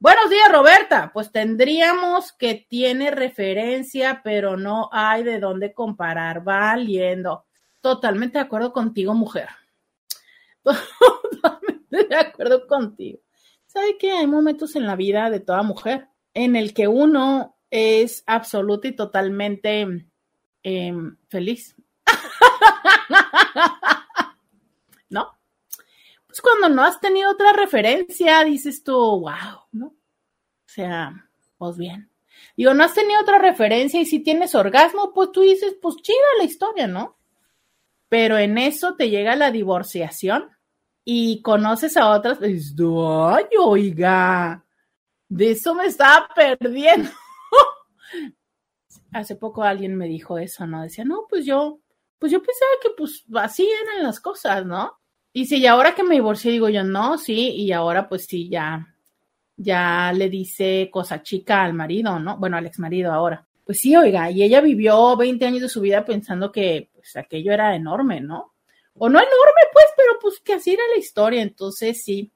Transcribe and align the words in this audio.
Buenos 0.00 0.28
días, 0.30 0.50
Roberta. 0.50 1.10
Pues 1.14 1.30
tendríamos 1.30 2.32
que 2.32 2.66
tiene 2.68 3.12
referencia, 3.12 4.20
pero 4.24 4.56
no 4.56 4.90
hay 4.92 5.22
de 5.22 5.38
dónde 5.38 5.72
comparar, 5.72 6.42
valiendo. 6.42 7.46
Totalmente 7.80 8.38
de 8.38 8.44
acuerdo 8.44 8.72
contigo, 8.72 9.14
mujer. 9.14 9.48
Totalmente 10.62 12.04
de 12.08 12.16
acuerdo 12.16 12.66
contigo. 12.66 13.20
¿Sabe 13.68 13.98
que 13.98 14.10
hay 14.10 14.26
momentos 14.26 14.76
en 14.76 14.86
la 14.86 14.96
vida 14.96 15.28
de 15.28 15.40
toda 15.40 15.62
mujer 15.62 16.08
en 16.32 16.56
el 16.56 16.72
que 16.72 16.88
uno 16.88 17.58
es 17.70 18.24
absoluta 18.26 18.88
y 18.88 18.96
totalmente 18.96 19.86
em, 20.62 21.16
feliz? 21.28 21.76
¿no? 25.10 25.38
Pues 26.26 26.40
cuando 26.40 26.70
no 26.70 26.82
has 26.82 26.98
tenido 26.98 27.30
otra 27.30 27.52
referencia, 27.52 28.42
dices 28.42 28.82
tú, 28.82 28.94
wow, 28.94 29.66
¿no? 29.72 29.88
O 29.88 29.94
sea, 30.64 31.28
pues 31.58 31.76
bien. 31.76 32.10
Digo, 32.56 32.72
no 32.72 32.84
has 32.84 32.94
tenido 32.94 33.20
otra 33.20 33.38
referencia 33.38 34.00
y 34.00 34.06
si 34.06 34.20
tienes 34.20 34.54
orgasmo, 34.54 35.12
pues 35.12 35.30
tú 35.30 35.42
dices, 35.42 35.76
pues 35.80 35.96
chida 35.96 36.16
la 36.38 36.44
historia, 36.44 36.86
¿no? 36.86 37.18
Pero 38.08 38.38
en 38.38 38.56
eso 38.56 38.94
te 38.94 39.10
llega 39.10 39.36
la 39.36 39.50
divorciación 39.50 40.56
y 41.10 41.40
conoces 41.40 41.96
a 41.96 42.10
otras, 42.10 42.36
pues, 42.36 42.74
ay, 42.78 43.44
oiga, 43.58 44.62
de 45.26 45.52
eso 45.52 45.74
me 45.74 45.86
estaba 45.86 46.28
perdiendo. 46.36 47.08
Hace 49.12 49.34
poco 49.36 49.62
alguien 49.62 49.96
me 49.96 50.06
dijo 50.06 50.36
eso, 50.36 50.66
¿no? 50.66 50.82
Decía, 50.82 51.06
no, 51.06 51.24
pues 51.26 51.46
yo, 51.46 51.80
pues 52.18 52.30
yo 52.30 52.42
pensaba 52.42 52.72
que 52.82 52.90
pues 52.94 53.24
así 53.36 53.66
eran 53.66 54.02
las 54.02 54.20
cosas, 54.20 54.66
¿no? 54.66 54.98
Y 55.32 55.46
si 55.46 55.66
ahora 55.66 55.94
que 55.94 56.02
me 56.02 56.16
divorcié, 56.16 56.52
digo 56.52 56.68
yo, 56.68 56.84
no, 56.84 57.16
sí, 57.16 57.54
y 57.56 57.72
ahora 57.72 58.06
pues 58.06 58.26
sí, 58.26 58.50
ya, 58.50 58.94
ya 59.56 60.12
le 60.12 60.28
dice 60.28 60.90
cosa 60.92 61.22
chica 61.22 61.64
al 61.64 61.72
marido, 61.72 62.18
¿no? 62.18 62.36
Bueno, 62.36 62.58
al 62.58 62.66
ex 62.66 62.78
marido 62.78 63.12
ahora. 63.12 63.46
Pues 63.64 63.80
sí, 63.80 63.96
oiga, 63.96 64.30
y 64.30 64.42
ella 64.42 64.60
vivió 64.60 65.16
20 65.16 65.46
años 65.46 65.62
de 65.62 65.70
su 65.70 65.80
vida 65.80 66.04
pensando 66.04 66.52
que 66.52 66.90
pues 66.92 67.16
aquello 67.16 67.50
era 67.50 67.74
enorme, 67.74 68.20
¿no? 68.20 68.57
O 68.98 69.08
no 69.08 69.18
enorme, 69.18 69.62
pues, 69.72 69.86
pero 69.96 70.18
pues 70.20 70.40
que 70.40 70.54
así 70.54 70.72
era 70.72 70.82
la 70.92 70.98
historia, 70.98 71.42
entonces 71.42 72.02
sí. 72.02 72.30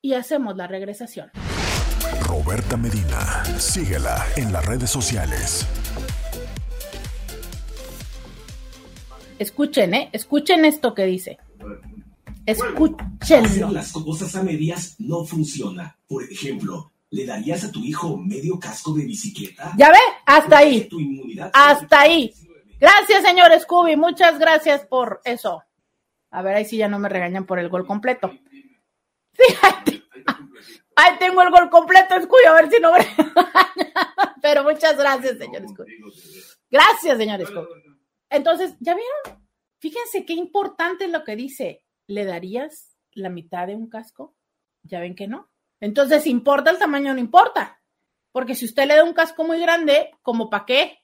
y 0.00 0.14
hacemos 0.14 0.56
la 0.56 0.66
regresación. 0.66 1.30
Roberta 2.22 2.76
Medina, 2.76 3.44
síguela 3.58 4.24
en 4.36 4.52
las 4.52 4.64
redes 4.64 4.90
sociales. 4.90 5.66
Escuchen, 9.38 9.94
¿eh? 9.94 10.10
Escuchen 10.12 10.64
esto 10.64 10.94
que 10.94 11.06
dice. 11.06 11.38
Escúchenlo. 12.46 13.48
Hacer 13.48 13.70
las 13.70 13.92
cosas 13.92 14.36
a 14.36 14.42
medias 14.42 14.96
no 14.98 15.24
funciona. 15.24 15.96
Por 16.06 16.24
ejemplo, 16.24 16.92
¿le 17.10 17.24
darías 17.24 17.64
a 17.64 17.72
tu 17.72 17.82
hijo 17.82 18.18
medio 18.18 18.58
casco 18.58 18.92
de 18.92 19.04
bicicleta? 19.04 19.72
¿Ya 19.76 19.88
ve? 19.88 19.98
Hasta 20.26 20.58
ahí. 20.58 20.88
Hasta 21.52 22.00
ahí. 22.00 22.34
Gracias, 22.80 23.22
señor 23.22 23.52
Scooby. 23.60 23.96
Muchas 23.96 24.38
gracias 24.38 24.86
por 24.86 25.20
eso. 25.24 25.62
A 26.30 26.42
ver, 26.42 26.56
ahí 26.56 26.64
sí 26.64 26.78
ya 26.78 26.88
no 26.88 26.98
me 26.98 27.10
regañan 27.10 27.44
por 27.44 27.58
el 27.58 27.68
gol 27.68 27.86
completo. 27.86 28.30
Sí, 29.32 29.44
ahí, 30.96 31.12
tengo 31.18 31.42
el 31.42 31.50
gol 31.50 31.68
completo, 31.68 32.20
Scooby. 32.20 32.46
A 32.48 32.52
ver 32.54 32.70
si 32.70 32.80
no 32.80 32.92
me 32.92 32.98
regañan. 34.42 34.96
Gracias, 34.96 35.38
señor 35.38 35.68
Scooby. 35.68 35.96
Gracias, 36.70 37.18
señor 37.18 37.46
Scooby. 37.46 37.98
Entonces, 38.30 38.74
¿ya 38.80 38.94
vieron? 38.94 39.44
Fíjense 39.78 40.24
qué 40.24 40.32
importante 40.32 41.04
es 41.04 41.10
lo 41.10 41.22
que 41.24 41.36
dice. 41.36 41.84
¿Le 42.06 42.24
darías 42.24 42.96
la 43.12 43.28
mitad 43.28 43.66
de 43.66 43.76
un 43.76 43.88
casco? 43.88 44.34
Ya 44.82 45.00
ven 45.00 45.14
que 45.14 45.28
no. 45.28 45.50
Entonces, 45.80 46.26
¿importa 46.26 46.70
el 46.70 46.78
tamaño 46.78 47.12
no 47.12 47.20
importa? 47.20 47.82
Porque 48.32 48.54
si 48.54 48.64
usted 48.64 48.86
le 48.86 48.96
da 48.96 49.04
un 49.04 49.12
casco 49.12 49.44
muy 49.44 49.60
grande, 49.60 50.12
¿como 50.22 50.48
para 50.48 50.64
qué? 50.64 50.99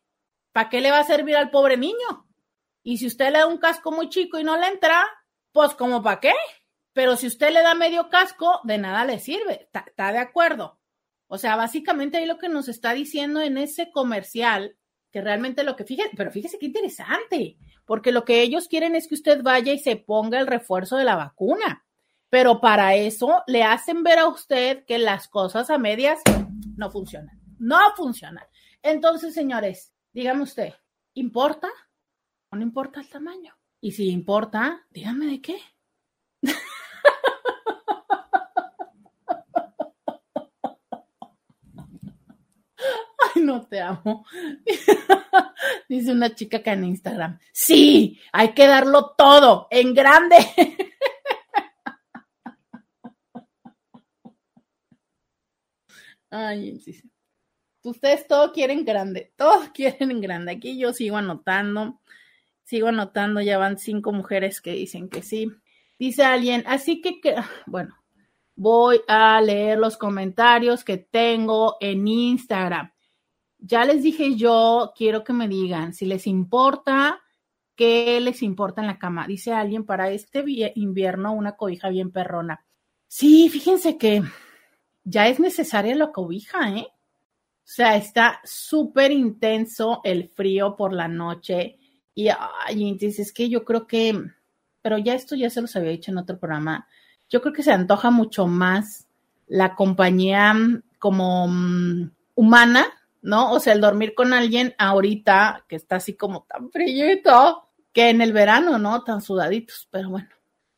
¿Para 0.57 0.71
qué 0.71 0.81
le 0.81 0.91
va 0.91 1.01
a 1.01 1.05
servir 1.05 1.37
al 1.37 1.51
pobre 1.51 1.77
niño? 1.77 2.27
Y 2.83 2.97
si 2.97 3.07
usted 3.07 3.31
le 3.31 3.41
da 3.41 3.47
un 3.47 3.59
casco 3.59 3.93
muy 3.93 4.09
chico 4.09 4.39
y 4.39 4.43
no 4.43 4.57
le 4.57 4.69
entra, 4.69 5.05
pues 5.53 5.75
¿como 5.75 6.03
para 6.03 6.19
qué? 6.19 6.33
Pero 6.95 7.17
si 7.17 7.27
usted 7.27 7.53
le 7.53 7.61
da 7.61 7.75
medio 7.75 8.09
casco, 8.09 8.61
de 8.65 8.79
nada 8.79 9.05
le 9.05 9.19
sirve. 9.19 9.69
¿Está 9.71 10.13
de 10.13 10.19
acuerdo? 10.19 10.81
O 11.27 11.37
sea, 11.37 11.57
básicamente 11.57 12.17
ahí 12.17 12.25
lo 12.25 12.39
que 12.39 12.49
nos 12.49 12.69
está 12.69 12.95
diciendo 12.95 13.43
en 13.43 13.59
ese 13.59 13.91
comercial, 13.91 14.79
que 15.13 15.21
realmente 15.21 15.63
lo 15.63 15.77
que 15.77 15.85
fíjese, 15.85 16.17
pero 16.17 16.31
fíjese 16.31 16.59
qué 16.59 16.65
interesante, 16.65 17.59
porque 17.85 18.11
lo 18.11 18.25
que 18.25 18.41
ellos 18.41 18.67
quieren 18.67 18.95
es 18.95 19.09
que 19.09 19.17
usted 19.17 19.43
vaya 19.43 19.75
y 19.75 19.79
se 19.79 19.97
ponga 19.97 20.41
el 20.41 20.47
refuerzo 20.47 20.97
de 20.97 21.05
la 21.05 21.17
vacuna. 21.17 21.85
Pero 22.31 22.63
para 22.63 22.95
eso 22.95 23.43
le 23.47 23.63
hacen 23.63 24.03
ver 24.03 24.21
a 24.21 24.29
usted 24.29 24.87
que 24.87 24.97
las 24.97 25.29
cosas 25.29 25.69
a 25.69 25.77
medias 25.77 26.19
no 26.79 26.91
funcionan. 26.91 27.39
No 27.59 27.79
funcionan. 27.95 28.47
Entonces, 28.81 29.35
señores, 29.35 29.93
dígame 30.17 30.43
usted, 30.45 30.73
¿importa 31.13 31.69
o 32.51 32.57
no 32.57 32.63
importa 32.63 33.01
el 33.01 33.11
tamaño? 33.11 33.55
Y 33.83 33.93
si 33.93 34.09
importa, 34.09 34.87
dígame 34.91 35.27
de 35.27 35.43
qué. 35.43 35.59
Ay, 43.35 43.43
no 43.43 43.67
te 43.67 43.83
amo. 43.83 44.25
Dice 45.89 46.13
una 46.13 46.35
chica 46.35 46.63
que 46.63 46.71
en 46.71 46.85
Instagram. 46.85 47.39
Sí, 47.53 48.19
hay 48.33 48.55
que 48.55 48.67
darlo 48.67 49.15
todo 49.19 49.69
en 49.71 49.93
grande. 49.93 50.37
Ay, 56.31 56.81
sí. 56.81 57.03
Ustedes 57.87 58.27
todo 58.27 58.53
quieren 58.53 58.85
grande, 58.85 59.33
todos 59.37 59.69
quieren 59.75 60.11
en 60.11 60.21
grande. 60.21 60.53
Aquí 60.53 60.77
yo 60.77 60.93
sigo 60.93 61.19
anotando, 61.19 62.01
sigo 62.65 62.89
anotando, 62.89 63.41
ya 63.41 63.59
van 63.59 63.79
cinco 63.79 64.13
mujeres 64.13 64.61
que 64.61 64.73
dicen 64.73 65.09
que 65.09 65.23
sí. 65.23 65.53
Dice 65.97 66.25
alguien, 66.25 66.65
así 66.67 67.01
que, 67.01 67.21
que 67.21 67.37
bueno, 67.67 67.95
voy 68.57 69.01
a 69.07 69.41
leer 69.41 69.79
los 69.79 69.97
comentarios 69.97 70.83
que 70.83 70.99
tengo 70.99 71.77
en 71.81 72.09
Instagram. 72.09 72.93
Ya 73.59 73.85
les 73.85 74.03
dije 74.03 74.35
yo, 74.35 74.93
quiero 74.97 75.23
que 75.23 75.33
me 75.33 75.47
digan 75.47 75.95
si 75.95 76.07
les 76.07 76.27
importa, 76.27 77.21
qué 77.77 78.21
les 78.21 78.43
importa 78.43 78.81
en 78.81 78.89
la 78.89 78.99
cama. 78.99 79.29
Dice 79.29 79.53
alguien, 79.53 79.87
para 79.87 80.11
este 80.11 80.45
invierno 80.75 81.33
una 81.33 81.53
cobija 81.53 81.89
bien 81.89 82.11
perrona. 82.11 82.67
Sí, 83.07 83.49
fíjense 83.49 83.97
que 83.97 84.23
ya 85.05 85.29
es 85.29 85.39
necesaria 85.39 85.95
la 85.95 86.11
cobija, 86.11 86.77
¿eh? 86.77 86.89
O 87.67 87.69
sea, 87.69 87.97
está 87.97 88.41
súper 88.45 89.11
intenso 89.11 90.01
el 90.05 90.29
frío 90.29 90.77
por 90.77 90.93
la 90.93 91.09
noche. 91.09 91.77
Y, 92.15 92.29
ay, 92.29 92.89
entonces 92.89 93.19
es 93.19 93.33
que 93.33 93.49
yo 93.49 93.65
creo 93.65 93.89
que, 93.89 94.17
pero 94.81 94.99
ya 94.99 95.15
esto 95.15 95.35
ya 95.35 95.51
se 95.51 95.61
los 95.61 95.75
había 95.75 95.91
dicho 95.91 96.13
en 96.13 96.19
otro 96.19 96.39
programa, 96.39 96.87
yo 97.29 97.43
creo 97.43 97.53
que 97.53 97.65
se 97.65 97.73
antoja 97.73 98.11
mucho 98.11 98.47
más 98.47 99.09
la 99.49 99.75
compañía 99.75 100.55
mm, 100.55 100.83
como 101.01 101.49
mm, 101.49 102.11
humana, 102.37 102.87
¿no? 103.21 103.51
O 103.51 103.59
sea, 103.59 103.73
el 103.73 103.81
dormir 103.81 104.15
con 104.15 104.33
alguien 104.33 104.75
ahorita 104.79 105.65
que 105.69 105.75
está 105.75 105.97
así 105.97 106.15
como 106.15 106.45
tan 106.45 106.71
todo, 107.25 107.69
que 107.93 108.11
en 108.11 108.21
el 108.21 108.33
verano, 108.33 108.79
¿no? 108.79 109.03
Tan 109.03 109.21
sudaditos, 109.21 109.89
pero 109.91 110.11
bueno. 110.11 110.29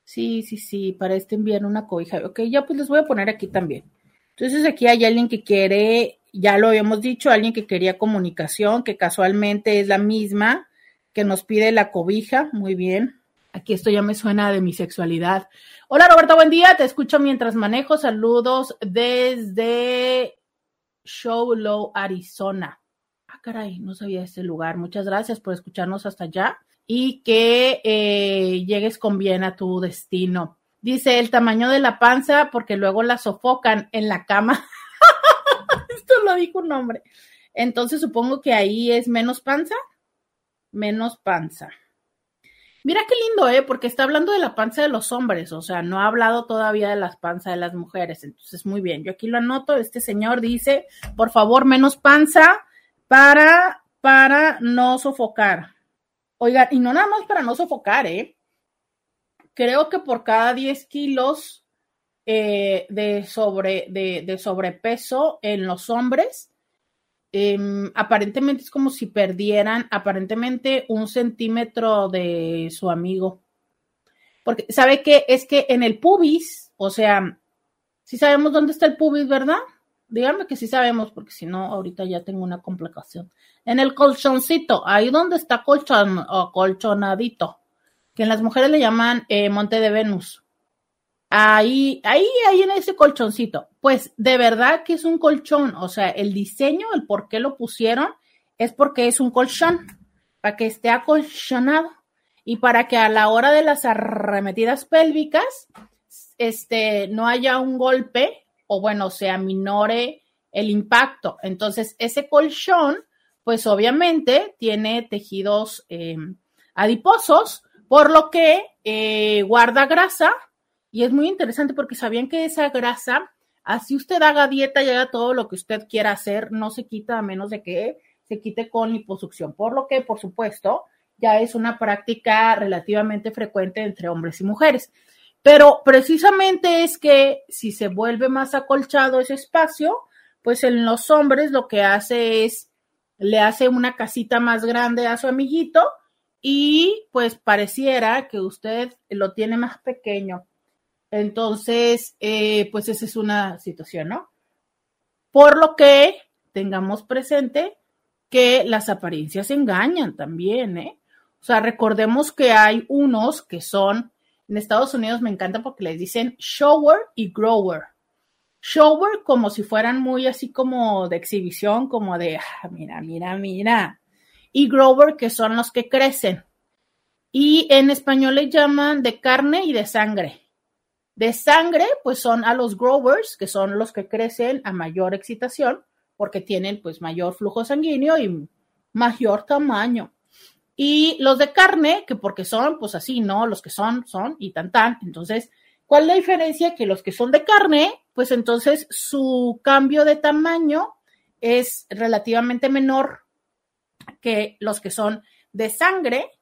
Sí, 0.05 0.43
sí, 0.43 0.57
sí, 0.57 0.93
para 0.93 1.17
este 1.17 1.35
invierno 1.35 1.69
una 1.69 1.87
cobija. 1.87 2.25
Ok, 2.25 2.41
ya 2.51 2.65
pues 2.65 2.79
les 2.79 2.89
voy 2.89 3.01
a 3.01 3.07
poner 3.07 3.29
aquí 3.29 3.47
también. 3.47 3.85
Entonces 4.31 4.65
aquí 4.65 4.87
hay 4.87 5.05
alguien 5.05 5.29
que 5.29 5.45
quiere, 5.45 6.21
ya 6.41 6.59
lo 6.59 6.69
habíamos 6.69 7.01
dicho, 7.01 7.31
alguien 7.31 7.53
que 7.53 7.67
quería 7.67 7.99
comunicación, 7.99 8.83
que 8.85 8.97
casualmente 8.97 9.81
es 9.81 9.89
la 9.89 9.99
misma 9.99 10.69
que 11.13 11.25
nos 11.25 11.45
pide 11.45 11.73
la 11.73 11.91
cobija. 11.91 12.49
Muy 12.53 12.75
bien. 12.75 13.21
Aquí 13.53 13.73
esto 13.73 13.91
ya 13.91 14.03
me 14.03 14.15
suena 14.15 14.53
de 14.53 14.61
mi 14.61 14.73
sexualidad. 14.73 15.49
Hola 15.89 16.07
Roberto, 16.09 16.37
buen 16.37 16.51
día. 16.51 16.77
Te 16.77 16.85
escucho 16.85 17.19
mientras 17.19 17.55
manejo. 17.55 17.99
Saludos 17.99 18.77
desde 18.81 20.39
Showlow, 21.05 21.91
Arizona. 21.95 22.81
Ah, 23.27 23.41
caray, 23.43 23.81
no 23.81 23.95
sabía 23.95 24.23
este 24.23 24.43
lugar. 24.43 24.77
Muchas 24.77 25.07
gracias 25.07 25.41
por 25.41 25.55
escucharnos 25.55 26.07
hasta 26.07 26.25
allá 26.25 26.59
y 26.87 27.23
que 27.23 27.81
eh, 27.83 28.65
llegues 28.65 28.97
con 28.99 29.19
bien 29.19 29.43
a 29.43 29.57
tu 29.57 29.81
destino. 29.81 30.59
Dice 30.81 31.19
el 31.19 31.31
tamaño 31.31 31.69
de 31.69 31.81
la 31.81 31.99
panza 31.99 32.51
porque 32.53 32.77
luego 32.77 33.03
la 33.03 33.19
sofocan 33.19 33.89
en 33.93 34.09
la 34.09 34.25
cama. 34.25 34.65
Esto 36.09 36.25
lo 36.25 36.35
dijo 36.35 36.61
un 36.61 36.73
hombre. 36.73 37.03
Entonces 37.53 38.01
supongo 38.01 38.41
que 38.41 38.53
ahí 38.53 38.93
es 38.93 39.09
menos 39.09 39.41
panza. 39.41 39.75
Menos 40.73 41.19
panza. 41.19 41.71
Mira 42.85 43.03
qué 43.09 43.15
lindo, 43.29 43.49
¿eh? 43.49 43.63
Porque 43.63 43.87
está 43.87 44.05
hablando 44.05 44.33
de 44.33 44.39
la 44.39 44.55
panza 44.55 44.83
de 44.83 44.89
los 44.89 45.13
hombres, 45.13 45.53
o 45.53 45.61
sea, 45.61 45.83
no 45.83 46.01
ha 46.01 46.07
hablado 46.07 46.47
todavía 46.47 46.89
de 46.89 46.97
las 46.97 47.17
panzas 47.17 47.53
de 47.53 47.59
las 47.59 47.75
mujeres. 47.75 48.25
Entonces, 48.25 48.65
muy 48.65 48.81
bien, 48.81 49.05
yo 49.05 49.13
aquí 49.13 49.27
lo 49.27 49.39
anoto. 49.39 49.77
Este 49.77 50.01
señor 50.01 50.41
dice, 50.41 50.87
por 51.17 51.31
favor, 51.31 51.65
menos 51.65 51.97
panza 51.97 52.65
para, 53.09 53.83
para 54.01 54.59
no 54.61 54.99
sofocar. 54.99 55.75
Oiga, 56.39 56.69
y 56.71 56.79
no 56.79 56.93
nada 56.93 57.09
más 57.09 57.27
para 57.27 57.43
no 57.43 57.55
sofocar, 57.55 58.07
¿eh? 58.07 58.39
creo 59.59 59.89
que 59.89 59.99
por 59.99 60.23
cada 60.23 60.55
10 60.55 60.87
kilos 60.87 61.67
eh, 62.31 62.87
de, 62.91 63.25
sobre, 63.25 63.87
de, 63.89 64.37
sobrepeso 64.37 65.39
en 65.41 65.67
los 65.67 65.89
hombres, 65.89 66.51
em, 67.33 67.91
aparentemente 67.95 68.65
es 68.65 68.71
como 68.71 68.91
si 68.91 69.07
perdieran 69.07 69.89
aparentemente 69.91 70.85
un 70.91 71.09
centímetro 71.09 72.11
de 72.11 72.69
su 72.71 72.91
amigo. 72.91 73.41
Porque, 74.45 74.67
¿sabe 74.69 75.03
qué? 75.03 75.25
Es 75.27 75.47
que 75.47 75.65
en 75.71 75.83
el 75.83 75.99
pubis, 75.99 76.71
o 76.77 76.91
sea, 76.91 77.41
si 78.05 78.19
sabemos 78.19 78.53
dónde 78.53 78.73
está 78.73 78.85
el 78.85 78.99
pubis, 78.99 79.27
¿verdad? 79.27 79.61
Dígame 80.07 80.47
que 80.47 80.57
sí 80.57 80.69
sabemos, 80.69 81.11
porque 81.13 81.31
si 81.31 81.47
no, 81.47 81.73
ahorita 81.73 82.05
ya 82.05 82.25
tengo 82.25 82.45
una 82.45 82.61
complicación. 82.61 83.33
En 83.65 83.81
el 83.81 83.95
colchoncito, 83.95 84.87
ahí 84.87 85.09
donde 85.09 85.37
está 85.37 85.63
colchon, 85.63 86.19
o 86.29 86.53
colchonadito 86.53 87.59
que 88.15 88.25
en 88.25 88.29
las 88.29 88.43
mujeres 88.43 88.69
le 88.69 88.81
llaman 88.81 89.25
eh, 89.31 89.49
Monte 89.49 89.81
de 89.81 89.89
Venus. 89.89 90.45
Ahí, 91.31 92.01
ahí, 92.05 92.27
ahí 92.49 92.63
en 92.63 92.71
ese 92.71 92.97
colchoncito. 92.97 93.69
Pues 93.81 94.13
de 94.17 94.39
verdad 94.39 94.83
que 94.85 94.95
es 94.95 95.05
un 95.05 95.19
colchón. 95.19 95.75
O 95.77 95.89
sea, 95.89 96.09
el 96.11 96.33
diseño, 96.33 96.87
el 96.95 97.07
por 97.07 97.29
qué 97.29 97.39
lo 97.41 97.57
pusieron, 97.57 98.09
es 98.57 98.73
porque 98.73 99.07
es 99.07 99.21
un 99.21 99.31
colchón, 99.31 99.87
para 100.41 100.57
que 100.57 100.67
esté 100.67 100.91
acolchonado 100.91 101.91
y 102.45 102.57
para 102.57 102.89
que 102.89 102.97
a 102.97 103.09
la 103.09 103.29
hora 103.29 103.53
de 103.53 103.63
las 103.63 103.85
arremetidas 103.85 104.85
pélvicas, 104.85 105.69
este, 106.39 107.09
no 107.09 107.27
haya 107.27 107.59
un 107.59 107.79
golpe 107.79 108.45
o 108.67 108.81
bueno, 108.81 109.11
se 109.11 109.31
aminore 109.31 110.23
el 110.53 110.71
impacto. 110.71 111.39
Entonces, 111.43 111.97
ese 111.99 112.29
colchón, 112.29 112.99
pues 113.45 113.67
obviamente 113.67 114.55
tiene 114.59 115.03
tejidos 115.03 115.85
eh, 115.89 116.17
adiposos 116.75 117.63
por 117.89 118.11
lo 118.11 118.31
que 118.31 118.65
eh, 118.85 119.43
guarda 119.43 119.87
grasa 119.87 120.33
y 120.91 121.05
es 121.05 121.13
muy 121.13 121.29
interesante 121.29 121.75
porque 121.75 121.95
sabían 121.95 122.29
que 122.29 122.45
esa 122.45 122.71
grasa, 122.71 123.31
así 123.63 123.97
usted 123.97 124.23
haga 124.23 124.49
dieta 124.49 124.83
y 124.83 124.89
haga 124.91 125.11
todo 125.11 125.35
lo 125.35 125.49
que 125.49 125.57
usted 125.57 125.87
quiera 125.89 126.13
hacer, 126.13 126.51
no 126.53 126.71
se 126.71 126.87
quita 126.87 127.19
a 127.19 127.23
menos 127.23 127.51
de 127.51 127.63
que 127.63 127.99
se 128.25 128.41
quite 128.41 128.69
con 128.69 128.93
liposucción. 128.93 129.55
Por 129.55 129.75
lo 129.75 129.87
que, 129.87 130.01
por 130.01 130.19
supuesto, 130.19 130.85
ya 131.17 131.41
es 131.41 131.55
una 131.55 131.79
práctica 131.79 132.55
relativamente 132.55 133.31
frecuente 133.31 133.83
entre 133.83 134.09
hombres 134.09 134.41
y 134.41 134.45
mujeres. 134.45 134.93
Pero 135.43 135.83
precisamente 135.85 136.85
es 136.85 136.99
que 136.99 137.43
si 137.49 137.73
se 137.73 137.89
vuelve 137.89 138.29
más 138.29 138.55
acolchado 138.55 139.21
ese 139.21 139.35
espacio, 139.35 139.97
pues 140.43 140.65
en 140.65 140.85
los 140.85 141.11
hombres 141.11 141.51
lo 141.51 141.69
que 141.69 141.83
hace 141.83 142.45
es, 142.45 142.71
le 143.19 143.39
hace 143.41 143.69
una 143.69 143.97
casita 143.97 144.41
más 144.41 144.65
grande 144.65 145.07
a 145.07 145.17
su 145.17 145.27
amiguito 145.27 145.83
y 146.41 147.07
pues 147.13 147.37
pareciera 147.37 148.29
que 148.29 148.41
usted 148.41 148.95
lo 149.09 149.33
tiene 149.35 149.57
más 149.57 149.79
pequeño. 149.79 150.47
Entonces, 151.11 152.17
eh, 152.21 152.69
pues 152.71 152.89
esa 152.89 153.05
es 153.05 153.17
una 153.17 153.59
situación, 153.59 154.09
¿no? 154.09 154.31
Por 155.31 155.57
lo 155.59 155.75
que 155.77 156.17
tengamos 156.53 157.03
presente 157.03 157.79
que 158.29 158.65
las 158.65 158.89
apariencias 158.89 159.51
engañan 159.51 160.17
también, 160.17 160.77
¿eh? 160.77 160.99
O 161.41 161.45
sea, 161.45 161.61
recordemos 161.61 162.33
que 162.33 162.53
hay 162.53 162.85
unos 162.89 163.43
que 163.43 163.61
son, 163.61 164.13
en 164.49 164.57
Estados 164.57 164.93
Unidos 164.95 165.23
me 165.23 165.31
encanta 165.31 165.63
porque 165.63 165.85
les 165.85 165.99
dicen 165.99 166.35
shower 166.39 166.99
y 167.15 167.33
grower. 167.33 167.83
shower 168.61 169.23
como 169.25 169.51
si 169.51 169.63
fueran 169.63 170.01
muy 170.01 170.27
así 170.27 170.51
como 170.53 171.09
de 171.09 171.17
exhibición, 171.17 171.89
como 171.89 172.19
de, 172.19 172.37
ah, 172.39 172.69
mira, 172.71 173.01
mira, 173.01 173.37
mira. 173.37 174.01
Y 174.53 174.69
grower 174.69 175.17
que 175.17 175.31
son 175.31 175.57
los 175.57 175.71
que 175.71 175.89
crecen. 175.89 176.45
Y 177.31 177.69
en 177.71 177.91
español 177.91 178.35
le 178.35 178.51
llaman 178.51 179.03
de 179.03 179.21
carne 179.21 179.65
y 179.65 179.73
de 179.73 179.87
sangre. 179.87 180.48
De 181.19 181.33
sangre, 181.33 181.85
pues 182.05 182.21
son 182.21 182.45
a 182.45 182.55
los 182.55 182.79
growers, 182.79 183.37
que 183.37 183.49
son 183.49 183.77
los 183.77 183.93
que 183.93 184.07
crecen 184.07 184.61
a 184.63 184.73
mayor 184.73 185.15
excitación, 185.15 185.83
porque 186.17 186.41
tienen 186.41 186.81
pues 186.81 187.03
mayor 187.03 187.35
flujo 187.35 187.65
sanguíneo 187.65 188.17
y 188.19 188.49
mayor 188.93 189.43
tamaño. 189.43 190.13
Y 190.77 191.17
los 191.19 191.37
de 191.39 191.53
carne, 191.53 192.05
que 192.07 192.15
porque 192.15 192.45
son 192.45 192.79
pues 192.79 192.95
así, 192.95 193.19
¿no? 193.19 193.49
Los 193.49 193.63
que 193.63 193.71
son, 193.71 194.07
son 194.07 194.37
y 194.39 194.53
tan 194.53 194.71
tan. 194.71 194.99
Entonces, 195.03 195.51
¿cuál 195.87 196.03
es 196.03 196.07
la 196.07 196.15
diferencia? 196.15 196.77
Que 196.77 196.87
los 196.87 197.03
que 197.03 197.11
son 197.11 197.33
de 197.33 197.43
carne, 197.43 197.93
pues 198.13 198.31
entonces 198.31 198.87
su 198.89 199.59
cambio 199.65 200.05
de 200.05 200.15
tamaño 200.15 200.95
es 201.41 201.89
relativamente 201.91 202.69
menor 202.69 203.23
que 204.21 204.57
los 204.61 204.81
que 204.81 204.93
son 204.93 205.25
de 205.53 205.69
sangre, 205.69 206.38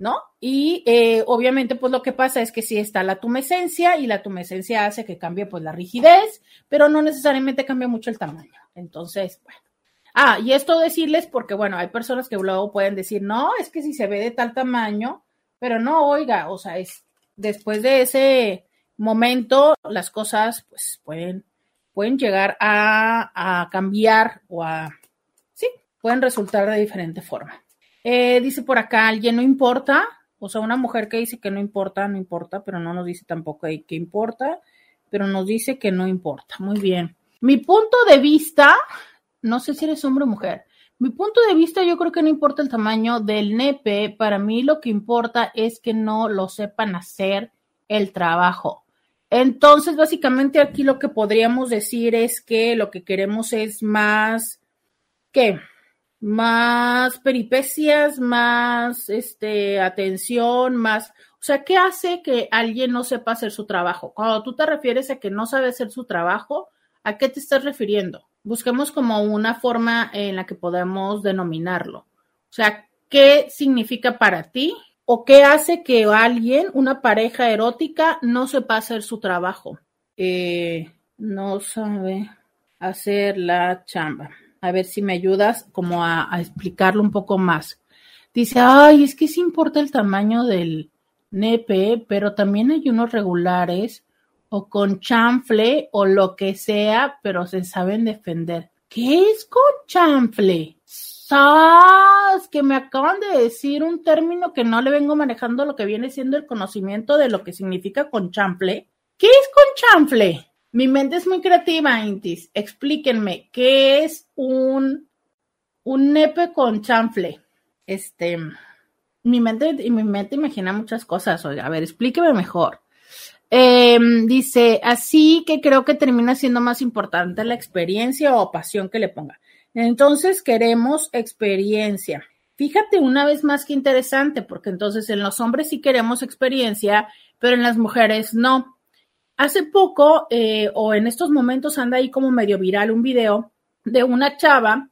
¿no? 0.00 0.22
Y 0.40 0.82
eh, 0.86 1.22
obviamente, 1.26 1.76
pues 1.76 1.92
lo 1.92 2.00
que 2.00 2.12
pasa 2.12 2.40
es 2.40 2.52
que 2.52 2.62
sí 2.62 2.78
está 2.78 3.02
la 3.02 3.20
tumescencia 3.20 3.98
y 3.98 4.06
la 4.06 4.22
tumescencia 4.22 4.86
hace 4.86 5.04
que 5.04 5.18
cambie 5.18 5.44
pues 5.44 5.62
la 5.62 5.72
rigidez, 5.72 6.42
pero 6.70 6.88
no 6.88 7.02
necesariamente 7.02 7.66
cambia 7.66 7.86
mucho 7.86 8.08
el 8.08 8.18
tamaño. 8.18 8.50
Entonces, 8.74 9.40
bueno. 9.44 9.60
Ah, 10.14 10.38
y 10.42 10.52
esto 10.52 10.80
decirles 10.80 11.26
porque, 11.26 11.54
bueno, 11.54 11.76
hay 11.76 11.88
personas 11.88 12.30
que 12.30 12.36
luego 12.36 12.72
pueden 12.72 12.94
decir, 12.96 13.22
no, 13.22 13.50
es 13.60 13.68
que 13.68 13.82
si 13.82 13.92
se 13.92 14.06
ve 14.06 14.20
de 14.20 14.30
tal 14.30 14.54
tamaño, 14.54 15.22
pero 15.58 15.78
no, 15.78 16.08
oiga, 16.08 16.50
o 16.50 16.56
sea, 16.56 16.78
es 16.78 17.04
después 17.36 17.82
de 17.82 18.00
ese 18.00 18.66
momento 18.96 19.76
las 19.84 20.10
cosas 20.10 20.64
pues 20.68 21.00
pueden, 21.04 21.44
pueden 21.92 22.18
llegar 22.18 22.56
a, 22.58 23.30
a 23.34 23.68
cambiar 23.68 24.40
o 24.48 24.64
a, 24.64 24.88
sí, 25.52 25.68
pueden 26.00 26.22
resultar 26.22 26.68
de 26.70 26.80
diferente 26.80 27.20
forma. 27.20 27.62
Eh, 28.02 28.40
dice 28.40 28.62
por 28.62 28.78
acá, 28.78 29.08
alguien 29.08 29.36
no 29.36 29.42
importa, 29.42 30.04
o 30.38 30.48
sea, 30.48 30.60
una 30.60 30.76
mujer 30.76 31.08
que 31.08 31.18
dice 31.18 31.38
que 31.38 31.50
no 31.50 31.60
importa, 31.60 32.08
no 32.08 32.16
importa, 32.16 32.64
pero 32.64 32.78
no 32.78 32.94
nos 32.94 33.04
dice 33.04 33.24
tampoco 33.26 33.66
que 33.86 33.94
importa, 33.94 34.60
pero 35.10 35.26
nos 35.26 35.46
dice 35.46 35.78
que 35.78 35.92
no 35.92 36.06
importa. 36.08 36.56
Muy 36.58 36.80
bien. 36.80 37.16
Mi 37.40 37.58
punto 37.58 37.96
de 38.08 38.18
vista, 38.18 38.74
no 39.42 39.60
sé 39.60 39.74
si 39.74 39.84
eres 39.84 40.04
hombre 40.04 40.24
o 40.24 40.26
mujer, 40.26 40.64
mi 40.98 41.10
punto 41.10 41.40
de 41.48 41.54
vista 41.54 41.82
yo 41.82 41.96
creo 41.96 42.12
que 42.12 42.22
no 42.22 42.28
importa 42.28 42.60
el 42.60 42.68
tamaño 42.68 43.20
del 43.20 43.56
nepe, 43.56 44.14
para 44.18 44.38
mí 44.38 44.62
lo 44.62 44.80
que 44.80 44.90
importa 44.90 45.50
es 45.54 45.80
que 45.80 45.94
no 45.94 46.28
lo 46.28 46.48
sepan 46.48 46.94
hacer 46.94 47.52
el 47.88 48.12
trabajo. 48.12 48.84
Entonces, 49.30 49.96
básicamente 49.96 50.60
aquí 50.60 50.82
lo 50.82 50.98
que 50.98 51.08
podríamos 51.08 51.70
decir 51.70 52.14
es 52.14 52.42
que 52.42 52.76
lo 52.76 52.90
que 52.90 53.02
queremos 53.02 53.52
es 53.52 53.82
más, 53.82 54.60
¿qué? 55.32 55.60
Más 56.20 57.18
peripecias, 57.18 58.20
más 58.20 59.08
este, 59.08 59.80
atención, 59.80 60.76
más, 60.76 61.10
o 61.10 61.42
sea, 61.42 61.64
¿qué 61.64 61.76
hace 61.76 62.22
que 62.22 62.48
alguien 62.50 62.92
no 62.92 63.04
sepa 63.04 63.32
hacer 63.32 63.50
su 63.50 63.66
trabajo? 63.66 64.12
Cuando 64.14 64.42
tú 64.42 64.54
te 64.54 64.66
refieres 64.66 65.10
a 65.10 65.16
que 65.16 65.30
no 65.30 65.46
sabe 65.46 65.68
hacer 65.68 65.90
su 65.90 66.04
trabajo, 66.04 66.68
¿a 67.02 67.16
qué 67.16 67.28
te 67.28 67.40
estás 67.40 67.64
refiriendo? 67.64 68.28
Busquemos 68.42 68.92
como 68.92 69.22
una 69.22 69.54
forma 69.54 70.10
en 70.12 70.36
la 70.36 70.44
que 70.46 70.54
podemos 70.54 71.22
denominarlo. 71.22 72.00
O 72.00 72.52
sea, 72.52 72.88
¿qué 73.08 73.46
significa 73.48 74.18
para 74.18 74.50
ti 74.50 74.74
¿O 75.12 75.24
qué 75.24 75.42
hace 75.42 75.82
que 75.82 76.04
alguien, 76.04 76.68
una 76.72 77.00
pareja 77.00 77.50
erótica, 77.50 78.20
no 78.22 78.46
sepa 78.46 78.76
hacer 78.76 79.02
su 79.02 79.18
trabajo? 79.18 79.80
Eh, 80.16 80.88
no 81.18 81.58
sabe 81.58 82.30
hacer 82.78 83.36
la 83.36 83.84
chamba. 83.84 84.30
A 84.60 84.72
ver 84.72 84.84
si 84.84 85.02
me 85.02 85.14
ayudas 85.14 85.66
como 85.72 86.04
a, 86.04 86.28
explicarlo 86.38 87.02
un 87.02 87.10
poco 87.10 87.38
más. 87.38 87.80
Dice, 88.34 88.60
ay, 88.60 89.04
es 89.04 89.14
que 89.14 89.28
sí 89.28 89.40
importa 89.40 89.80
el 89.80 89.90
tamaño 89.90 90.44
del 90.44 90.90
nepe, 91.30 92.04
pero 92.06 92.34
también 92.34 92.70
hay 92.70 92.88
unos 92.88 93.12
regulares 93.12 94.04
o 94.48 94.68
con 94.68 95.00
chanfle 95.00 95.88
o 95.92 96.04
lo 96.04 96.36
que 96.36 96.54
sea, 96.54 97.18
pero 97.22 97.46
se 97.46 97.64
saben 97.64 98.04
defender. 98.04 98.70
¿Qué 98.88 99.22
es 99.30 99.46
con 99.46 99.62
chanfle? 99.86 100.76
¡Sas! 100.84 102.48
Que 102.48 102.62
me 102.62 102.74
acaban 102.74 103.20
de 103.20 103.42
decir 103.44 103.84
un 103.84 104.02
término 104.02 104.52
que 104.52 104.64
no 104.64 104.82
le 104.82 104.90
vengo 104.90 105.14
manejando 105.14 105.64
lo 105.64 105.76
que 105.76 105.84
viene 105.84 106.10
siendo 106.10 106.36
el 106.36 106.46
conocimiento 106.46 107.16
de 107.16 107.28
lo 107.28 107.44
que 107.44 107.52
significa 107.52 108.10
conchample. 108.10 108.88
¿Qué 109.16 109.28
es 109.28 109.50
conchample? 109.54 110.49
Mi 110.72 110.86
mente 110.86 111.16
es 111.16 111.26
muy 111.26 111.40
creativa, 111.40 112.04
Intis. 112.04 112.50
Explíquenme, 112.54 113.48
¿qué 113.52 114.04
es 114.04 114.26
un, 114.36 115.08
un 115.84 116.12
nepe 116.12 116.52
con 116.52 116.82
chanfle? 116.82 117.40
Este, 117.86 118.38
mi 119.24 119.40
mente, 119.40 119.72
mi 119.90 120.04
mente 120.04 120.36
imagina 120.36 120.72
muchas 120.72 121.04
cosas. 121.04 121.44
Oiga, 121.44 121.66
a 121.66 121.68
ver, 121.68 121.82
explíqueme 121.82 122.32
mejor. 122.32 122.80
Em, 123.50 124.26
dice, 124.26 124.80
así 124.84 125.42
que 125.44 125.60
creo 125.60 125.84
que 125.84 125.94
termina 125.94 126.36
siendo 126.36 126.60
más 126.60 126.80
importante 126.80 127.42
la 127.42 127.54
experiencia 127.54 128.36
o 128.36 128.52
pasión 128.52 128.88
que 128.88 129.00
le 129.00 129.08
ponga. 129.08 129.40
Entonces 129.74 130.42
queremos 130.42 131.10
experiencia. 131.12 132.24
Fíjate 132.54 132.98
una 132.98 133.24
vez 133.24 133.42
más 133.42 133.64
que 133.64 133.72
interesante, 133.72 134.42
porque 134.42 134.70
entonces 134.70 135.10
en 135.10 135.20
los 135.20 135.40
hombres 135.40 135.68
sí 135.68 135.80
queremos 135.80 136.22
experiencia, 136.22 137.08
pero 137.38 137.56
en 137.56 137.62
las 137.62 137.76
mujeres 137.76 138.34
no. 138.34 138.76
Hace 139.40 139.62
poco, 139.62 140.26
eh, 140.28 140.70
o 140.74 140.92
en 140.92 141.06
estos 141.06 141.30
momentos, 141.30 141.78
anda 141.78 141.96
ahí 141.96 142.10
como 142.10 142.30
medio 142.30 142.58
viral 142.58 142.90
un 142.90 143.02
video 143.02 143.52
de 143.86 144.04
una 144.04 144.36
chava 144.36 144.90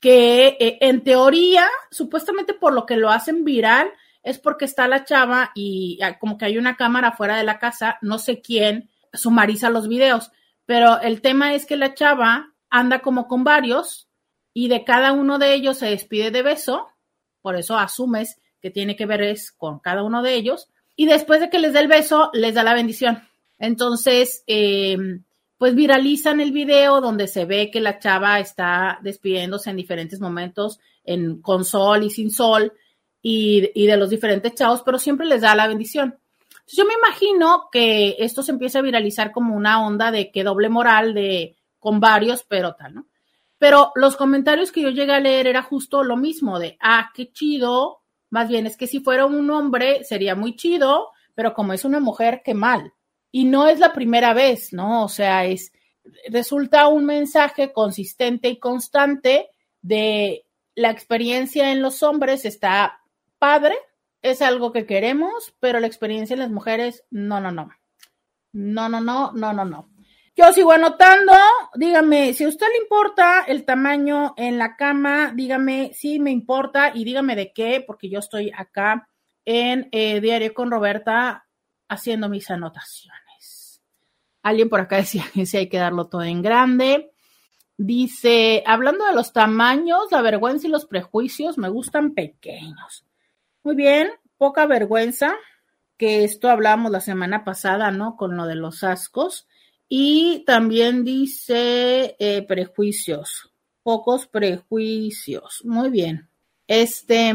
que 0.00 0.56
eh, 0.58 0.78
en 0.80 1.04
teoría, 1.04 1.68
supuestamente 1.92 2.54
por 2.54 2.72
lo 2.72 2.86
que 2.86 2.96
lo 2.96 3.08
hacen 3.08 3.44
viral, 3.44 3.88
es 4.24 4.40
porque 4.40 4.64
está 4.64 4.88
la 4.88 5.04
chava 5.04 5.52
y 5.54 6.00
ah, 6.02 6.18
como 6.18 6.36
que 6.36 6.44
hay 6.44 6.58
una 6.58 6.76
cámara 6.76 7.12
fuera 7.12 7.36
de 7.36 7.44
la 7.44 7.60
casa, 7.60 7.98
no 8.02 8.18
sé 8.18 8.40
quién 8.40 8.90
sumariza 9.12 9.70
los 9.70 9.86
videos, 9.86 10.32
pero 10.66 11.00
el 11.00 11.20
tema 11.20 11.54
es 11.54 11.64
que 11.64 11.76
la 11.76 11.94
chava 11.94 12.52
anda 12.70 12.98
como 12.98 13.28
con 13.28 13.44
varios 13.44 14.08
y 14.52 14.66
de 14.66 14.82
cada 14.82 15.12
uno 15.12 15.38
de 15.38 15.54
ellos 15.54 15.78
se 15.78 15.86
despide 15.86 16.32
de 16.32 16.42
beso, 16.42 16.88
por 17.42 17.54
eso 17.54 17.78
asumes 17.78 18.40
que 18.60 18.72
tiene 18.72 18.96
que 18.96 19.06
ver 19.06 19.22
es 19.22 19.52
con 19.52 19.78
cada 19.78 20.02
uno 20.02 20.20
de 20.20 20.34
ellos, 20.34 20.68
y 20.96 21.06
después 21.06 21.38
de 21.38 21.48
que 21.48 21.60
les 21.60 21.74
dé 21.74 21.78
el 21.78 21.86
beso, 21.86 22.30
les 22.32 22.54
da 22.54 22.64
la 22.64 22.74
bendición. 22.74 23.22
Entonces, 23.58 24.42
eh, 24.46 24.96
pues 25.58 25.74
viralizan 25.74 26.40
el 26.40 26.52
video 26.52 27.00
donde 27.00 27.28
se 27.28 27.44
ve 27.44 27.70
que 27.70 27.80
la 27.80 27.98
chava 27.98 28.40
está 28.40 28.98
despidiéndose 29.02 29.70
en 29.70 29.76
diferentes 29.76 30.20
momentos, 30.20 30.78
en, 31.04 31.40
con 31.40 31.64
sol 31.64 32.02
y 32.02 32.10
sin 32.10 32.30
sol, 32.30 32.72
y, 33.26 33.86
de 33.86 33.96
los 33.96 34.10
diferentes 34.10 34.54
chavos, 34.54 34.82
pero 34.82 34.98
siempre 34.98 35.26
les 35.26 35.40
da 35.40 35.54
la 35.54 35.66
bendición. 35.66 36.18
Yo 36.66 36.84
me 36.84 36.92
imagino 36.92 37.68
que 37.72 38.16
esto 38.18 38.42
se 38.42 38.52
empieza 38.52 38.80
a 38.80 38.82
viralizar 38.82 39.32
como 39.32 39.56
una 39.56 39.86
onda 39.86 40.10
de 40.10 40.30
que 40.30 40.44
doble 40.44 40.68
moral 40.68 41.14
de 41.14 41.56
con 41.78 42.00
varios, 42.00 42.44
pero 42.46 42.74
tal, 42.74 42.94
¿no? 42.94 43.06
Pero 43.56 43.92
los 43.94 44.16
comentarios 44.16 44.70
que 44.70 44.82
yo 44.82 44.90
llegué 44.90 45.12
a 45.12 45.20
leer 45.20 45.46
era 45.46 45.62
justo 45.62 46.04
lo 46.04 46.18
mismo 46.18 46.58
de, 46.58 46.76
ah, 46.80 47.10
qué 47.14 47.32
chido. 47.32 48.00
Más 48.28 48.48
bien 48.48 48.66
es 48.66 48.76
que 48.76 48.86
si 48.86 49.00
fuera 49.00 49.24
un 49.24 49.48
hombre 49.50 50.04
sería 50.04 50.34
muy 50.34 50.56
chido, 50.56 51.08
pero 51.34 51.54
como 51.54 51.72
es 51.72 51.86
una 51.86 52.00
mujer, 52.00 52.42
qué 52.44 52.52
mal. 52.52 52.92
Y 53.36 53.46
no 53.46 53.66
es 53.66 53.80
la 53.80 53.92
primera 53.92 54.32
vez, 54.32 54.72
¿no? 54.72 55.02
O 55.02 55.08
sea, 55.08 55.44
es, 55.44 55.72
resulta 56.28 56.86
un 56.86 57.04
mensaje 57.04 57.72
consistente 57.72 58.48
y 58.48 58.60
constante 58.60 59.50
de 59.82 60.46
la 60.76 60.90
experiencia 60.92 61.72
en 61.72 61.82
los 61.82 62.04
hombres 62.04 62.44
está 62.44 63.00
padre, 63.40 63.74
es 64.22 64.40
algo 64.40 64.70
que 64.70 64.86
queremos, 64.86 65.52
pero 65.58 65.80
la 65.80 65.88
experiencia 65.88 66.34
en 66.34 66.40
las 66.40 66.50
mujeres, 66.52 67.02
no, 67.10 67.40
no, 67.40 67.50
no. 67.50 67.70
No, 68.52 68.88
no, 68.88 69.00
no, 69.00 69.32
no, 69.32 69.52
no, 69.52 69.64
no. 69.64 69.90
Yo 70.36 70.52
sigo 70.52 70.70
anotando. 70.70 71.32
Dígame, 71.74 72.34
si 72.34 72.44
a 72.44 72.48
usted 72.48 72.68
le 72.68 72.84
importa 72.84 73.42
el 73.48 73.64
tamaño 73.64 74.34
en 74.36 74.58
la 74.58 74.76
cama, 74.76 75.32
dígame 75.34 75.90
si 75.92 76.20
me 76.20 76.30
importa 76.30 76.92
y 76.94 77.02
dígame 77.02 77.34
de 77.34 77.52
qué, 77.52 77.82
porque 77.84 78.08
yo 78.08 78.20
estoy 78.20 78.52
acá 78.56 79.08
en 79.44 79.88
eh, 79.90 80.20
Diario 80.20 80.54
con 80.54 80.70
Roberta 80.70 81.48
haciendo 81.88 82.28
mis 82.28 82.50
anotaciones. 82.50 83.23
Alguien 84.44 84.68
por 84.68 84.78
acá 84.78 84.96
decía 84.96 85.24
que 85.32 85.46
sí 85.46 85.56
hay 85.56 85.68
que 85.68 85.78
darlo 85.78 86.06
todo 86.06 86.22
en 86.22 86.42
grande. 86.42 87.10
Dice, 87.76 88.62
hablando 88.66 89.04
de 89.06 89.14
los 89.14 89.32
tamaños, 89.32 90.12
la 90.12 90.22
vergüenza 90.22 90.68
y 90.68 90.70
los 90.70 90.86
prejuicios 90.86 91.58
me 91.58 91.70
gustan 91.70 92.14
pequeños. 92.14 93.04
Muy 93.64 93.74
bien, 93.74 94.10
poca 94.36 94.66
vergüenza, 94.66 95.34
que 95.96 96.24
esto 96.24 96.50
hablamos 96.50 96.92
la 96.92 97.00
semana 97.00 97.42
pasada, 97.42 97.90
¿no? 97.90 98.16
Con 98.16 98.36
lo 98.36 98.46
de 98.46 98.54
los 98.54 98.84
ascos. 98.84 99.48
Y 99.88 100.44
también 100.46 101.04
dice 101.04 102.14
eh, 102.18 102.44
prejuicios, 102.46 103.50
pocos 103.82 104.26
prejuicios. 104.26 105.62
Muy 105.64 105.88
bien. 105.88 106.28
Este, 106.66 107.34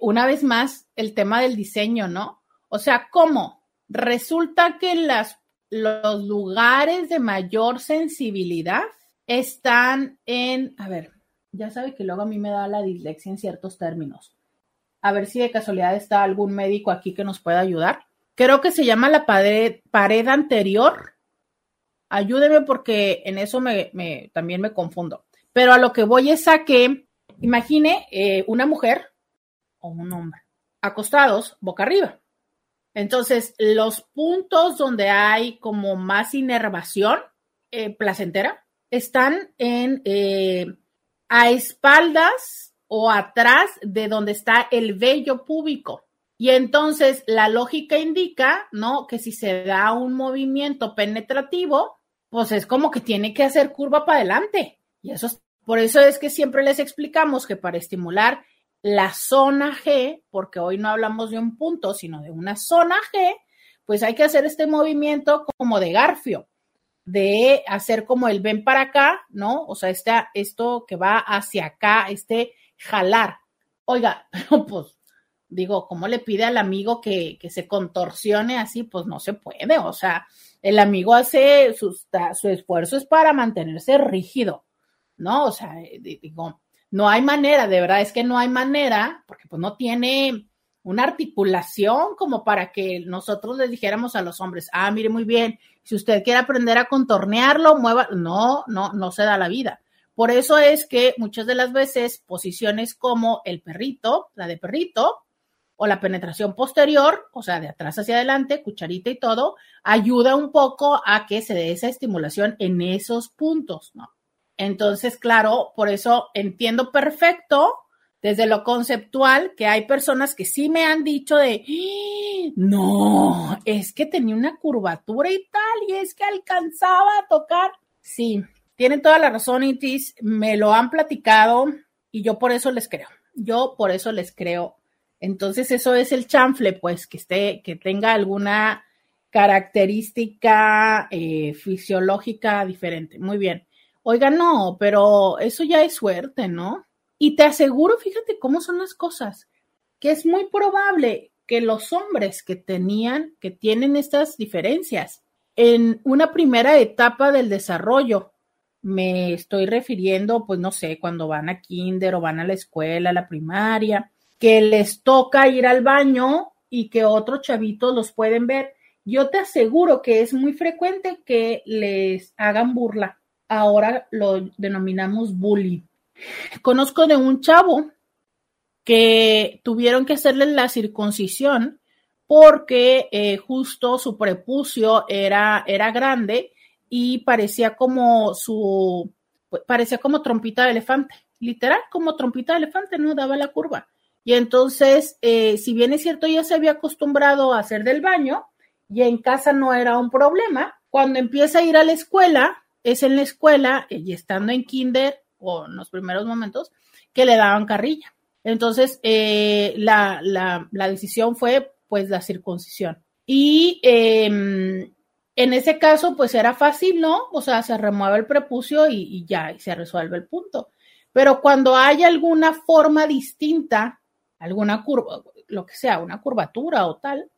una 0.00 0.26
vez 0.26 0.42
más, 0.42 0.86
el 0.96 1.12
tema 1.12 1.42
del 1.42 1.56
diseño, 1.56 2.08
¿no? 2.08 2.42
O 2.68 2.78
sea, 2.78 3.08
¿cómo? 3.10 3.65
Resulta 3.88 4.78
que 4.78 4.94
las, 4.94 5.38
los 5.70 6.24
lugares 6.24 7.08
de 7.08 7.18
mayor 7.18 7.80
sensibilidad 7.80 8.82
están 9.26 10.18
en, 10.26 10.74
a 10.78 10.88
ver, 10.88 11.12
ya 11.52 11.70
sabe 11.70 11.94
que 11.94 12.04
luego 12.04 12.22
a 12.22 12.26
mí 12.26 12.38
me 12.38 12.50
da 12.50 12.68
la 12.68 12.82
dislexia 12.82 13.30
en 13.30 13.38
ciertos 13.38 13.78
términos. 13.78 14.36
A 15.02 15.12
ver 15.12 15.26
si 15.26 15.38
de 15.38 15.50
casualidad 15.50 15.94
está 15.94 16.22
algún 16.22 16.54
médico 16.54 16.90
aquí 16.90 17.14
que 17.14 17.24
nos 17.24 17.40
pueda 17.40 17.60
ayudar 17.60 18.06
creo 18.36 18.60
que 18.60 18.70
se 18.70 18.84
llama 18.84 19.08
la 19.08 19.26
pared, 19.26 19.80
pared 19.90 20.28
anterior. 20.28 21.14
Ayúdeme 22.08 22.60
porque 22.60 23.22
en 23.24 23.38
eso 23.38 23.60
me, 23.60 24.30
también 24.32 24.60
me 24.60 24.72
confundo. 24.72 25.24
Pero 25.52 25.72
a 25.72 25.78
lo 25.78 25.92
que 25.92 26.04
voy 26.04 26.30
es 26.30 26.46
a 26.46 26.64
que, 26.64 27.08
imagine 27.40 28.06
eh, 28.12 28.44
una 28.46 28.66
mujer 28.66 29.06
o 29.80 29.88
un 29.88 30.12
hombre 30.12 30.42
acostados 30.80 31.56
boca 31.60 31.82
arriba. 31.82 32.20
Entonces, 32.96 33.54
los 33.58 34.00
puntos 34.14 34.78
donde 34.78 35.10
hay 35.10 35.58
como 35.58 35.96
más 35.96 36.32
inervación 36.32 37.18
eh, 37.70 37.94
placentera 37.94 38.64
están 38.90 39.52
en 39.58 40.00
eh, 40.06 40.64
a 41.28 41.50
espaldas 41.50 42.72
o 42.86 43.10
atrás 43.10 43.68
de 43.82 44.08
donde 44.08 44.32
está 44.32 44.66
el 44.70 44.94
vello 44.94 45.44
púbico. 45.44 46.06
Y 46.38 46.48
entonces 46.48 47.22
la 47.26 47.50
lógica 47.50 47.98
indica, 47.98 48.66
¿no? 48.72 49.06
Que 49.06 49.18
si 49.18 49.30
se 49.30 49.64
da 49.64 49.92
un 49.92 50.14
movimiento 50.14 50.94
penetrativo, 50.94 52.00
pues 52.30 52.50
es 52.50 52.64
como 52.64 52.90
que 52.90 53.00
tiene 53.00 53.34
que 53.34 53.44
hacer 53.44 53.72
curva 53.72 54.06
para 54.06 54.20
adelante. 54.20 54.80
Y 55.02 55.10
eso 55.10 55.26
es, 55.26 55.42
por 55.66 55.80
eso 55.80 56.00
es 56.00 56.18
que 56.18 56.30
siempre 56.30 56.64
les 56.64 56.78
explicamos 56.78 57.46
que 57.46 57.56
para 57.56 57.76
estimular 57.76 58.42
la 58.86 59.12
zona 59.12 59.74
G, 59.74 60.22
porque 60.30 60.60
hoy 60.60 60.78
no 60.78 60.90
hablamos 60.90 61.32
de 61.32 61.40
un 61.40 61.56
punto, 61.56 61.92
sino 61.92 62.22
de 62.22 62.30
una 62.30 62.54
zona 62.54 62.94
G, 63.12 63.34
pues 63.84 64.04
hay 64.04 64.14
que 64.14 64.22
hacer 64.22 64.44
este 64.44 64.68
movimiento 64.68 65.44
como 65.56 65.80
de 65.80 65.90
garfio, 65.90 66.46
de 67.04 67.64
hacer 67.66 68.04
como 68.04 68.28
el 68.28 68.40
ven 68.40 68.62
para 68.62 68.82
acá, 68.82 69.26
¿no? 69.30 69.64
O 69.66 69.74
sea, 69.74 69.90
este, 69.90 70.12
esto 70.34 70.84
que 70.86 70.94
va 70.94 71.18
hacia 71.18 71.66
acá, 71.66 72.06
este 72.10 72.52
jalar. 72.76 73.38
Oiga, 73.86 74.28
pues 74.68 74.96
digo, 75.48 75.88
¿cómo 75.88 76.06
le 76.06 76.20
pide 76.20 76.44
al 76.44 76.56
amigo 76.56 77.00
que, 77.00 77.38
se 77.50 77.66
contorsione 77.66 78.56
así? 78.56 78.84
Pues 78.84 79.06
no 79.06 79.18
se 79.18 79.32
puede, 79.32 79.78
o 79.80 79.92
sea, 79.92 80.28
el 80.62 80.78
amigo 80.78 81.12
hace 81.12 81.74
su, 81.74 81.92
esfuerzo 82.44 82.96
es 82.96 83.04
para 83.04 83.32
mantenerse 83.32 83.98
rígido, 83.98 84.64
¿no? 85.16 85.46
O 85.46 85.50
sea, 85.50 85.82
eh, 85.82 85.98
digo, 86.00 86.60
no 86.90 87.08
hay 87.08 87.22
manera, 87.22 87.66
de 87.66 87.80
verdad 87.80 88.00
es 88.00 88.12
que 88.12 88.24
no 88.24 88.38
hay 88.38 88.48
manera, 88.48 89.24
porque 89.26 89.48
pues 89.48 89.60
no 89.60 89.76
tiene 89.76 90.48
una 90.82 91.02
articulación 91.02 92.14
como 92.16 92.44
para 92.44 92.70
que 92.70 93.00
nosotros 93.00 93.58
les 93.58 93.70
dijéramos 93.70 94.14
a 94.14 94.22
los 94.22 94.40
hombres, 94.40 94.68
ah, 94.72 94.90
mire 94.90 95.08
muy 95.08 95.24
bien, 95.24 95.58
si 95.82 95.96
usted 95.96 96.22
quiere 96.22 96.38
aprender 96.38 96.78
a 96.78 96.86
contornearlo, 96.86 97.76
mueva, 97.78 98.08
no, 98.12 98.64
no, 98.68 98.92
no 98.92 99.10
se 99.10 99.24
da 99.24 99.36
la 99.36 99.48
vida. 99.48 99.80
Por 100.14 100.30
eso 100.30 100.58
es 100.58 100.86
que 100.86 101.14
muchas 101.18 101.46
de 101.46 101.54
las 101.54 101.72
veces 101.72 102.22
posiciones 102.24 102.94
como 102.94 103.42
el 103.44 103.60
perrito, 103.62 104.28
la 104.34 104.46
de 104.46 104.56
perrito, 104.56 105.26
o 105.76 105.86
la 105.86 106.00
penetración 106.00 106.54
posterior, 106.54 107.28
o 107.32 107.42
sea, 107.42 107.60
de 107.60 107.68
atrás 107.68 107.98
hacia 107.98 108.16
adelante, 108.16 108.62
cucharita 108.62 109.10
y 109.10 109.18
todo, 109.18 109.56
ayuda 109.84 110.34
un 110.34 110.50
poco 110.50 111.00
a 111.04 111.26
que 111.26 111.42
se 111.42 111.54
dé 111.54 111.70
esa 111.70 111.88
estimulación 111.88 112.56
en 112.58 112.80
esos 112.80 113.28
puntos, 113.28 113.90
¿no? 113.94 114.08
Entonces, 114.56 115.18
claro, 115.18 115.72
por 115.76 115.88
eso 115.88 116.28
entiendo 116.34 116.90
perfecto 116.92 117.74
desde 118.22 118.46
lo 118.46 118.64
conceptual 118.64 119.52
que 119.56 119.66
hay 119.66 119.86
personas 119.86 120.34
que 120.34 120.44
sí 120.44 120.68
me 120.68 120.84
han 120.84 121.04
dicho 121.04 121.36
de, 121.36 121.64
¡Ah! 121.68 122.52
no, 122.56 123.58
es 123.64 123.92
que 123.92 124.06
tenía 124.06 124.34
una 124.34 124.56
curvatura 124.56 125.30
y 125.30 125.46
tal, 125.50 125.88
y 125.88 125.92
es 125.94 126.14
que 126.14 126.24
alcanzaba 126.24 127.18
a 127.18 127.28
tocar. 127.28 127.72
Sí, 128.00 128.42
tienen 128.74 129.02
toda 129.02 129.18
la 129.18 129.30
razón, 129.30 129.62
Itis, 129.62 130.14
me 130.22 130.56
lo 130.56 130.72
han 130.72 130.90
platicado 130.90 131.66
y 132.10 132.22
yo 132.22 132.38
por 132.38 132.52
eso 132.52 132.70
les 132.72 132.88
creo. 132.88 133.08
Yo 133.34 133.74
por 133.76 133.90
eso 133.90 134.10
les 134.12 134.34
creo 134.34 134.76
entonces, 135.20 135.70
eso 135.70 135.94
es 135.94 136.12
el 136.12 136.26
chanfle, 136.26 136.74
pues, 136.74 137.06
que 137.06 137.16
esté, 137.16 137.62
que 137.62 137.76
tenga 137.76 138.12
alguna 138.12 138.84
característica 139.30 141.08
eh, 141.10 141.54
fisiológica 141.54 142.64
diferente. 142.64 143.18
Muy 143.18 143.38
bien. 143.38 143.66
Oiga, 144.08 144.30
no, 144.30 144.76
pero 144.78 145.40
eso 145.40 145.64
ya 145.64 145.82
es 145.82 145.96
suerte, 145.96 146.46
¿no? 146.46 146.86
Y 147.18 147.34
te 147.34 147.42
aseguro, 147.42 147.98
fíjate 147.98 148.38
cómo 148.38 148.60
son 148.60 148.78
las 148.78 148.94
cosas, 148.94 149.48
que 149.98 150.12
es 150.12 150.24
muy 150.24 150.48
probable 150.48 151.32
que 151.44 151.60
los 151.60 151.92
hombres 151.92 152.44
que 152.44 152.54
tenían, 152.54 153.34
que 153.40 153.50
tienen 153.50 153.96
estas 153.96 154.36
diferencias 154.36 155.24
en 155.56 156.00
una 156.04 156.30
primera 156.32 156.78
etapa 156.78 157.32
del 157.32 157.48
desarrollo, 157.48 158.30
me 158.80 159.32
estoy 159.32 159.66
refiriendo, 159.66 160.46
pues 160.46 160.60
no 160.60 160.70
sé, 160.70 161.00
cuando 161.00 161.26
van 161.26 161.48
a 161.48 161.60
kinder 161.60 162.14
o 162.14 162.20
van 162.20 162.38
a 162.38 162.46
la 162.46 162.54
escuela, 162.54 163.10
a 163.10 163.12
la 163.12 163.26
primaria, 163.26 164.12
que 164.38 164.60
les 164.60 165.02
toca 165.02 165.48
ir 165.48 165.66
al 165.66 165.82
baño 165.82 166.52
y 166.70 166.90
que 166.90 167.04
otros 167.04 167.40
chavitos 167.40 167.92
los 167.92 168.12
pueden 168.12 168.46
ver. 168.46 168.72
Yo 169.04 169.30
te 169.30 169.38
aseguro 169.38 170.00
que 170.00 170.20
es 170.20 170.32
muy 170.32 170.52
frecuente 170.52 171.24
que 171.26 171.64
les 171.66 172.34
hagan 172.36 172.72
burla. 172.72 173.20
Ahora 173.48 174.08
lo 174.10 174.48
denominamos 174.56 175.36
bullying. 175.36 175.82
Conozco 176.62 177.06
de 177.06 177.16
un 177.16 177.40
chavo 177.40 177.90
que 178.84 179.60
tuvieron 179.64 180.06
que 180.06 180.14
hacerle 180.14 180.46
la 180.46 180.68
circuncisión 180.68 181.80
porque 182.26 183.08
eh, 183.12 183.36
justo 183.36 183.98
su 183.98 184.16
prepucio 184.16 185.04
era, 185.08 185.64
era 185.66 185.90
grande 185.92 186.52
y 186.88 187.18
parecía 187.18 187.76
como 187.76 188.34
su, 188.34 189.12
parecía 189.66 189.98
como 189.98 190.22
trompita 190.22 190.64
de 190.64 190.72
elefante, 190.72 191.14
literal, 191.40 191.80
como 191.90 192.16
trompita 192.16 192.54
de 192.54 192.64
elefante, 192.64 192.98
no 192.98 193.14
daba 193.14 193.36
la 193.36 193.48
curva. 193.48 193.88
Y 194.24 194.34
entonces, 194.34 195.18
eh, 195.22 195.56
si 195.56 195.72
bien 195.72 195.92
es 195.92 196.02
cierto, 196.02 196.26
ya 196.26 196.42
se 196.42 196.54
había 196.54 196.72
acostumbrado 196.72 197.52
a 197.52 197.60
hacer 197.60 197.84
del 197.84 198.00
baño 198.00 198.46
y 198.88 199.02
en 199.02 199.18
casa 199.18 199.52
no 199.52 199.72
era 199.72 199.98
un 199.98 200.10
problema, 200.10 200.80
cuando 200.90 201.18
empieza 201.18 201.60
a 201.60 201.62
ir 201.62 201.76
a 201.76 201.84
la 201.84 201.92
escuela, 201.92 202.64
es 202.86 203.02
en 203.02 203.16
la 203.16 203.22
escuela 203.22 203.86
y 203.90 204.12
estando 204.12 204.52
en 204.52 204.64
kinder 204.64 205.20
o 205.38 205.66
en 205.66 205.74
los 205.74 205.90
primeros 205.90 206.24
momentos 206.24 206.70
que 207.12 207.26
le 207.26 207.36
daban 207.36 207.66
carrilla. 207.66 208.14
Entonces, 208.44 209.00
eh, 209.02 209.74
la, 209.76 210.20
la, 210.22 210.88
decisión 210.88 211.34
fue 211.34 211.74
pues 211.88 212.08
la 212.08 212.20
circuncisión. 212.20 213.02
Y 213.26 213.80
eh, 213.82 214.26
en 214.26 215.52
ese 215.52 215.80
caso, 215.80 216.14
pues 216.16 216.32
era 216.36 216.54
fácil, 216.54 217.00
¿no? 217.00 217.24
O 217.32 217.42
sea, 217.42 217.64
se 217.64 217.76
remueve 217.76 218.18
el 218.18 218.26
prepucio 218.26 218.88
y, 218.88 219.26
ya, 219.26 219.52
se 219.58 219.74
resuelve 219.74 220.16
el 220.16 220.28
punto. 220.28 220.68
Pero 221.12 221.40
cuando 221.40 221.76
hay 221.76 222.04
alguna 222.04 222.54
forma 222.54 223.08
distinta, 223.08 224.00
alguna 224.38 224.84
curva, 224.84 225.24
lo 225.48 225.66
que 225.66 225.74
sea, 225.74 225.98
una 225.98 226.20
curvatura 226.20 226.86
o 226.86 226.98
tal, 226.98 227.28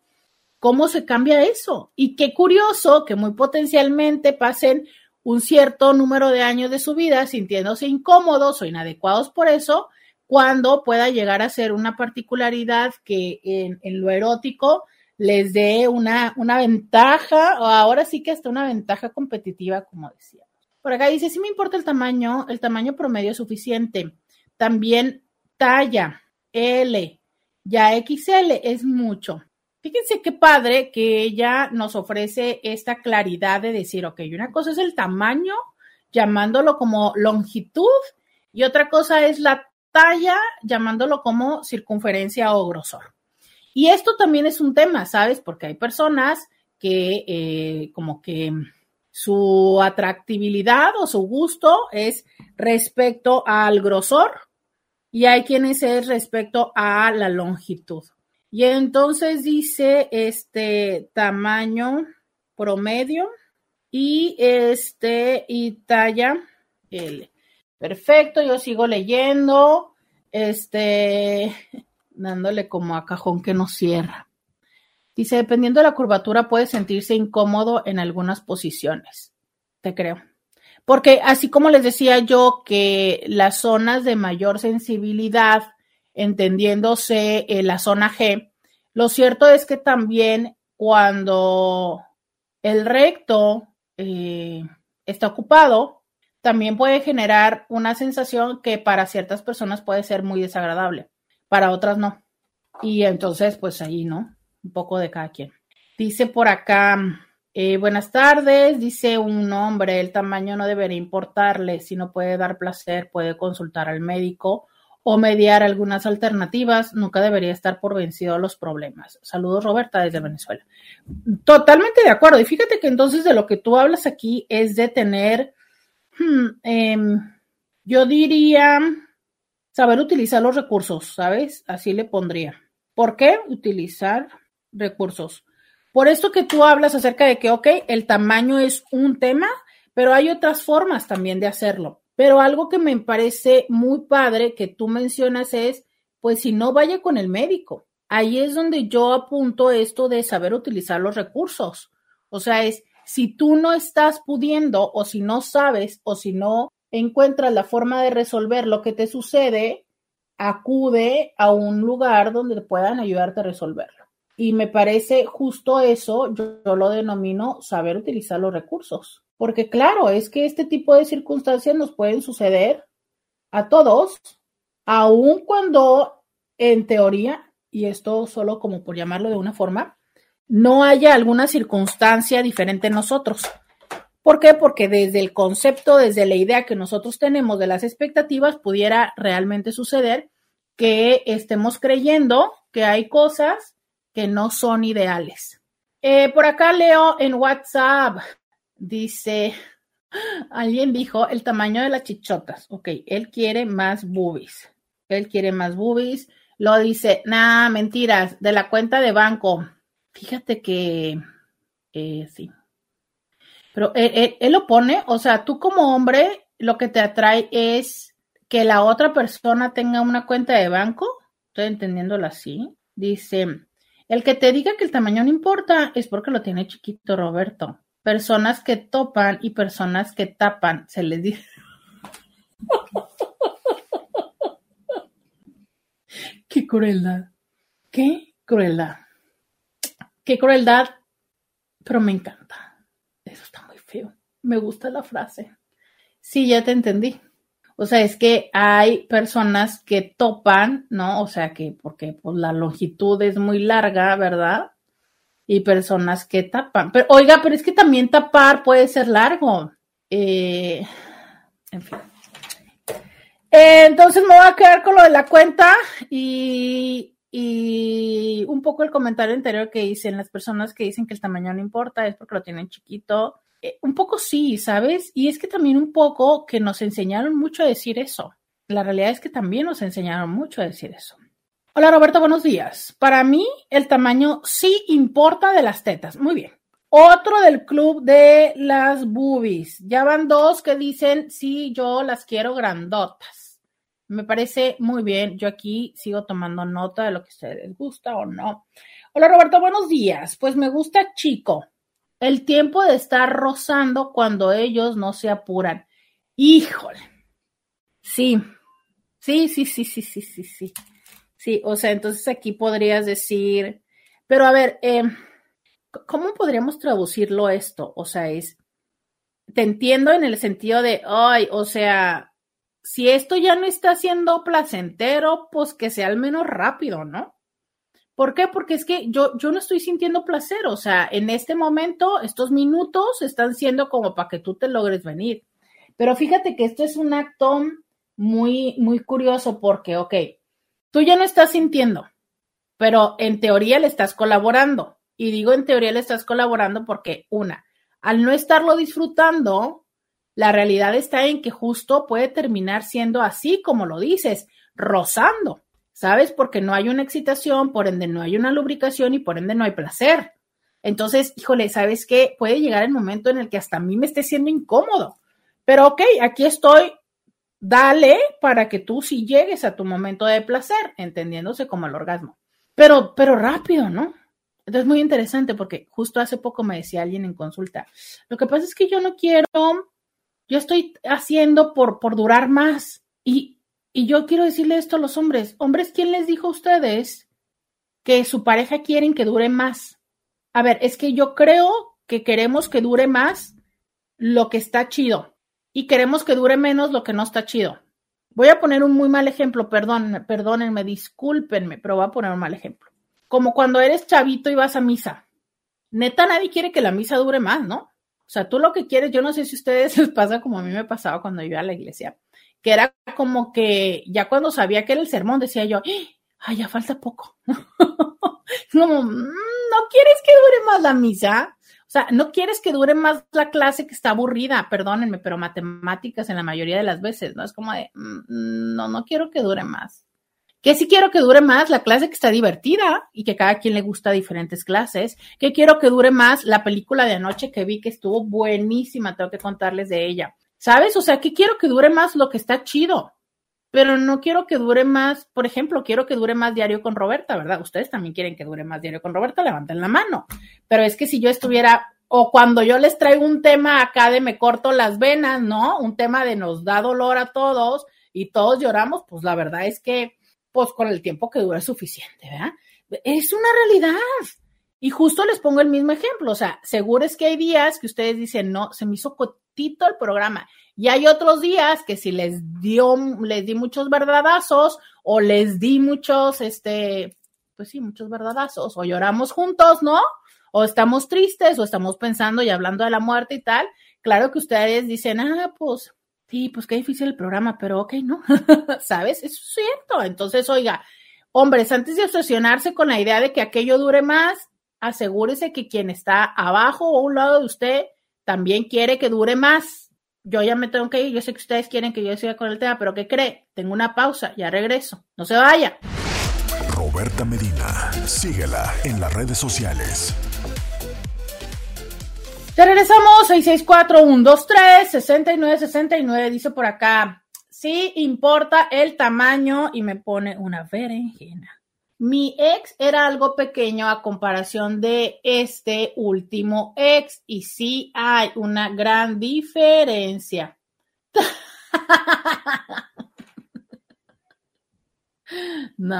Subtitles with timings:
[0.58, 1.90] ¿cómo se cambia eso?
[1.96, 4.86] Y qué curioso que muy potencialmente pasen
[5.28, 9.88] un cierto número de años de su vida sintiéndose incómodos o inadecuados por eso,
[10.26, 14.84] cuando pueda llegar a ser una particularidad que en, lo erótico
[15.18, 20.44] les dé una, una ventaja, o ahora sí que hasta una ventaja competitiva, como decía.
[20.80, 24.14] Por acá dice, si me importa el tamaño, el tamaño promedio es suficiente.
[24.56, 25.24] También
[25.58, 26.22] talla,
[26.54, 27.20] L,
[27.64, 29.42] ya XL es mucho.
[29.80, 34.78] Fíjense qué padre que ella nos ofrece esta claridad de decir, ok, una cosa es
[34.78, 35.54] el tamaño,
[36.10, 37.86] llamándolo como longitud,
[38.52, 43.14] y otra cosa es la talla, llamándolo como circunferencia o grosor.
[43.72, 45.40] Y esto también es un tema, ¿sabes?
[45.40, 48.52] Porque hay personas que eh, como que
[49.10, 52.24] su atractividad o su gusto es
[52.56, 54.32] respecto al grosor
[55.10, 58.04] y hay quienes es respecto a la longitud.
[58.50, 62.06] Y entonces dice este tamaño
[62.56, 63.30] promedio
[63.90, 66.36] y este y talla
[66.90, 67.30] L.
[67.78, 69.94] Perfecto, yo sigo leyendo.
[70.30, 71.54] Este
[72.10, 74.28] dándole como a cajón que no cierra.
[75.14, 79.32] Dice, dependiendo de la curvatura puede sentirse incómodo en algunas posiciones.
[79.80, 80.22] Te creo.
[80.84, 85.72] Porque así como les decía yo que las zonas de mayor sensibilidad,
[86.18, 88.52] entendiéndose en la zona G,
[88.92, 92.02] lo cierto es que también cuando
[92.62, 94.64] el recto eh,
[95.06, 96.02] está ocupado,
[96.40, 101.08] también puede generar una sensación que para ciertas personas puede ser muy desagradable
[101.48, 102.20] para otras no.
[102.82, 104.34] Y entonces, pues ahí, ¿no?
[104.64, 105.52] Un poco de cada quien.
[105.96, 106.98] Dice por acá,
[107.54, 112.58] eh, buenas tardes, dice un hombre, el tamaño no debería importarle, si no puede dar
[112.58, 114.66] placer, puede consultar al médico
[115.02, 119.18] o mediar algunas alternativas, nunca debería estar por vencido a los problemas.
[119.22, 120.64] Saludos, Roberta, desde Venezuela.
[121.44, 122.40] Totalmente de acuerdo.
[122.40, 125.54] Y fíjate que entonces de lo que tú hablas aquí es de tener,
[126.18, 127.34] hmm, em,
[127.84, 128.80] yo diría,
[129.78, 131.64] saber utilizar los recursos, ¿sabes?
[131.66, 132.60] Así le pondría.
[132.94, 134.28] ¿Por qué utilizar
[134.72, 135.44] recursos?
[135.92, 139.48] Por esto que tú hablas acerca de que, ok, el tamaño es un tema,
[139.94, 142.02] pero hay otras formas también de hacerlo.
[142.18, 145.84] Pero algo que me parece muy padre que tú mencionas es,
[146.20, 147.86] pues si no vaya con el médico.
[148.08, 151.92] Ahí es donde yo apunto esto de saber utilizar los recursos.
[152.28, 156.72] O sea, es si tú no estás pudiendo o si no sabes o si no
[156.90, 159.86] encuentras la forma de resolver lo que te sucede,
[160.38, 163.97] acude a un lugar donde puedan ayudarte a resolverlo.
[164.40, 169.24] Y me parece justo eso, yo, lo denomino saber utilizar los recursos.
[169.36, 172.84] Porque claro, es que este tipo de circunstancias nos pueden suceder
[173.50, 174.16] a todos,
[174.86, 176.22] aun cuando
[176.56, 179.98] en teoría, y esto solo como por llamarlo de una forma,
[180.46, 183.42] no haya alguna circunstancia diferente en nosotros.
[184.22, 184.54] ¿Por qué?
[184.54, 189.72] Porque desde el concepto, desde la idea que nosotros tenemos de las expectativas, pudiera realmente
[189.72, 190.30] suceder
[190.76, 193.74] que estemos creyendo que hay cosas
[194.18, 195.60] que no son ideales.
[196.02, 198.16] Eh, por acá leo en WhatsApp,
[198.74, 199.54] dice,
[200.50, 202.66] alguien dijo el tamaño de las chichotas.
[202.68, 204.72] Ok, él quiere más boobies.
[205.08, 206.28] Él quiere más boobies.
[206.58, 209.68] Lo dice, nah, mentiras, de la cuenta de banco.
[210.12, 211.20] Fíjate que
[211.92, 212.50] eh, sí,
[213.72, 217.48] pero eh, eh, él, lo pone, o sea, tú como hombre, lo que te atrae
[217.52, 218.16] es
[218.48, 221.06] que la otra persona tenga una cuenta de banco.
[221.50, 222.74] Estoy entendiéndolo así.
[222.96, 223.67] Dice,
[224.08, 227.80] el que te diga que el tamaño no importa es porque lo tiene chiquito Roberto.
[228.02, 231.46] personas que topan y personas que tapan, se les dice.
[236.48, 237.32] Qué crueldad.
[237.90, 238.96] Qué crueldad.
[240.24, 240.88] Qué crueldad,
[241.84, 242.86] pero me encanta.
[243.24, 244.14] Eso está muy feo.
[244.42, 245.54] Me gusta la frase.
[246.20, 247.20] Sí, ya te entendí.
[247.80, 251.22] O sea, es que hay personas que topan, ¿no?
[251.22, 254.72] O sea, que porque pues, la longitud es muy larga, ¿verdad?
[255.46, 256.90] Y personas que tapan.
[256.90, 259.70] Pero, oiga, pero es que también tapar puede ser largo.
[260.10, 260.84] Eh,
[261.70, 261.98] en fin.
[263.48, 265.72] Entonces me voy a quedar con lo de la cuenta
[266.10, 271.14] y, y un poco el comentario anterior que hice en las personas que dicen que
[271.14, 275.10] el tamaño no importa, es porque lo tienen chiquito eh, un poco sí, ¿sabes?
[275.14, 278.32] Y es que también un poco que nos enseñaron mucho a decir eso.
[278.68, 281.16] La realidad es que también nos enseñaron mucho a decir eso.
[281.74, 282.94] Hola Roberto, buenos días.
[282.98, 286.16] Para mí el tamaño sí importa de las tetas.
[286.16, 286.52] Muy bien.
[286.90, 289.78] Otro del club de las boobies.
[289.80, 293.37] Ya van dos que dicen, sí, yo las quiero grandotas.
[294.08, 295.38] Me parece muy bien.
[295.38, 298.66] Yo aquí sigo tomando nota de lo que a ustedes gusta o no.
[299.12, 300.36] Hola Roberto, buenos días.
[300.36, 301.66] Pues me gusta chico
[302.18, 305.86] el tiempo de estar rozando cuando ellos no se apuran.
[306.36, 306.98] Híjole.
[308.00, 308.42] Sí,
[309.18, 310.72] sí, sí, sí, sí, sí, sí, sí.
[311.36, 313.82] Sí, o sea, entonces aquí podrías decir,
[314.26, 315.04] pero a ver, eh,
[316.06, 317.92] ¿cómo podríamos traducirlo esto?
[317.94, 318.56] O sea, es,
[319.54, 322.27] te entiendo en el sentido de, ay, o sea,
[322.90, 327.34] si esto ya no está siendo placentero, pues que sea al menos rápido, ¿no?
[328.14, 328.48] ¿Por qué?
[328.48, 332.50] Porque es que yo, yo no estoy sintiendo placer, o sea, en este momento, estos
[332.50, 335.44] minutos están siendo como para que tú te logres venir.
[335.98, 337.62] Pero fíjate que esto es un acto
[338.16, 340.14] muy, muy curioso porque, ok,
[340.90, 342.06] tú ya no estás sintiendo,
[342.78, 344.96] pero en teoría le estás colaborando.
[345.14, 347.66] Y digo en teoría le estás colaborando porque, una,
[348.00, 349.84] al no estarlo disfrutando,
[350.38, 354.46] la realidad está en que justo puede terminar siendo así como lo dices,
[354.76, 355.62] rozando.
[355.98, 356.30] ¿sabes?
[356.30, 359.64] Porque no hay una excitación, por ende no hay una lubricación y por ende no
[359.64, 360.30] hay placer.
[360.80, 362.36] Entonces, híjole, ¿sabes qué?
[362.38, 365.16] Puede llegar el momento en el que hasta a mí me esté siendo incómodo.
[365.64, 366.92] Pero ok, aquí estoy,
[367.58, 372.38] dale para que tú sí llegues a tu momento de placer, entendiéndose como el orgasmo.
[372.76, 374.14] Pero, pero rápido, ¿no?
[374.66, 377.88] Entonces, muy interesante porque justo hace poco me decía alguien en consulta,
[378.28, 379.48] lo que pasa es que yo no quiero,
[380.48, 383.04] yo estoy haciendo por, durar más.
[383.22, 383.60] Y,
[383.92, 385.54] y yo quiero decirle esto a los hombres.
[385.58, 387.28] Hombres, ¿quién les dijo a ustedes
[388.02, 390.00] que su pareja quieren que dure más?
[390.54, 393.54] A ver, es que yo creo que queremos que dure más
[394.16, 395.36] lo que está chido
[395.72, 397.80] y queremos que dure menos lo que no está chido.
[398.30, 402.38] Voy a poner un muy mal ejemplo, perdón, perdónenme, discúlpenme, pero voy a poner un
[402.38, 402.90] mal ejemplo.
[403.26, 405.28] Como cuando eres chavito y vas a misa.
[405.90, 407.90] Neta, nadie quiere que la misa dure más, ¿no?
[408.28, 410.58] O sea, tú lo que quieres, yo no sé si a ustedes les pasa como
[410.58, 412.16] a mí me pasaba cuando iba a la iglesia
[412.62, 415.82] que era como que ya cuando sabía que era el sermón decía yo,
[416.38, 417.36] ay, ya falta poco.
[418.72, 421.56] como, mm, no quieres que dure más la misa.
[421.62, 426.28] O sea, no quieres que dure más la clase que está aburrida, perdónenme, pero matemáticas
[426.28, 427.44] en la mayoría de las veces, ¿no?
[427.44, 430.04] Es como de, mm, no, no quiero que dure más.
[430.60, 433.74] Que sí quiero que dure más la clase que está divertida y que cada quien
[433.74, 435.16] le gusta diferentes clases.
[435.38, 439.30] Que quiero que dure más la película de anoche que vi que estuvo buenísima, tengo
[439.30, 440.34] que contarles de ella.
[440.58, 440.96] ¿Sabes?
[440.96, 443.12] O sea, que quiero que dure más lo que está chido,
[443.70, 447.36] pero no quiero que dure más, por ejemplo, quiero que dure más diario con Roberta,
[447.36, 447.60] ¿verdad?
[447.60, 450.26] Ustedes también quieren que dure más diario con Roberta, levanten la mano.
[450.66, 454.20] Pero es que si yo estuviera, o cuando yo les traigo un tema acá de
[454.20, 455.78] me corto las venas, ¿no?
[455.78, 459.80] Un tema de nos da dolor a todos y todos lloramos, pues la verdad es
[459.80, 460.17] que,
[460.58, 462.52] pues con el tiempo que dura suficiente, ¿verdad?
[463.04, 464.00] Es una realidad.
[464.80, 467.86] Y justo les pongo el mismo ejemplo, o sea, seguro es que hay días que
[467.86, 469.16] ustedes dicen, no, se me hizo
[469.56, 470.48] el programa.
[470.74, 475.78] Y hay otros días que si les dio, les di muchos verdadazos o les di
[475.78, 477.16] muchos, este,
[477.56, 480.00] pues sí, muchos verdadazos, o lloramos juntos, ¿no?
[480.52, 483.66] O estamos tristes, o estamos pensando y hablando de la muerte y tal.
[484.00, 485.92] Claro que ustedes dicen, ah, pues
[486.28, 488.22] sí, pues qué difícil el programa, pero ok, ¿no?
[488.80, 489.22] ¿Sabes?
[489.22, 490.02] Eso es cierto.
[490.02, 490.84] Entonces, oiga,
[491.32, 494.48] hombres, antes de obsesionarse con la idea de que aquello dure más,
[494.80, 497.82] asegúrese que quien está abajo o a un lado de usted
[498.24, 499.90] también quiere que dure más.
[500.22, 502.48] Yo ya me tengo que ir, yo sé que ustedes quieren que yo siga con
[502.48, 503.46] el tema, pero ¿qué cree?
[503.54, 505.04] Tengo una pausa, ya regreso.
[505.16, 505.78] No se vaya.
[506.70, 510.14] Roberta Medina, síguela en las redes sociales.
[512.58, 517.24] Ya regresamos, 664-123-6969, dice por acá.
[517.48, 521.62] Sí importa el tamaño y me pone una berenjena.
[521.98, 528.70] Mi ex era algo pequeño a comparación de este último ex y sí hay una
[528.70, 530.58] gran diferencia.
[535.76, 535.96] No,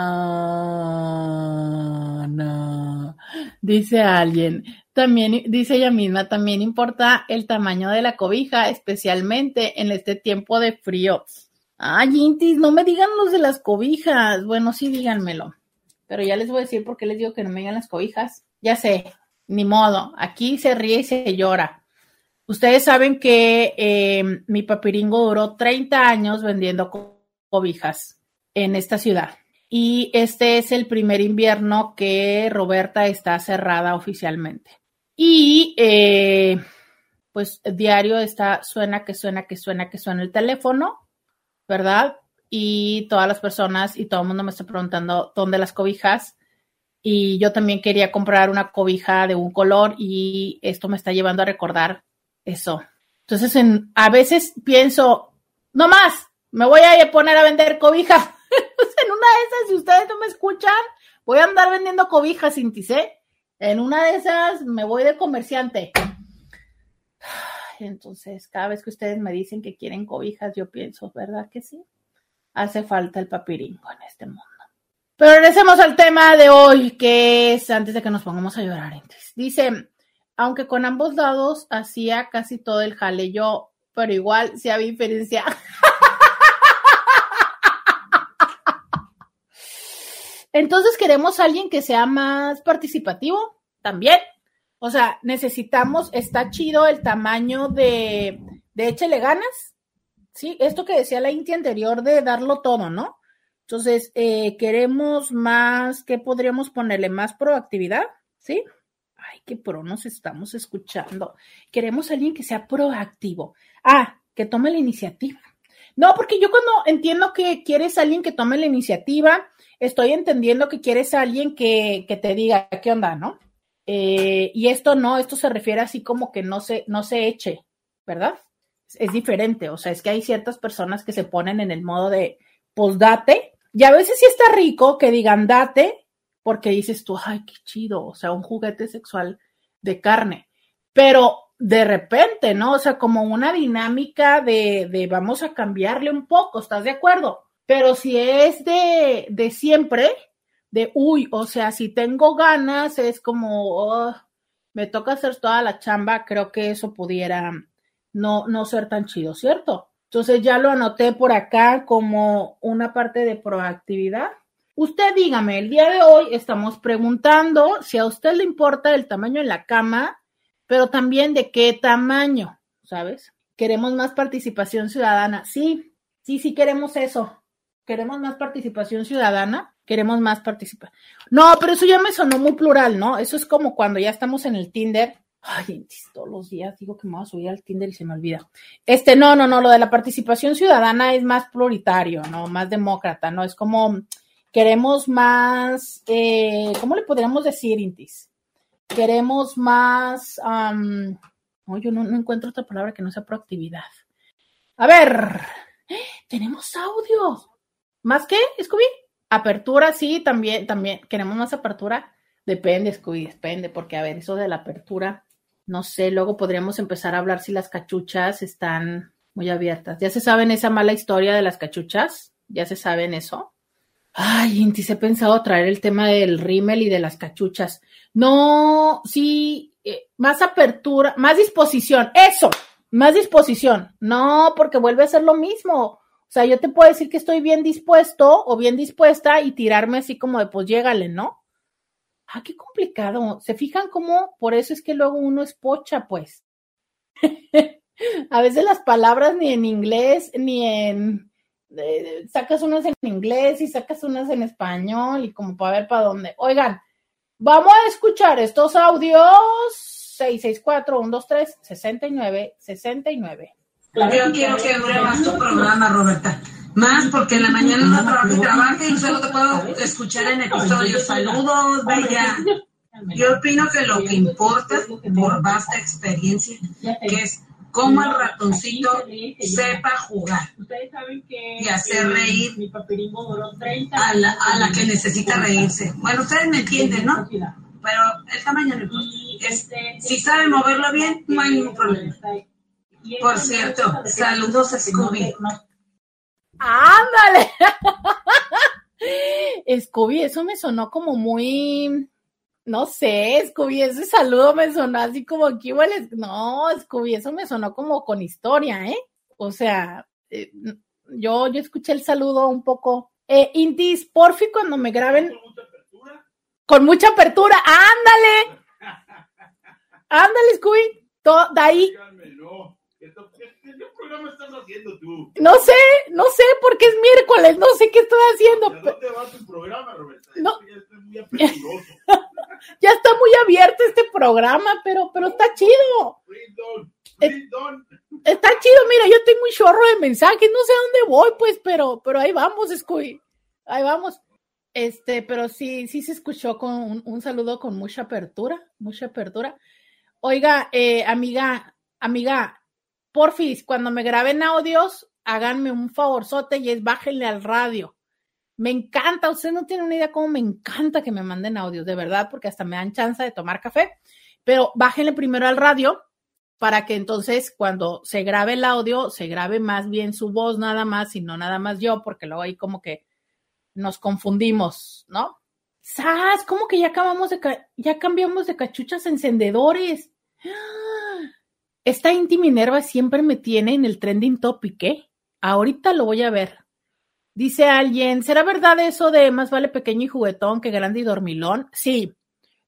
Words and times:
no. 2.27 3.17
Dice 3.61 4.01
alguien, 4.01 4.65
también 4.99 5.44
dice 5.46 5.76
ella 5.76 5.92
misma, 5.92 6.28
también 6.28 6.61
importa 6.61 7.24
el 7.28 7.46
tamaño 7.46 7.88
de 7.88 8.03
la 8.03 8.16
cobija, 8.16 8.68
especialmente 8.68 9.80
en 9.80 9.92
este 9.92 10.16
tiempo 10.16 10.59
de 10.59 10.72
frío. 10.72 11.24
Ay, 11.76 12.16
Intis, 12.16 12.57
no 12.57 12.72
me 12.72 12.82
digan 12.82 13.09
los 13.16 13.30
de 13.30 13.38
las 13.38 13.61
cobijas. 13.61 14.44
Bueno, 14.44 14.72
sí, 14.72 14.88
díganmelo. 14.88 15.55
Pero 16.09 16.24
ya 16.24 16.34
les 16.34 16.49
voy 16.49 16.59
a 16.59 16.61
decir 16.62 16.82
por 16.82 16.96
qué 16.96 17.07
les 17.07 17.16
digo 17.16 17.32
que 17.32 17.44
no 17.44 17.51
me 17.51 17.61
digan 17.61 17.76
las 17.76 17.86
cobijas. 17.86 18.42
Ya 18.61 18.74
sé, 18.74 19.05
ni 19.46 19.64
modo. 19.64 20.14
Aquí 20.18 20.59
se 20.59 20.74
ríe 20.74 20.99
y 20.99 21.05
se 21.05 21.36
llora. 21.36 21.84
Ustedes 22.49 22.82
saben 22.82 23.20
que 23.20 23.74
eh, 23.76 24.24
mi 24.49 24.64
papiringo 24.64 25.28
duró 25.28 25.55
30 25.55 26.09
años 26.09 26.42
vendiendo 26.42 26.90
cobijas 27.49 28.20
en 28.53 28.74
esta 28.74 28.99
ciudad. 28.99 29.38
Y 29.68 30.11
este 30.12 30.59
es 30.59 30.72
el 30.72 30.88
primer 30.88 31.20
invierno 31.20 31.94
que 31.96 32.51
Roberta 32.51 33.07
está 33.07 33.38
cerrada 33.38 33.94
oficialmente. 33.94 34.72
Y 35.19 35.75
eh, 35.77 36.64
pues 37.33 37.61
diario 37.64 38.16
está, 38.19 38.62
suena 38.62 39.05
que 39.05 39.12
suena 39.12 39.47
que 39.47 39.59
suena 39.59 39.91
que 39.91 39.99
suena 39.99 40.23
el 40.23 40.33
teléfono 40.33 41.09
¿verdad? 41.69 42.16
Y 42.51 43.07
todas 43.09 43.29
las 43.29 43.41
personas 43.41 43.97
y 43.97 44.07
todo 44.07 44.23
el 44.23 44.27
mundo 44.27 44.43
me 44.43 44.51
está 44.51 44.64
preguntando 44.64 45.33
dónde 45.37 45.59
las 45.59 45.75
cobijas. 45.75 46.37
Y 47.03 47.39
yo 47.39 47.53
también 47.53 47.83
quería 47.83 48.11
comprar 48.11 48.51
una 48.51 48.73
cobija 48.73 49.27
de 49.27 49.35
un 49.35 49.53
color 49.53 49.95
y 49.99 50.59
esto 50.62 50.89
me 50.89 50.97
está 50.97 51.12
llevando 51.12 51.43
a 51.43 51.47
recordar 51.47 52.03
eso. 52.45 52.83
Entonces, 53.21 53.55
en, 53.57 53.93
a 53.95 54.09
veces 54.09 54.55
pienso, 54.64 55.35
no 55.75 55.89
más, 55.89 56.27
me 56.51 56.64
voy 56.64 56.81
a 56.81 57.11
poner 57.11 57.37
a 57.37 57.43
vender 57.43 57.79
cobijas. 57.79 58.25
en 58.51 59.12
una 59.12 59.27
de 59.27 59.47
esas, 59.47 59.69
si 59.69 59.75
ustedes 59.75 60.09
no 60.09 60.19
me 60.19 60.27
escuchan, 60.27 60.73
voy 61.27 61.39
a 61.39 61.45
andar 61.45 61.71
vendiendo 61.71 62.09
cobijas, 62.09 62.57
¿eh? 62.57 63.18
En 63.59 63.81
una 63.81 64.05
de 64.05 64.17
esas 64.17 64.63
me 64.63 64.85
voy 64.85 65.03
de 65.05 65.17
comerciante. 65.17 65.93
Entonces, 67.81 68.49
cada 68.49 68.69
vez 68.69 68.83
que 68.83 68.91
ustedes 68.91 69.19
me 69.19 69.33
dicen 69.33 69.63
que 69.63 69.77
quieren 69.77 70.07
cobijas, 70.07 70.55
yo 70.57 70.71
pienso, 70.71 71.11
¿verdad 71.15 71.49
que 71.51 71.63
sí? 71.63 71.85
Hace 72.55 72.83
falta 72.83 73.21
el 73.21 73.29
papiringo 73.29 73.91
en 73.91 74.03
este 74.07 74.27
mundo. 74.27 74.43
Pero 75.17 75.33
regresemos 75.33 75.81
al 75.81 75.97
tema 75.97 76.37
de 76.37 76.49
hoy, 76.49 76.93
que 76.93 77.55
es 77.55 77.71
antes 77.71 77.95
de 77.95 78.03
que 78.03 78.11
nos 78.11 78.23
pongamos 78.23 78.57
a 78.57 78.63
llorar. 78.63 79.03
Dice, 79.35 79.89
aunque 80.37 80.69
con 80.69 80.85
ambos 80.85 81.15
lados 81.15 81.67
hacía 81.71 82.29
casi 82.31 82.59
todo 82.59 82.81
el 82.81 82.95
jale 82.95 83.33
yo, 83.33 83.73
pero 83.95 84.13
igual 84.13 84.57
sí 84.59 84.71
había 84.71 84.87
diferencia. 84.87 85.45
Entonces 90.53 90.96
queremos 90.96 91.40
a 91.40 91.44
alguien 91.44 91.70
que 91.70 91.82
sea 91.82 92.07
más 92.07 92.62
participativo 92.62 93.38
también. 93.82 94.18
O 94.78 94.90
sea, 94.90 95.18
necesitamos, 95.22 96.09
está 96.12 96.51
chido 96.51 96.86
el 96.86 97.03
tamaño 97.03 97.68
de, 97.68 98.40
de 98.74 98.88
échele 98.88 99.18
ganas, 99.18 99.74
¿sí? 100.32 100.57
Esto 100.61 100.84
que 100.84 100.96
decía 100.96 101.20
la 101.20 101.30
Inti 101.32 101.53
anterior 101.53 102.03
de 102.03 102.22
darlo 102.22 102.61
todo, 102.61 102.90
¿no? 102.90 103.18
Entonces, 103.62 104.12
eh, 104.14 104.57
queremos 104.57 105.32
más, 105.32 106.05
¿qué 106.05 106.18
podríamos 106.18 106.70
ponerle? 106.70 107.11
Más 107.11 107.34
proactividad, 107.34 108.05
¿sí? 108.38 108.64
Ay, 109.16 109.42
qué 109.44 109.57
pro 109.57 109.82
nos 109.82 110.07
estamos 110.07 110.55
escuchando. 110.55 111.34
Queremos 111.70 112.11
a 112.11 112.14
alguien 112.14 112.32
que 112.32 112.42
sea 112.42 112.66
proactivo. 112.66 113.55
Ah, 113.84 114.22
que 114.34 114.46
tome 114.46 114.70
la 114.70 114.78
iniciativa. 114.78 115.40
No, 115.96 116.14
porque 116.14 116.40
yo 116.40 116.51
cuando 116.51 116.70
entiendo 116.86 117.32
que 117.32 117.62
quieres 117.64 117.99
a 117.99 118.03
alguien 118.03 118.22
que 118.22 118.32
tome 118.32 118.57
la 118.57 118.66
iniciativa, 118.66 119.49
estoy 119.81 120.12
entendiendo 120.12 120.68
que 120.68 120.81
quieres 120.81 121.14
a 121.14 121.20
alguien 121.22 121.55
que, 121.55 122.05
que 122.09 122.16
te 122.16 122.35
diga, 122.35 122.68
¿qué 122.83 122.93
onda, 122.93 123.14
no? 123.14 123.39
Eh, 123.87 124.51
y 124.55 124.68
esto 124.68 124.95
no, 124.95 125.18
esto 125.18 125.37
se 125.37 125.49
refiere 125.49 125.81
así 125.81 126.03
como 126.03 126.31
que 126.31 126.43
no 126.43 126.61
se, 126.61 126.85
no 126.89 127.03
se 127.03 127.26
eche, 127.26 127.64
¿verdad? 128.07 128.35
Es 128.95 129.12
diferente, 129.12 129.70
o 129.70 129.76
sea, 129.76 129.93
es 129.93 130.03
que 130.03 130.11
hay 130.11 130.22
ciertas 130.22 130.59
personas 130.59 131.05
que 131.05 131.12
se 131.12 131.24
ponen 131.24 131.61
en 131.61 131.70
el 131.70 131.83
modo 131.83 132.11
de, 132.11 132.39
pues 132.74 132.99
date, 132.99 133.53
y 133.72 133.85
a 133.85 133.91
veces 133.91 134.18
sí 134.18 134.26
está 134.26 134.55
rico 134.55 134.99
que 134.99 135.11
digan 135.11 135.47
date, 135.47 136.07
porque 136.43 136.70
dices 136.70 137.05
tú, 137.05 137.18
ay, 137.22 137.45
qué 137.47 137.55
chido, 137.64 138.05
o 138.05 138.14
sea, 138.14 138.33
un 138.33 138.43
juguete 138.43 138.89
sexual 138.89 139.39
de 139.81 140.01
carne, 140.01 140.49
pero 140.93 141.39
de 141.59 141.85
repente, 141.85 142.55
¿no? 142.55 142.72
O 142.72 142.79
sea, 142.79 142.99
como 142.99 143.22
una 143.22 143.53
dinámica 143.53 144.41
de, 144.41 144.89
de 144.91 145.07
vamos 145.07 145.43
a 145.43 145.55
cambiarle 145.55 146.11
un 146.11 146.26
poco, 146.26 146.61
¿estás 146.61 146.85
de 146.85 146.91
acuerdo? 146.91 147.47
Pero 147.69 147.95
si 147.95 148.16
es 148.16 148.64
de, 148.64 149.27
de 149.29 149.51
siempre, 149.51 150.09
de, 150.71 150.91
uy, 150.95 151.29
o 151.31 151.45
sea, 151.45 151.71
si 151.71 151.91
tengo 151.91 152.35
ganas, 152.35 152.99
es 152.99 153.21
como, 153.21 153.77
oh, 153.77 154.14
me 154.73 154.87
toca 154.87 155.12
hacer 155.12 155.37
toda 155.37 155.61
la 155.61 155.79
chamba, 155.79 156.25
creo 156.25 156.51
que 156.51 156.71
eso 156.71 156.95
pudiera 156.95 157.53
no, 158.14 158.49
no 158.49 158.64
ser 158.64 158.89
tan 158.89 159.05
chido, 159.05 159.35
¿cierto? 159.35 159.91
Entonces 160.05 160.41
ya 160.41 160.57
lo 160.57 160.71
anoté 160.71 161.12
por 161.12 161.31
acá 161.31 161.85
como 161.85 162.57
una 162.62 162.95
parte 162.95 163.27
de 163.27 163.37
proactividad. 163.37 164.31
Usted 164.75 165.14
dígame, 165.14 165.59
el 165.59 165.69
día 165.69 165.91
de 165.91 166.01
hoy 166.01 166.29
estamos 166.33 166.79
preguntando 166.79 167.83
si 167.83 167.99
a 167.99 168.07
usted 168.07 168.33
le 168.33 168.45
importa 168.45 168.95
el 168.95 169.07
tamaño 169.07 169.43
en 169.43 169.49
la 169.49 169.66
cama, 169.66 170.23
pero 170.66 170.87
también 170.87 171.35
de 171.35 171.51
qué 171.51 171.75
tamaño, 171.75 172.59
¿sabes? 172.83 173.35
Queremos 173.57 173.93
más 173.93 174.12
participación 174.12 174.89
ciudadana. 174.89 175.45
Sí, 175.45 175.93
sí, 176.23 176.39
sí 176.39 176.55
queremos 176.55 176.97
eso. 176.97 177.38
Queremos 177.89 178.20
más 178.20 178.36
participación 178.36 179.05
ciudadana 179.05 179.74
queremos 179.89 180.20
más 180.20 180.41
participar. 180.41 180.93
No, 181.30 181.55
pero 181.59 181.72
eso 181.72 181.86
ya 181.86 181.99
me 181.99 182.12
sonó 182.12 182.39
muy 182.39 182.53
plural, 182.53 182.99
¿no? 182.99 183.16
Eso 183.16 183.36
es 183.36 183.47
como 183.47 183.74
cuando 183.74 183.99
ya 183.99 184.11
estamos 184.11 184.45
en 184.45 184.55
el 184.55 184.70
Tinder. 184.70 185.16
Ay, 185.41 185.86
todos 186.12 186.28
los 186.28 186.51
días 186.51 186.78
digo 186.78 186.99
que 186.99 187.09
me 187.09 187.14
voy 187.14 187.22
a 187.22 187.26
subir 187.26 187.49
al 187.49 187.62
Tinder 187.62 187.89
y 187.89 187.95
se 187.95 188.05
me 188.05 188.12
olvida. 188.12 188.47
Este, 188.84 189.16
no, 189.16 189.34
no, 189.34 189.49
no, 189.49 189.62
lo 189.62 189.70
de 189.70 189.78
la 189.78 189.89
participación 189.89 190.55
ciudadana 190.55 191.14
es 191.14 191.24
más 191.24 191.49
prioritario, 191.49 192.22
¿no? 192.30 192.49
Más 192.49 192.68
demócrata, 192.68 193.30
¿no? 193.30 193.43
Es 193.43 193.55
como 193.55 194.03
queremos 194.53 195.09
más, 195.09 196.03
eh, 196.07 196.72
¿cómo 196.80 196.95
le 196.95 197.03
podríamos 197.03 197.45
decir, 197.45 197.80
Intis? 197.80 198.28
Queremos 198.86 199.57
más, 199.57 200.39
no, 200.45 201.78
yo 201.78 201.91
no 201.91 202.14
encuentro 202.14 202.51
otra 202.51 202.66
palabra 202.66 202.93
que 202.93 203.03
no 203.03 203.11
sea 203.11 203.24
proactividad. 203.24 203.80
A 204.76 204.86
ver, 204.86 205.41
tenemos 206.28 206.76
audio. 206.76 207.58
¿Más 208.03 208.26
qué, 208.26 208.36
Scooby? 208.62 208.84
Apertura, 209.30 209.92
sí, 209.92 210.20
también, 210.20 210.66
también. 210.66 211.01
Queremos 211.09 211.36
más 211.36 211.53
apertura. 211.53 212.12
Depende, 212.46 212.92
Scooby, 212.92 213.26
depende, 213.26 213.68
porque 213.68 213.96
a 213.96 214.03
ver, 214.03 214.18
eso 214.18 214.34
de 214.34 214.49
la 214.49 214.57
apertura, 214.57 215.26
no 215.66 215.82
sé, 215.82 216.11
luego 216.11 216.36
podríamos 216.36 216.78
empezar 216.78 217.14
a 217.14 217.18
hablar 217.18 217.40
si 217.40 217.53
las 217.53 217.68
cachuchas 217.68 218.42
están 218.42 219.12
muy 219.34 219.51
abiertas. 219.51 219.99
¿Ya 220.01 220.09
se 220.09 220.20
saben 220.20 220.51
esa 220.51 220.70
mala 220.70 220.94
historia 220.94 221.34
de 221.34 221.42
las 221.42 221.59
cachuchas? 221.59 222.32
¿Ya 222.49 222.64
se 222.64 222.74
saben 222.74 223.12
eso? 223.12 223.53
Ay, 224.14 224.59
Intis, 224.59 224.90
he 224.90 224.96
pensado 224.96 225.42
traer 225.42 225.68
el 225.68 225.80
tema 225.80 226.09
del 226.09 226.38
rímel 226.38 226.82
y 226.82 226.88
de 226.88 226.99
las 226.99 227.16
cachuchas. 227.16 227.80
No, 228.14 229.03
sí, 229.05 229.76
eh, 229.84 230.09
más 230.16 230.42
apertura, 230.42 231.14
más 231.18 231.36
disposición, 231.36 232.11
eso, 232.14 232.51
más 232.90 233.14
disposición. 233.14 233.94
No, 234.01 234.55
porque 234.57 234.78
vuelve 234.78 235.05
a 235.05 235.09
ser 235.09 235.22
lo 235.22 235.34
mismo. 235.34 236.01
O 236.29 236.31
sea, 236.31 236.45
yo 236.45 236.61
te 236.61 236.68
puedo 236.68 236.91
decir 236.91 237.09
que 237.09 237.16
estoy 237.16 237.41
bien 237.41 237.62
dispuesto 237.62 238.45
o 238.45 238.57
bien 238.59 238.76
dispuesta 238.76 239.41
y 239.41 239.53
tirarme 239.53 239.97
así 239.99 240.18
como 240.18 240.39
de, 240.39 240.49
pues 240.49 240.66
llégale, 240.66 241.09
¿no? 241.09 241.43
Ah, 242.26 242.43
qué 242.45 242.55
complicado. 242.55 243.41
¿Se 243.41 243.55
fijan 243.55 243.89
cómo? 243.89 244.37
Por 244.39 244.53
eso 244.53 244.74
es 244.74 244.83
que 244.83 244.93
luego 244.93 245.16
uno 245.16 245.43
es 245.43 245.55
pocha, 245.55 246.07
pues. 246.07 246.45
a 248.31 248.43
veces 248.43 248.62
las 248.62 248.81
palabras 248.81 249.37
ni 249.37 249.55
en 249.55 249.64
inglés 249.64 250.31
ni 250.35 250.66
en... 250.66 251.33
sacas 252.31 252.61
unas 252.61 252.85
en 252.85 252.93
inglés 253.01 253.62
y 253.62 253.68
sacas 253.68 254.05
unas 254.05 254.29
en 254.29 254.43
español 254.43 255.24
y 255.24 255.33
como 255.33 255.57
para 255.57 255.79
ver 255.79 255.89
para 255.89 256.05
dónde. 256.05 256.35
Oigan, 256.37 256.79
vamos 257.39 257.72
a 257.72 257.89
escuchar 257.89 258.39
estos 258.39 258.76
audios 258.76 259.99
664-123-69, 260.18 262.53
69. 262.59 263.58
Yo 263.95 264.32
quiero 264.32 264.57
que 264.57 264.78
dure 264.78 265.01
más 265.01 265.22
tu 265.22 265.36
programa, 265.36 265.89
Roberta. 265.89 266.41
Más 266.74 267.07
porque 267.07 267.36
en 267.36 267.43
la 267.43 267.51
mañana 267.51 267.86
no 267.86 268.05
trabajo 268.05 268.84
y 268.84 268.93
y 268.93 268.99
solo 268.99 269.20
te 269.20 269.28
puedo 269.28 269.66
escuchar 269.78 270.32
en 270.32 270.43
episodios. 270.43 271.07
Saludos, 271.07 271.84
Bella. 271.84 272.36
Yo 273.14 273.36
opino 273.36 273.68
que 273.72 273.86
lo 273.86 273.99
que 274.05 274.14
importa, 274.14 274.76
por 275.14 275.43
vasta 275.43 275.76
experiencia, 275.78 276.57
que 276.80 277.16
es 277.16 277.43
cómo 277.70 278.03
el 278.03 278.11
ratoncito 278.12 278.91
sepa 279.41 279.97
jugar 280.09 280.51
y 281.61 281.68
hacer 281.68 282.09
reír 282.09 282.72
a 283.93 284.14
la, 284.14 284.72
que 284.72 284.84
necesita 284.84 285.36
reírse. 285.36 285.93
Bueno, 285.97 286.22
ustedes 286.22 286.49
me 286.49 286.61
entienden, 286.61 287.07
¿no? 287.07 287.28
Pero 287.28 288.03
el 288.32 288.45
tamaño 288.45 288.76
no 288.76 288.82
importa. 288.82 289.07
Si 290.01 290.18
sabe 290.18 290.49
moverlo 290.49 290.93
bien, 290.93 291.24
no 291.28 291.41
hay 291.41 291.51
ningún 291.51 291.74
problema. 291.74 292.14
Por 293.21 293.39
cierto, 293.39 293.83
saludos 294.05 294.73
a 294.75 294.79
Scooby. 294.79 295.35
¡Ándale! 296.59 297.51
Scooby, 299.81 300.23
eso 300.23 300.45
me 300.45 300.57
sonó 300.57 300.91
como 300.91 301.15
muy, 301.17 302.09
no 302.65 302.87
sé, 302.87 303.45
Scooby, 303.49 303.83
ese 303.83 304.05
saludo 304.07 304.55
me 304.55 304.73
sonó 304.73 304.99
así 304.99 305.25
como 305.25 305.59
que 305.59 305.69
igual, 305.69 305.91
no, 306.13 306.69
Scooby, 306.81 307.15
eso 307.15 307.33
me 307.33 307.47
sonó 307.47 307.75
como 307.75 308.05
con 308.05 308.23
historia, 308.23 308.87
¿eh? 308.89 308.99
O 309.37 309.53
sea, 309.53 310.07
eh, 310.31 310.51
yo, 311.11 311.47
yo 311.49 311.61
escuché 311.61 311.93
el 311.93 312.03
saludo 312.03 312.49
un 312.49 312.63
poco. 312.63 313.13
Eh, 313.27 313.51
Intis, 313.55 314.07
porfi, 314.07 314.51
cuando 314.51 314.77
me 314.77 314.91
graben. 314.91 315.33
Con 316.67 316.85
mucha 316.85 317.09
apertura, 317.09 317.57
ándale. 317.65 318.63
Ándale, 320.11 320.57
Scooby. 320.57 321.11
Todo, 321.23 321.49
de 321.55 321.61
ahí. 321.61 321.95
¿Qué 323.79 323.85
programa 323.97 324.31
estás 324.31 324.51
haciendo 324.53 324.99
tú? 324.99 325.33
No 325.41 325.55
sé, 325.57 325.72
no 326.11 326.24
sé, 326.24 326.43
porque 326.61 326.87
es 326.87 326.97
miércoles, 327.01 327.59
no 327.59 327.66
sé 327.76 327.91
qué 327.91 328.01
estoy 328.01 328.18
haciendo. 328.35 328.66
¿A 328.66 328.93
dónde 328.93 329.09
va 329.11 329.31
tu 329.31 329.47
programa, 329.47 329.95
Roberta? 329.95 330.31
No. 330.37 330.59
Ya 330.66 330.76
estoy 330.76 330.99
muy 331.01 331.18
apresuroso. 331.18 331.95
Ya 332.81 332.91
está 332.91 333.11
muy 333.16 333.31
abierto 333.45 333.85
este 333.85 334.03
programa, 334.12 334.81
pero, 334.83 335.12
pero 335.14 335.29
está 335.29 335.55
chido. 335.55 336.18
Freedom, 336.26 336.91
Eh. 337.20 337.49
Está 338.24 338.49
chido, 338.59 338.76
mira, 338.89 339.07
yo 339.07 339.22
tengo 339.24 339.41
un 339.43 339.51
chorro 339.53 339.87
de 339.95 340.01
mensajes, 340.01 340.51
no 340.53 340.59
sé 340.64 340.72
a 340.72 340.83
dónde 340.83 340.99
voy, 341.09 341.31
pues, 341.39 341.61
pero, 341.62 342.03
pero 342.03 342.18
ahí 342.18 342.33
vamos, 342.33 342.70
Scooby. 342.76 343.20
Ahí 343.64 343.85
vamos. 343.85 344.20
Este, 344.74 345.22
pero 345.22 345.49
sí, 345.49 345.87
sí 345.87 346.03
se 346.03 346.12
escuchó 346.12 346.59
con 346.59 346.72
un, 346.74 347.03
un 347.05 347.22
saludo 347.22 347.61
con 347.61 347.76
mucha 347.76 348.03
apertura, 348.03 348.61
mucha 348.81 349.07
apertura. 349.07 349.57
Oiga, 350.20 350.68
eh, 350.72 351.05
amiga, 351.05 351.76
amiga, 352.01 352.58
porfis, 353.19 353.64
cuando 353.64 353.91
me 353.91 354.05
graben 354.05 354.45
audios, 354.45 355.09
háganme 355.25 355.73
un 355.73 355.91
favorzote 355.91 356.59
y 356.59 356.71
es 356.71 356.85
bájenle 356.85 357.27
al 357.27 357.43
radio. 357.43 357.97
Me 358.57 358.71
encanta, 358.71 359.29
usted 359.29 359.51
no 359.51 359.66
tiene 359.66 359.83
una 359.83 359.97
idea 359.97 360.12
cómo 360.12 360.29
me 360.29 360.39
encanta 360.39 361.03
que 361.03 361.11
me 361.11 361.25
manden 361.25 361.57
audios, 361.57 361.85
de 361.85 361.97
verdad, 361.97 362.29
porque 362.31 362.47
hasta 362.47 362.62
me 362.62 362.77
dan 362.77 362.93
chance 362.93 363.21
de 363.21 363.33
tomar 363.33 363.61
café, 363.61 363.91
pero 364.45 364.71
bájenle 364.77 365.12
primero 365.14 365.49
al 365.49 365.57
radio 365.57 366.01
para 366.59 366.87
que 366.87 366.95
entonces 366.95 367.53
cuando 367.57 368.01
se 368.05 368.23
grabe 368.23 368.53
el 368.53 368.62
audio, 368.64 369.11
se 369.11 369.27
grabe 369.27 369.59
más 369.59 369.91
bien 369.91 370.12
su 370.12 370.31
voz 370.31 370.57
nada 370.57 370.85
más 370.85 371.16
y 371.16 371.21
no 371.21 371.37
nada 371.37 371.59
más 371.59 371.81
yo, 371.81 372.03
porque 372.05 372.27
luego 372.27 372.43
ahí 372.43 372.57
como 372.57 372.81
que 372.81 373.05
nos 373.75 373.99
confundimos, 373.99 375.05
¿no? 375.09 375.39
¡Sas! 375.81 376.45
¿Cómo 376.47 376.69
que 376.69 376.79
ya 376.79 376.89
acabamos 376.89 377.31
de 377.31 377.41
ca- 377.41 377.69
ya 377.77 377.99
cambiamos 377.99 378.47
de 378.47 378.55
cachuchas 378.57 379.07
encendedores? 379.07 380.11
¡Ah! 380.45 381.38
Esta 381.89 382.12
Inti 382.12 382.36
Minerva 382.36 382.82
siempre 382.82 383.22
me 383.22 383.36
tiene 383.36 383.72
en 383.72 383.86
el 383.86 383.99
trending 383.99 384.39
topic, 384.41 384.82
¿eh? 384.82 385.09
Ahorita 385.41 385.95
lo 385.95 386.05
voy 386.05 386.20
a 386.20 386.28
ver. 386.28 386.59
Dice 387.34 387.64
alguien, 387.64 388.22
¿será 388.22 388.43
verdad 388.43 388.78
eso 388.80 389.11
de 389.11 389.30
más 389.30 389.51
vale 389.51 389.68
pequeño 389.68 390.03
y 390.03 390.09
juguetón 390.09 390.61
que 390.61 390.70
grande 390.70 391.01
y 391.01 391.03
dormilón? 391.05 391.70
Sí, 391.72 392.12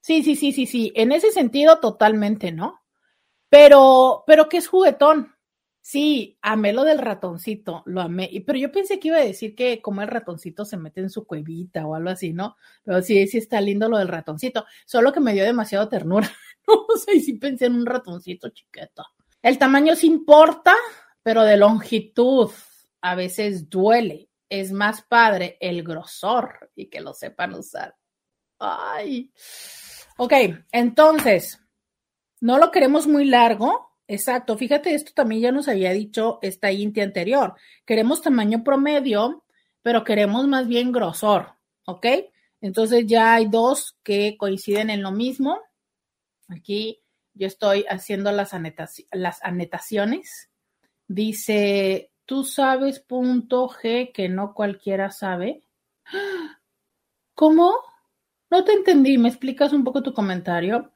sí, 0.01 0.23
sí, 0.23 0.37
sí, 0.37 0.53
sí, 0.53 0.65
sí. 0.65 0.91
En 0.97 1.13
ese 1.13 1.33
sentido, 1.33 1.81
totalmente, 1.81 2.51
¿no? 2.51 2.81
Pero, 3.51 4.25
pero 4.27 4.49
¿qué 4.49 4.57
es 4.57 4.69
juguetón? 4.69 5.35
Sí, 5.83 6.39
amé 6.41 6.73
lo 6.73 6.85
del 6.85 6.99
ratoncito, 6.99 7.83
lo 7.87 8.01
amé. 8.01 8.31
Pero 8.47 8.59
yo 8.59 8.73
pensé 8.73 8.99
que 8.99 9.09
iba 9.09 9.19
a 9.19 9.25
decir 9.25 9.55
que 9.55 9.83
como 9.83 10.01
el 10.01 10.09
ratoncito 10.09 10.65
se 10.65 10.79
mete 10.79 11.01
en 11.01 11.11
su 11.11 11.27
cuevita 11.27 11.87
o 11.87 11.95
algo 11.95 12.09
así, 12.09 12.33
¿no? 12.33 12.57
Pero 12.85 13.03
sí, 13.03 13.27
sí 13.27 13.37
está 13.39 13.61
lindo 13.61 13.87
lo 13.91 13.99
del 13.99 14.09
ratoncito. 14.09 14.65
Solo 14.87 15.13
que 15.13 15.21
me 15.21 15.35
dio 15.35 15.45
demasiado 15.45 15.89
ternura. 15.91 16.31
No 16.89 16.97
sé, 16.97 17.21
sí 17.21 17.35
pensé 17.35 17.67
en 17.67 17.75
un 17.75 17.87
ratoncito 17.87 18.49
chiquito. 18.51 19.05
El 19.43 19.59
tamaño 19.59 19.97
sí 19.97 20.07
importa, 20.07 20.75
pero 21.23 21.43
de 21.45 21.57
longitud 21.57 22.51
a 23.01 23.15
veces 23.15 23.69
duele. 23.69 24.29
Es 24.49 24.73
más 24.73 25.03
padre 25.03 25.57
el 25.61 25.83
grosor 25.83 26.71
y 26.75 26.89
que 26.89 27.01
lo 27.01 27.15
sepan 27.15 27.55
usar. 27.55 27.95
Ay. 28.59 29.33
Ok, 30.17 30.33
entonces, 30.73 31.61
no 32.41 32.59
lo 32.59 32.71
queremos 32.71 33.07
muy 33.07 33.25
largo. 33.25 33.97
Exacto, 34.09 34.57
fíjate, 34.59 34.95
esto 34.95 35.13
también 35.15 35.41
ya 35.43 35.53
nos 35.53 35.69
había 35.69 35.93
dicho 35.93 36.41
esta 36.43 36.73
Inti 36.73 37.01
anterior. 37.01 37.55
Queremos 37.87 38.23
tamaño 38.23 38.65
promedio, 38.65 39.45
pero 39.83 40.05
queremos 40.05 40.49
más 40.49 40.67
bien 40.67 40.91
grosor, 40.91 41.55
¿ok? 41.87 42.07
Entonces 42.61 43.07
ya 43.07 43.35
hay 43.35 43.47
dos 43.47 43.97
que 44.03 44.37
coinciden 44.37 44.91
en 44.91 45.03
lo 45.03 45.13
mismo. 45.13 45.61
Aquí 46.51 47.03
yo 47.35 47.47
estoy 47.47 47.85
haciendo 47.89 48.33
las, 48.33 48.53
anetaci- 48.53 49.07
las 49.13 49.43
anotaciones. 49.43 50.51
Dice, 51.07 52.11
tú 52.27 52.45
sabes 52.45 53.01
punto 53.01 53.69
G 53.69 54.13
que 54.13 54.29
no 54.29 54.53
cualquiera 54.55 55.11
sabe. 55.11 55.63
¿Cómo? 57.35 57.73
No 58.51 58.65
te 58.65 58.73
entendí, 58.73 59.17
¿me 59.17 59.29
explicas 59.29 59.73
un 59.73 59.85
poco 59.85 60.03
tu 60.03 60.13
comentario? 60.13 60.93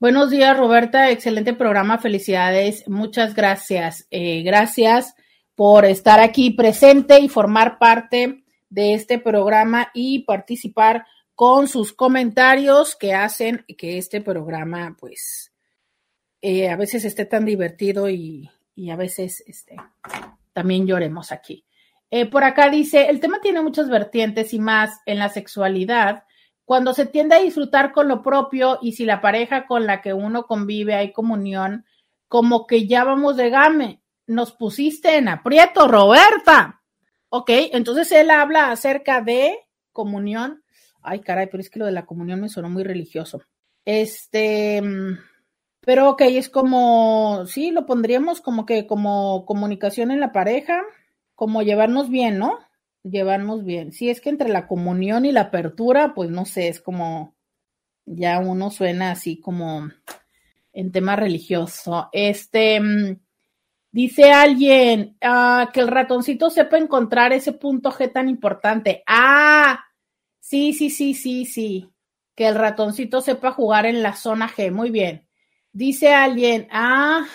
Buenos 0.00 0.30
días, 0.30 0.56
Roberta. 0.56 1.10
Excelente 1.10 1.52
programa. 1.54 1.98
Felicidades. 1.98 2.88
Muchas 2.88 3.34
gracias. 3.34 4.06
Eh, 4.10 4.42
gracias 4.42 5.14
por 5.54 5.84
estar 5.84 6.18
aquí 6.20 6.50
presente 6.50 7.20
y 7.20 7.28
formar 7.28 7.78
parte 7.78 8.44
de 8.70 8.94
este 8.94 9.18
programa 9.18 9.90
y 9.94 10.24
participar 10.24 11.06
con 11.34 11.68
sus 11.68 11.92
comentarios 11.92 12.96
que 12.96 13.14
hacen 13.14 13.64
que 13.76 13.98
este 13.98 14.20
programa, 14.20 14.96
pues, 14.98 15.52
eh, 16.40 16.68
a 16.68 16.76
veces 16.76 17.04
esté 17.04 17.24
tan 17.24 17.44
divertido 17.44 18.08
y, 18.08 18.50
a 18.90 18.96
veces 18.96 19.42
este, 19.46 19.76
también 20.52 20.86
lloremos 20.86 21.32
aquí. 21.32 21.64
Eh, 22.10 22.26
por 22.26 22.44
acá 22.44 22.70
dice, 22.70 23.08
el 23.08 23.20
tema 23.20 23.40
tiene 23.40 23.62
muchas 23.62 23.88
vertientes 23.88 24.52
y 24.52 24.58
más 24.58 25.00
en 25.06 25.18
la 25.18 25.28
sexualidad 25.28 26.24
cuando 26.64 26.94
se 26.94 27.06
tiende 27.06 27.36
a 27.36 27.40
disfrutar 27.40 27.92
con 27.92 28.08
lo 28.08 28.22
propio 28.22 28.78
y 28.80 28.92
si 28.92 29.04
la 29.04 29.20
pareja 29.20 29.66
con 29.66 29.86
la 29.86 30.00
que 30.00 30.14
uno 30.14 30.46
convive 30.46 30.94
hay 30.94 31.12
comunión, 31.12 31.84
como 32.28 32.66
que 32.66 32.86
ya 32.86 33.04
vamos 33.04 33.36
de 33.36 33.50
game. 33.50 34.02
Nos 34.26 34.52
pusiste 34.52 35.18
en 35.18 35.28
aprieto, 35.28 35.86
Roberta. 35.88 36.82
Ok, 37.28 37.50
entonces 37.50 38.10
él 38.12 38.30
habla 38.30 38.70
acerca 38.70 39.20
de 39.20 39.58
comunión. 39.92 40.63
Ay, 41.04 41.20
caray, 41.20 41.48
pero 41.50 41.60
es 41.60 41.70
que 41.70 41.78
lo 41.78 41.86
de 41.86 41.92
la 41.92 42.06
comunión 42.06 42.40
me 42.40 42.48
sonó 42.48 42.68
muy 42.68 42.82
religioso. 42.82 43.42
Este, 43.84 44.82
pero 45.80 46.10
ok, 46.10 46.22
es 46.22 46.48
como, 46.48 47.44
sí, 47.46 47.70
lo 47.70 47.86
pondríamos 47.86 48.40
como 48.40 48.66
que 48.66 48.86
como 48.86 49.44
comunicación 49.46 50.10
en 50.10 50.20
la 50.20 50.32
pareja, 50.32 50.82
como 51.34 51.62
llevarnos 51.62 52.08
bien, 52.10 52.38
¿no? 52.38 52.58
llevarnos 53.04 53.64
bien. 53.64 53.92
Si 53.92 54.10
es 54.10 54.20
que 54.20 54.30
entre 54.30 54.48
la 54.48 54.66
comunión 54.66 55.24
y 55.24 55.32
la 55.32 55.42
apertura, 55.42 56.14
pues 56.14 56.30
no 56.30 56.44
sé, 56.44 56.68
es 56.68 56.80
como 56.80 57.34
ya 58.06 58.38
uno 58.40 58.70
suena 58.70 59.12
así 59.12 59.40
como 59.40 59.90
en 60.72 60.90
tema 60.90 61.14
religioso. 61.14 62.08
Este 62.12 62.80
dice 63.92 64.32
alguien 64.32 65.16
ah, 65.22 65.70
que 65.72 65.80
el 65.80 65.88
ratoncito 65.88 66.50
sepa 66.50 66.78
encontrar 66.78 67.32
ese 67.32 67.52
punto 67.52 67.92
G 67.92 68.12
tan 68.12 68.28
importante. 68.28 69.02
Ah, 69.06 69.84
sí, 70.44 70.72
sí, 70.72 70.90
sí, 70.90 71.14
sí, 71.14 71.46
sí. 71.46 71.90
Que 72.34 72.48
el 72.48 72.56
ratoncito 72.56 73.20
sepa 73.20 73.52
jugar 73.52 73.86
en 73.86 74.02
la 74.02 74.14
zona 74.14 74.48
G. 74.48 74.70
Muy 74.70 74.90
bien. 74.90 75.28
Dice 75.72 76.12
alguien, 76.12 76.68
ah, 76.70 77.26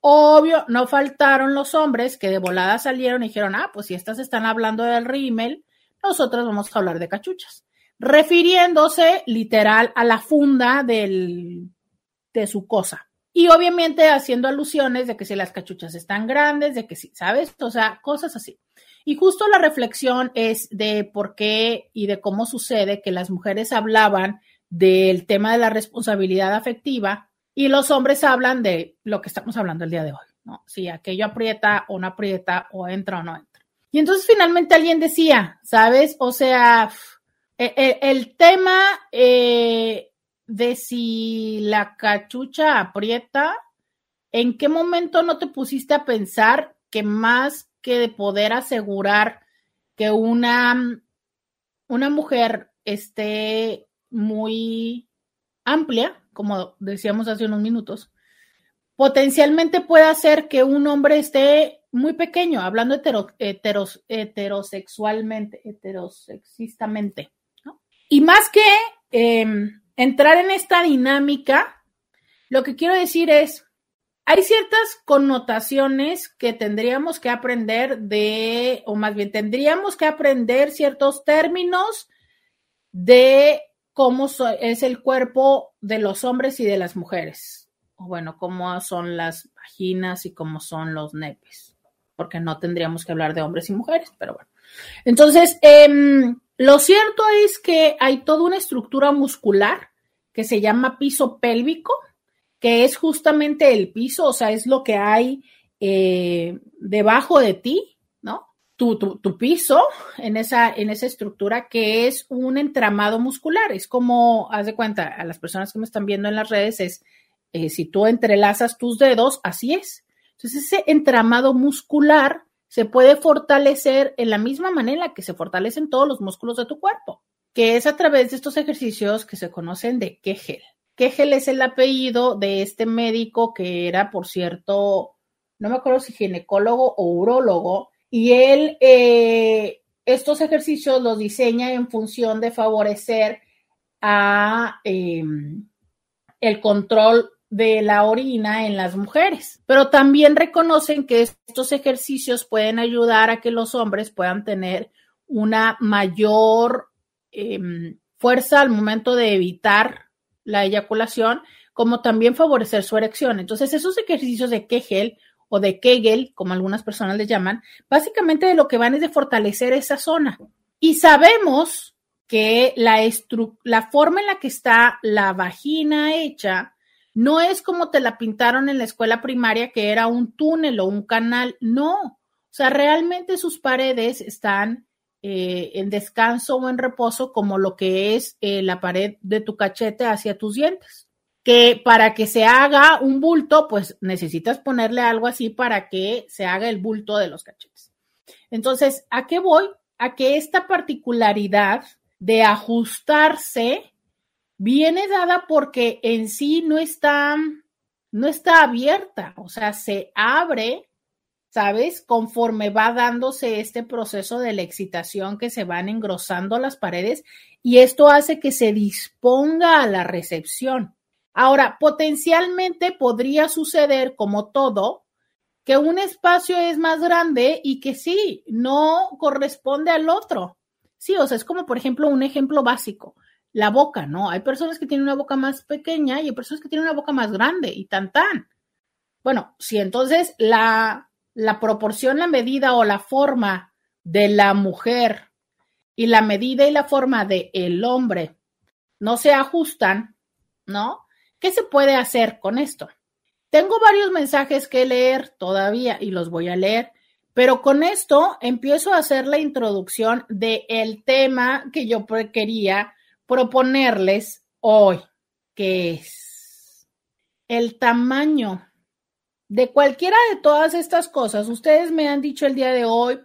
Obvio, 0.00 0.64
no 0.68 0.86
faltaron 0.86 1.54
los 1.54 1.74
hombres 1.74 2.16
que 2.16 2.30
de 2.30 2.38
volada 2.38 2.78
salieron 2.78 3.24
y 3.24 3.28
dijeron, 3.28 3.56
ah, 3.56 3.70
pues 3.74 3.86
si 3.86 3.94
estas 3.94 4.20
están 4.20 4.46
hablando 4.46 4.84
del 4.84 5.04
rímel, 5.04 5.64
nosotros 6.02 6.46
vamos 6.46 6.74
a 6.74 6.78
hablar 6.78 7.00
de 7.00 7.08
cachuchas, 7.08 7.64
refiriéndose 7.98 9.24
literal 9.26 9.92
a 9.96 10.04
la 10.04 10.18
funda 10.18 10.84
del, 10.84 11.70
de 12.32 12.46
su 12.46 12.68
cosa. 12.68 13.10
Y 13.32 13.48
obviamente 13.48 14.08
haciendo 14.08 14.46
alusiones 14.46 15.08
de 15.08 15.16
que 15.16 15.24
si 15.24 15.34
las 15.34 15.50
cachuchas 15.50 15.96
están 15.96 16.28
grandes, 16.28 16.76
de 16.76 16.86
que 16.86 16.94
si, 16.94 17.08
¿sabes? 17.14 17.54
O 17.60 17.72
sea, 17.72 17.98
cosas 18.02 18.36
así. 18.36 18.60
Y 19.04 19.16
justo 19.16 19.48
la 19.48 19.58
reflexión 19.58 20.30
es 20.34 20.68
de 20.70 21.02
por 21.02 21.34
qué 21.34 21.90
y 21.92 22.06
de 22.06 22.20
cómo 22.20 22.46
sucede 22.46 23.02
que 23.02 23.10
las 23.10 23.30
mujeres 23.30 23.72
hablaban 23.72 24.40
del 24.68 25.26
tema 25.26 25.52
de 25.52 25.58
la 25.58 25.70
responsabilidad 25.70 26.54
afectiva 26.54 27.30
y 27.54 27.68
los 27.68 27.90
hombres 27.90 28.22
hablan 28.24 28.62
de 28.62 28.96
lo 29.04 29.22
que 29.22 29.28
estamos 29.28 29.56
hablando 29.56 29.84
el 29.84 29.90
día 29.90 30.04
de 30.04 30.12
hoy, 30.12 30.26
¿no? 30.44 30.62
Si 30.66 30.88
aquello 30.88 31.26
aprieta 31.26 31.84
o 31.88 31.98
no 31.98 32.06
aprieta 32.08 32.68
o 32.72 32.86
entra 32.86 33.20
o 33.20 33.22
no 33.22 33.36
entra. 33.36 33.62
Y 33.90 33.98
entonces 33.98 34.26
finalmente 34.26 34.74
alguien 34.74 35.00
decía, 35.00 35.58
¿sabes? 35.62 36.16
O 36.18 36.32
sea, 36.32 36.90
e, 37.56 37.72
e, 37.76 37.98
el, 38.10 38.36
tema 38.36 38.82
eh, 39.10 40.10
de 40.46 40.76
si 40.76 41.60
la 41.62 41.96
cachucha 41.96 42.78
aprieta, 42.78 43.56
¿en 44.32 44.58
qué 44.58 44.68
momento 44.68 45.22
no 45.22 45.38
te 45.38 45.46
pusiste 45.46 45.94
a 45.94 46.04
pensar 46.04 46.76
que 46.90 47.02
más 47.02 47.70
que 47.80 47.98
de 47.98 48.08
poder 48.10 48.52
asegurar 48.52 49.40
que 49.94 50.10
una, 50.10 51.00
una 51.88 52.10
mujer 52.10 52.70
esté 52.84 53.85
muy 54.16 55.08
amplia, 55.64 56.20
como 56.32 56.74
decíamos 56.78 57.28
hace 57.28 57.44
unos 57.44 57.60
minutos, 57.60 58.10
potencialmente 58.96 59.82
puede 59.82 60.04
hacer 60.04 60.48
que 60.48 60.64
un 60.64 60.86
hombre 60.86 61.18
esté 61.18 61.82
muy 61.92 62.14
pequeño, 62.14 62.60
hablando 62.60 63.00
heteros, 63.38 64.04
heterosexualmente, 64.08 65.60
heterosexistamente. 65.64 67.30
Y 68.08 68.20
más 68.20 68.48
que 68.50 68.64
em, 69.10 69.82
entrar 69.96 70.38
en 70.38 70.50
esta 70.50 70.82
dinámica, 70.82 71.82
lo 72.48 72.62
que 72.62 72.76
quiero 72.76 72.94
decir 72.94 73.30
es, 73.30 73.64
hay 74.24 74.42
ciertas 74.42 74.98
connotaciones 75.04 76.28
que 76.28 76.52
tendríamos 76.52 77.20
que 77.20 77.28
aprender 77.28 77.98
de, 77.98 78.82
o 78.86 78.96
más 78.96 79.14
bien 79.14 79.30
tendríamos 79.30 79.96
que 79.96 80.06
aprender 80.06 80.70
ciertos 80.70 81.24
términos 81.24 82.08
de 82.92 83.60
cómo 83.96 84.28
es 84.60 84.82
el 84.82 85.00
cuerpo 85.00 85.74
de 85.80 85.98
los 85.98 86.22
hombres 86.22 86.60
y 86.60 86.66
de 86.66 86.76
las 86.76 86.96
mujeres. 86.96 87.70
O 87.94 88.04
bueno, 88.04 88.36
cómo 88.36 88.78
son 88.82 89.16
las 89.16 89.48
vaginas 89.56 90.26
y 90.26 90.34
cómo 90.34 90.60
son 90.60 90.92
los 90.92 91.14
nepes. 91.14 91.78
Porque 92.14 92.38
no 92.38 92.58
tendríamos 92.58 93.06
que 93.06 93.12
hablar 93.12 93.32
de 93.32 93.40
hombres 93.40 93.70
y 93.70 93.72
mujeres, 93.72 94.12
pero 94.18 94.34
bueno. 94.34 94.50
Entonces, 95.06 95.58
em, 95.62 96.38
lo 96.58 96.78
cierto 96.78 97.22
es 97.42 97.58
que 97.58 97.96
hay 97.98 98.18
toda 98.18 98.42
una 98.42 98.58
estructura 98.58 99.12
muscular 99.12 99.88
que 100.34 100.44
se 100.44 100.60
llama 100.60 100.98
piso 100.98 101.38
pélvico, 101.38 101.94
que 102.60 102.84
es 102.84 102.98
justamente 102.98 103.72
el 103.72 103.92
piso, 103.92 104.26
o 104.26 104.34
sea, 104.34 104.50
es 104.50 104.66
lo 104.66 104.84
que 104.84 104.96
hay 104.96 105.42
eh, 105.80 106.58
debajo 106.78 107.40
de 107.40 107.54
ti, 107.54 107.95
Tu, 108.76 108.98
tu, 108.98 109.38
piso 109.38 109.82
en 110.18 110.36
esa, 110.36 110.70
en 110.70 110.90
esa 110.90 111.06
estructura 111.06 111.66
que 111.68 112.06
es 112.06 112.26
un 112.28 112.58
entramado 112.58 113.18
muscular. 113.18 113.72
Es 113.72 113.88
como, 113.88 114.52
haz 114.52 114.66
de 114.66 114.74
cuenta, 114.74 115.06
a 115.06 115.24
las 115.24 115.38
personas 115.38 115.72
que 115.72 115.78
me 115.78 115.86
están 115.86 116.04
viendo 116.04 116.28
en 116.28 116.34
las 116.34 116.50
redes, 116.50 116.80
es 116.80 117.02
eh, 117.54 117.70
si 117.70 117.86
tú 117.86 118.06
entrelazas 118.06 118.76
tus 118.76 118.98
dedos, 118.98 119.40
así 119.42 119.72
es. 119.72 120.04
Entonces, 120.32 120.64
ese 120.64 120.84
entramado 120.86 121.54
muscular 121.54 122.42
se 122.68 122.84
puede 122.84 123.16
fortalecer 123.16 124.14
en 124.18 124.28
la 124.28 124.36
misma 124.36 124.70
manera 124.70 125.14
que 125.14 125.22
se 125.22 125.32
fortalecen 125.32 125.88
todos 125.88 126.06
los 126.06 126.20
músculos 126.20 126.58
de 126.58 126.66
tu 126.66 126.78
cuerpo, 126.78 127.22
que 127.54 127.76
es 127.76 127.86
a 127.86 127.96
través 127.96 128.30
de 128.30 128.36
estos 128.36 128.58
ejercicios 128.58 129.24
que 129.24 129.36
se 129.36 129.50
conocen 129.50 129.98
de 129.98 130.18
Kegel. 130.20 130.62
Kegel 130.94 131.32
es 131.32 131.48
el 131.48 131.62
apellido 131.62 132.34
de 132.34 132.62
este 132.62 132.84
médico 132.84 133.54
que 133.54 133.88
era, 133.88 134.10
por 134.10 134.26
cierto, 134.26 135.16
no 135.58 135.70
me 135.70 135.76
acuerdo 135.76 136.00
si 136.00 136.12
ginecólogo 136.12 136.94
o 136.96 137.12
urólogo, 137.12 137.90
y 138.18 138.32
él 138.32 138.78
eh, 138.80 139.82
estos 140.06 140.40
ejercicios 140.40 141.02
los 141.02 141.18
diseña 141.18 141.74
en 141.74 141.90
función 141.90 142.40
de 142.40 142.50
favorecer 142.50 143.42
em, 144.84 145.68
el 146.40 146.60
control 146.62 147.28
de 147.50 147.82
la 147.82 148.04
orina 148.04 148.66
en 148.66 148.78
las 148.78 148.96
mujeres, 148.96 149.62
pero 149.66 149.90
también 149.90 150.34
reconocen 150.34 151.06
que 151.06 151.20
estos 151.20 151.72
ejercicios 151.72 152.46
pueden 152.46 152.78
ayudar 152.78 153.28
a 153.28 153.42
que 153.42 153.50
los 153.50 153.74
hombres 153.74 154.10
puedan 154.10 154.44
tener 154.44 154.90
una 155.26 155.76
mayor 155.80 156.88
em, 157.32 157.98
fuerza 158.16 158.62
al 158.62 158.70
momento 158.70 159.14
de 159.14 159.34
evitar 159.34 160.06
la 160.42 160.64
eyaculación, 160.64 161.42
como 161.74 162.00
también 162.00 162.34
favorecer 162.34 162.82
su 162.82 162.96
erección. 162.96 163.40
Entonces, 163.40 163.74
esos 163.74 163.98
ejercicios 163.98 164.48
de 164.48 164.66
Kegel 164.66 165.18
o 165.48 165.60
de 165.60 165.80
Kegel, 165.80 166.32
como 166.34 166.52
algunas 166.52 166.82
personas 166.82 167.16
les 167.16 167.28
llaman, 167.28 167.62
básicamente 167.88 168.46
de 168.46 168.54
lo 168.54 168.68
que 168.68 168.78
van 168.78 168.94
es 168.94 169.00
de 169.00 169.08
fortalecer 169.08 169.72
esa 169.72 169.96
zona. 169.96 170.38
Y 170.80 170.94
sabemos 170.94 171.94
que 172.26 172.72
la, 172.76 173.00
la 173.64 173.90
forma 173.90 174.20
en 174.20 174.26
la 174.26 174.38
que 174.40 174.48
está 174.48 174.98
la 175.02 175.32
vagina 175.32 176.14
hecha 176.16 176.74
no 177.14 177.40
es 177.40 177.62
como 177.62 177.90
te 177.90 178.00
la 178.00 178.18
pintaron 178.18 178.68
en 178.68 178.78
la 178.78 178.84
escuela 178.84 179.22
primaria, 179.22 179.70
que 179.70 179.90
era 179.90 180.06
un 180.06 180.32
túnel 180.32 180.80
o 180.80 180.84
un 180.84 181.02
canal, 181.02 181.56
no. 181.60 181.94
O 182.02 182.18
sea, 182.50 182.68
realmente 182.68 183.38
sus 183.38 183.58
paredes 183.58 184.20
están 184.20 184.86
eh, 185.22 185.72
en 185.74 185.88
descanso 185.88 186.56
o 186.56 186.68
en 186.68 186.76
reposo 186.76 187.32
como 187.32 187.56
lo 187.58 187.74
que 187.74 188.16
es 188.16 188.36
eh, 188.40 188.62
la 188.62 188.80
pared 188.80 189.16
de 189.22 189.40
tu 189.40 189.56
cachete 189.56 190.04
hacia 190.04 190.36
tus 190.36 190.56
dientes. 190.56 191.05
Que 191.46 191.80
para 191.84 192.12
que 192.12 192.26
se 192.26 192.44
haga 192.44 192.98
un 193.00 193.20
bulto, 193.20 193.68
pues 193.68 193.96
necesitas 194.00 194.58
ponerle 194.58 195.00
algo 195.00 195.28
así 195.28 195.48
para 195.48 195.88
que 195.88 196.26
se 196.28 196.44
haga 196.44 196.68
el 196.68 196.78
bulto 196.78 197.16
de 197.18 197.28
los 197.28 197.44
cachetes. 197.44 197.92
Entonces, 198.50 199.06
¿a 199.10 199.28
qué 199.28 199.38
voy? 199.38 199.64
A 199.96 200.16
que 200.16 200.36
esta 200.36 200.66
particularidad 200.66 201.84
de 202.18 202.42
ajustarse 202.42 203.92
viene 204.58 205.06
dada 205.06 205.44
porque 205.46 206.00
en 206.02 206.28
sí 206.28 206.62
no 206.66 206.78
está, 206.78 207.36
no 208.10 208.26
está 208.26 208.64
abierta, 208.64 209.32
o 209.36 209.48
sea, 209.48 209.72
se 209.72 210.10
abre 210.16 210.88
¿sabes? 211.56 212.02
Conforme 212.02 212.68
va 212.68 212.92
dándose 212.92 213.60
este 213.60 213.82
proceso 213.82 214.38
de 214.38 214.52
la 214.52 214.60
excitación 214.60 215.38
que 215.38 215.48
se 215.48 215.64
van 215.64 215.88
engrosando 215.88 216.58
las 216.58 216.76
paredes 216.76 217.24
y 217.62 217.78
esto 217.78 218.08
hace 218.08 218.38
que 218.38 218.52
se 218.52 218.74
disponga 218.74 219.82
a 219.82 219.86
la 219.86 220.04
recepción. 220.04 220.95
Ahora, 221.38 221.76
potencialmente 221.78 222.92
podría 222.92 223.48
suceder 223.48 224.16
como 224.16 224.50
todo, 224.50 225.04
que 225.64 225.76
un 225.76 225.98
espacio 225.98 226.56
es 226.56 226.78
más 226.78 227.00
grande 227.00 227.60
y 227.62 227.78
que 227.80 227.94
sí, 227.94 228.42
no 228.46 229.10
corresponde 229.18 229.90
al 229.90 230.08
otro. 230.08 230.56
Sí, 230.96 231.14
o 231.16 231.26
sea, 231.26 231.36
es 231.36 231.44
como 231.44 231.66
por 231.66 231.76
ejemplo 231.76 232.08
un 232.08 232.22
ejemplo 232.22 232.62
básico, 232.62 233.14
la 233.52 233.70
boca, 233.70 234.06
¿no? 234.06 234.30
Hay 234.30 234.40
personas 234.40 234.78
que 234.78 234.86
tienen 234.86 235.02
una 235.04 235.14
boca 235.14 235.36
más 235.36 235.62
pequeña 235.64 236.20
y 236.20 236.26
hay 236.26 236.32
personas 236.32 236.62
que 236.62 236.68
tienen 236.68 236.88
una 236.88 236.96
boca 236.96 237.12
más 237.12 237.30
grande 237.30 237.68
y 237.68 237.84
tan 237.84 238.10
tan. 238.10 238.48
Bueno, 239.22 239.54
si 239.58 239.78
entonces 239.78 240.34
la 240.38 241.10
la 241.36 241.60
proporción, 241.60 242.16
la 242.16 242.26
medida 242.26 242.74
o 242.74 242.84
la 242.84 242.98
forma 242.98 243.74
de 244.02 244.28
la 244.30 244.54
mujer 244.54 245.32
y 245.94 246.06
la 246.06 246.22
medida 246.22 246.66
y 246.66 246.70
la 246.70 246.84
forma 246.84 247.26
de 247.26 247.50
el 247.52 247.84
hombre 247.84 248.38
no 248.98 249.18
se 249.18 249.34
ajustan, 249.34 250.16
¿no? 250.64 251.05
¿Qué 251.38 251.50
se 251.50 251.62
puede 251.62 251.94
hacer 251.94 252.38
con 252.40 252.58
esto? 252.58 252.88
Tengo 253.50 253.78
varios 253.80 254.10
mensajes 254.10 254.68
que 254.68 254.86
leer 254.86 255.30
todavía 255.30 255.98
y 256.00 256.10
los 256.10 256.30
voy 256.30 256.48
a 256.48 256.56
leer, 256.56 256.92
pero 257.34 257.62
con 257.62 257.82
esto 257.82 258.38
empiezo 258.40 258.92
a 258.92 258.98
hacer 258.98 259.26
la 259.26 259.38
introducción 259.38 260.24
del 260.28 260.62
el 260.68 261.04
tema 261.04 261.64
que 261.72 261.86
yo 261.86 262.06
quería 262.32 262.94
proponerles 263.26 264.44
hoy, 264.60 265.00
que 265.54 265.92
es 265.92 266.88
el 267.48 267.78
tamaño 267.78 268.66
de 269.48 269.70
cualquiera 269.70 270.16
de 270.30 270.40
todas 270.40 270.74
estas 270.74 271.08
cosas, 271.08 271.48
ustedes 271.48 271.92
me 271.92 272.08
han 272.08 272.20
dicho 272.20 272.46
el 272.46 272.54
día 272.54 272.72
de 272.72 272.84
hoy 272.84 273.20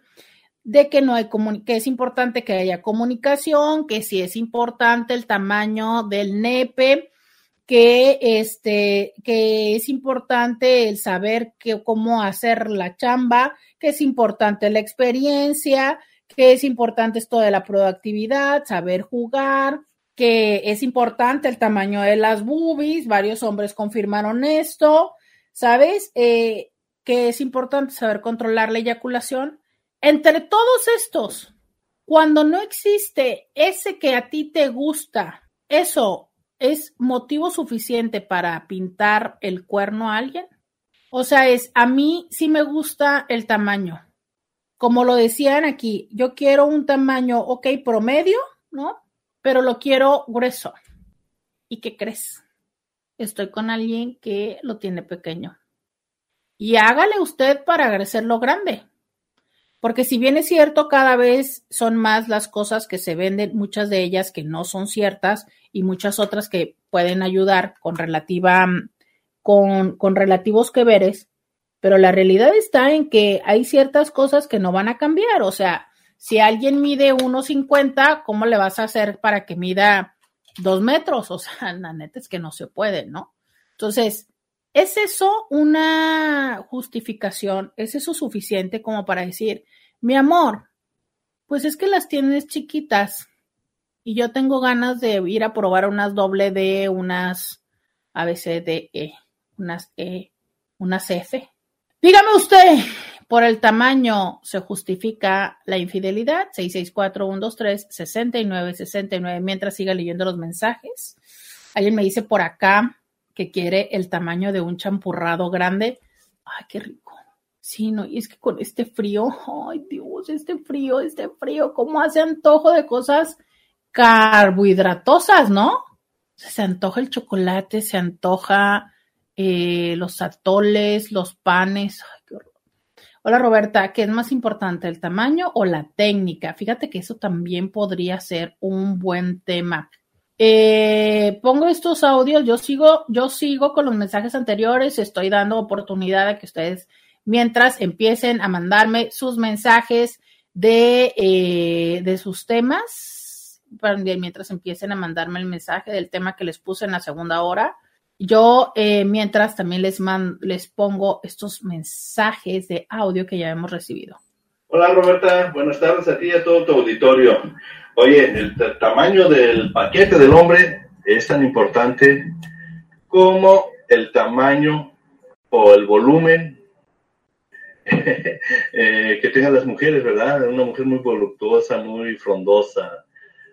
de 0.64 0.90
que 0.90 1.02
no 1.02 1.16
hay 1.16 1.28
que 1.66 1.78
es 1.78 1.88
importante 1.88 2.44
que 2.44 2.54
haya 2.54 2.82
comunicación, 2.82 3.88
que 3.88 4.04
sí 4.04 4.22
es 4.22 4.36
importante 4.36 5.14
el 5.14 5.26
tamaño 5.26 6.04
del 6.04 6.40
nepe, 6.40 7.11
que 7.66 8.20
este 8.22 9.14
que 9.24 9.76
es 9.76 9.90
importante 9.90 10.90
el 10.90 10.98
saber 10.98 11.54
que, 11.58 11.84
cómo 11.84 12.22
hacer 12.22 12.70
la 12.70 12.96
chamba, 12.96 13.56
que 13.80 13.90
es 13.90 14.02
importante 14.02 14.70
la 14.70 14.80
experiencia, 14.80 16.00
que 16.28 16.54
es 16.54 16.64
importante 16.64 17.20
esto 17.20 17.40
de 17.40 17.52
la 17.52 17.64
productividad, 17.64 18.66
saber 18.66 19.02
jugar, 19.02 19.82
que 20.16 20.62
es 20.66 20.84
importante 20.84 21.48
el 21.48 21.58
tamaño 21.58 22.02
de 22.02 22.16
las 22.16 22.44
boobies, 22.44 23.08
varios 23.08 23.44
hombres 23.44 23.74
confirmaron 23.74 24.44
esto, 24.44 25.14
¿sabes? 25.52 26.12
Eh, 26.16 26.72
que 27.04 27.30
es 27.30 27.42
importante 27.42 27.94
saber 27.94 28.22
controlar 28.22 28.72
la 28.72 28.80
eyaculación. 28.80 29.60
Entre 30.02 30.42
todos 30.42 30.88
estos, 30.96 31.56
cuando 32.06 32.44
no 32.44 32.62
existe 32.62 33.50
ese 33.56 34.00
que 34.00 34.16
a 34.16 34.30
ti 34.30 34.52
te 34.52 34.68
gusta, 34.70 35.50
eso 35.70 36.31
es 36.62 36.94
motivo 36.98 37.50
suficiente 37.50 38.22
para 38.22 38.68
pintar 38.68 39.38
el 39.42 39.66
cuerno 39.66 40.10
a 40.10 40.18
alguien. 40.18 40.46
O 41.10 41.24
sea, 41.24 41.50
es 41.50 41.72
a 41.74 41.88
mí 41.88 42.28
sí 42.30 42.48
me 42.48 42.62
gusta 42.62 43.26
el 43.28 43.48
tamaño. 43.48 44.08
Como 44.78 45.04
lo 45.04 45.16
decían 45.16 45.66
aquí, 45.66 46.08
yo 46.12 46.36
quiero 46.36 46.66
un 46.66 46.86
tamaño, 46.86 47.40
ok, 47.40 47.68
promedio, 47.84 48.38
¿no? 48.70 48.98
Pero 49.42 49.62
lo 49.62 49.80
quiero 49.80 50.24
grueso. 50.28 50.74
¿Y 51.68 51.82
qué 51.82 51.98
crees? 51.98 52.44
estoy 53.24 53.52
con 53.52 53.70
alguien 53.70 54.18
que 54.20 54.60
lo 54.64 54.78
tiene 54.78 55.04
pequeño. 55.04 55.58
Y 56.58 56.76
hágale 56.76 57.20
usted 57.20 57.64
para 57.64 57.86
agradecerlo 57.86 58.40
grande. 58.40 58.84
Porque 59.82 60.06
si 60.06 60.18
bien 60.18 60.38
es 60.38 60.48
cierto, 60.48 60.88
cada 60.88 61.18
vez 61.18 61.66
son 61.70 61.98
más 61.98 62.30
las 62.30 62.48
cosas 62.48 62.88
que 62.88 62.98
se 62.98 63.16
venden, 63.16 63.58
muchas 63.58 63.90
de 63.90 64.04
ellas 64.04 64.32
que 64.32 64.44
no 64.44 64.64
son 64.64 64.88
ciertas 64.88 65.48
y 65.74 65.84
muchas 65.84 66.20
otras 66.20 66.48
que 66.48 66.78
pueden 66.90 67.22
ayudar 67.24 67.76
con 67.82 67.98
relativa, 67.98 68.68
con, 69.42 69.98
con 69.98 70.16
relativos 70.16 70.72
que 70.72 70.86
veres, 70.86 71.28
pero 71.80 71.98
la 71.98 72.14
realidad 72.14 72.56
está 72.56 72.94
en 72.94 73.10
que 73.10 73.42
hay 73.44 73.66
ciertas 73.66 74.12
cosas 74.12 74.48
que 74.48 74.60
no 74.60 74.72
van 74.72 74.88
a 74.88 74.98
cambiar. 74.98 75.42
O 75.42 75.52
sea, 75.52 75.88
si 76.16 76.40
alguien 76.40 76.80
mide 76.80 77.14
1,50, 77.14 78.22
¿cómo 78.24 78.46
le 78.46 78.58
vas 78.58 78.78
a 78.78 78.84
hacer 78.84 79.20
para 79.20 79.46
que 79.46 79.56
mida 79.56 80.16
dos 80.60 80.82
metros, 80.82 81.32
o 81.32 81.40
sea, 81.40 81.74
la 81.74 81.94
neta 81.94 82.20
es 82.20 82.28
que 82.28 82.40
no 82.40 82.52
se 82.52 82.68
puede, 82.68 83.06
¿no? 83.06 83.34
Entonces, 83.72 84.28
¿es 84.74 84.98
eso 84.98 85.48
una 85.50 86.66
justificación? 86.70 87.74
¿Es 87.78 87.96
eso 87.96 88.14
suficiente 88.14 88.82
como 88.82 89.06
para 89.06 89.26
decir, 89.26 89.64
mi 90.00 90.16
amor, 90.16 90.70
pues 91.46 91.66
es 91.66 91.78
que 91.78 91.88
las 91.88 92.08
tienes 92.08 92.48
chiquitas 92.48 93.28
y 94.04 94.16
yo 94.16 94.32
tengo 94.32 94.60
ganas 94.62 95.00
de 95.00 95.22
ir 95.28 95.44
a 95.44 95.54
probar 95.54 95.88
unas 95.88 96.16
doble 96.16 96.50
D, 96.52 96.90
unas 96.90 97.64
ABCDE, 98.14 99.14
unas 99.58 99.92
E, 99.96 100.32
una 100.78 101.00
CF. 101.00 101.36
Dígame 102.02 102.36
usted, 102.36 102.80
¿por 103.28 103.44
el 103.44 103.60
tamaño 103.60 104.40
se 104.44 104.60
justifica 104.60 105.60
la 105.66 105.78
infidelidad? 105.78 106.48
664-123-6969, 106.58 109.42
mientras 109.42 109.76
siga 109.76 109.94
leyendo 109.94 110.26
los 110.26 110.38
mensajes. 110.38 111.16
Alguien 111.76 111.94
me 111.94 112.04
dice 112.04 112.24
por 112.24 112.42
acá 112.42 112.98
que 113.34 113.52
quiere 113.52 113.90
el 113.92 114.10
tamaño 114.10 114.52
de 114.52 114.62
un 114.62 114.78
champurrado 114.78 115.50
grande. 115.50 116.00
Ay, 116.46 116.66
qué 116.70 116.80
rico. 116.80 117.16
Sí, 117.60 117.92
no, 117.92 118.06
y 118.06 118.18
es 118.18 118.28
que 118.28 118.38
con 118.38 118.60
este 118.60 118.86
frío, 118.86 119.28
ay 119.70 119.86
Dios, 119.88 120.30
este 120.30 120.58
frío, 120.58 121.00
este 121.00 121.30
frío, 121.30 121.74
¿cómo 121.74 122.02
hace 122.02 122.20
antojo 122.20 122.72
de 122.72 122.88
cosas 122.88 123.38
carbohidratosas, 123.92 125.52
no? 125.52 125.84
Se 126.36 126.64
antoja 126.64 127.00
el 127.02 127.12
chocolate, 127.12 127.82
se 127.82 127.98
antoja 127.98 128.92
eh, 129.36 129.96
los 129.96 130.24
atoles, 130.24 131.12
los 131.12 131.36
panes. 131.36 132.02
Ay, 132.02 132.22
qué 132.26 132.36
horror. 132.36 132.54
Hola 133.22 133.38
Roberta, 133.38 133.94
¿qué 133.94 134.04
es 134.04 134.10
más 134.10 134.32
importante, 134.32 134.88
el 134.88 135.00
tamaño 135.00 135.52
o 135.54 135.64
la 135.64 135.88
técnica? 135.96 136.56
Fíjate 136.56 136.90
que 136.90 136.98
eso 136.98 137.18
también 137.18 137.70
podría 137.70 138.20
ser 138.20 138.58
un 138.60 138.98
buen 138.98 139.42
tema. 139.42 139.92
Eh, 140.44 141.38
pongo 141.44 141.68
estos 141.68 142.04
audios, 142.04 142.44
yo 142.44 142.58
sigo, 142.58 143.06
yo 143.10 143.30
sigo 143.30 143.74
con 143.74 143.86
los 143.86 143.94
mensajes 143.94 144.34
anteriores, 144.34 144.98
estoy 144.98 145.30
dando 145.30 145.60
oportunidad 145.60 146.28
a 146.28 146.40
que 146.40 146.48
ustedes, 146.48 146.88
mientras 147.26 147.80
empiecen 147.80 148.42
a 148.42 148.48
mandarme 148.48 149.12
sus 149.12 149.38
mensajes 149.38 150.20
de, 150.56 151.14
eh, 151.16 152.02
de 152.02 152.18
sus 152.18 152.48
temas, 152.48 153.62
mientras 154.18 154.50
empiecen 154.50 154.92
a 154.92 154.96
mandarme 154.96 155.40
el 155.40 155.46
mensaje 155.46 155.92
del 155.92 156.10
tema 156.10 156.36
que 156.36 156.44
les 156.44 156.58
puse 156.58 156.86
en 156.86 156.94
la 156.94 157.02
segunda 157.02 157.44
hora, 157.44 157.76
yo 158.18 158.72
eh, 158.74 159.06
mientras 159.06 159.56
también 159.56 159.84
les, 159.84 160.00
les 160.42 160.68
pongo 160.70 161.20
estos 161.22 161.62
mensajes 161.64 162.68
de 162.68 162.88
audio 162.90 163.28
que 163.28 163.38
ya 163.38 163.52
hemos 163.52 163.70
recibido. 163.70 164.18
Hola 164.74 164.94
Roberta, 164.94 165.52
buenas 165.54 165.82
tardes 165.82 166.08
a 166.08 166.18
ti 166.18 166.28
y 166.28 166.32
a 166.32 166.46
todo 166.46 166.64
tu 166.64 166.72
auditorio. 166.72 167.42
Oye, 167.96 168.24
el 168.24 168.56
tamaño 168.80 169.28
del 169.28 169.74
paquete 169.74 170.18
del 170.18 170.32
hombre 170.32 170.86
es 171.04 171.28
tan 171.28 171.44
importante 171.44 172.24
como 173.10 173.66
el 173.90 174.14
tamaño 174.14 174.94
o 175.50 175.74
el 175.74 175.86
volumen 175.86 176.58
eh, 177.86 179.20
que 179.22 179.30
tengan 179.34 179.56
las 179.56 179.66
mujeres, 179.66 180.06
¿verdad? 180.06 180.48
Una 180.48 180.64
mujer 180.64 180.86
muy 180.86 181.00
voluptuosa, 181.00 181.80
muy 181.80 182.16
frondosa, 182.16 183.04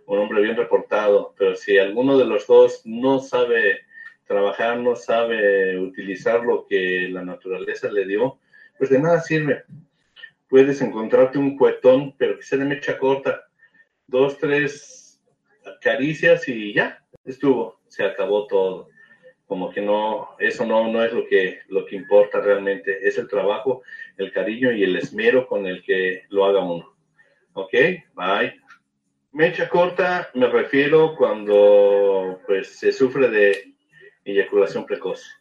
un 0.07 0.21
hombre 0.21 0.41
bien 0.41 0.57
reportado, 0.57 1.35
pero 1.37 1.57
si 1.57 1.79
alguno 1.79 2.17
de 2.17 2.27
los 2.27 2.47
dos 2.47 2.83
no 2.85 3.19
sabe 3.19 3.81
trabajar, 4.25 4.79
no 4.79 4.95
sabe 4.95 5.81
utilizar 5.81 6.45
lo 6.45 6.65
que 6.65 7.09
la 7.11 7.25
naturaleza 7.25 7.91
le 7.91 8.07
dio, 8.07 8.39
pues 8.79 8.91
de 8.91 9.01
nada 9.01 9.21
sirve. 9.21 9.65
Puedes 10.49 10.81
encontrarte 10.81 11.39
un 11.39 11.57
cuetón, 11.57 12.15
pero 12.17 12.37
que 12.37 12.43
sea 12.43 12.59
de 12.59 12.65
mecha 12.65 12.99
corta, 12.99 13.49
dos, 14.07 14.39
tres 14.39 15.21
caricias 15.81 16.49
y 16.49 16.73
ya, 16.73 17.05
estuvo, 17.25 17.81
se 17.89 18.05
acabó 18.05 18.47
todo. 18.47 18.89
Como 19.47 19.71
que 19.71 19.81
no, 19.81 20.37
eso 20.39 20.67
no, 20.67 20.89
no 20.93 21.03
es 21.03 21.13
lo 21.13 21.27
que, 21.27 21.61
lo 21.69 21.87
que 21.87 21.97
importa 21.97 22.41
realmente, 22.41 23.07
es 23.07 23.17
el 23.19 23.29
trabajo, 23.29 23.83
el 24.17 24.33
cariño 24.33 24.73
y 24.73 24.83
el 24.83 24.97
esmero 24.97 25.47
con 25.47 25.67
el 25.67 25.83
que 25.83 26.25
lo 26.29 26.45
haga 26.45 26.61
uno. 26.61 26.95
¿Ok? 27.55 27.73
Bye. 28.15 28.61
Mecha 29.33 29.69
corta 29.69 30.31
me 30.35 30.49
refiero 30.49 31.15
cuando 31.17 32.41
pues 32.47 32.79
se 32.79 32.93
sufre 32.93 33.29
de 33.29 33.75
eyaculación 34.25 34.87
precoz. 34.87 35.38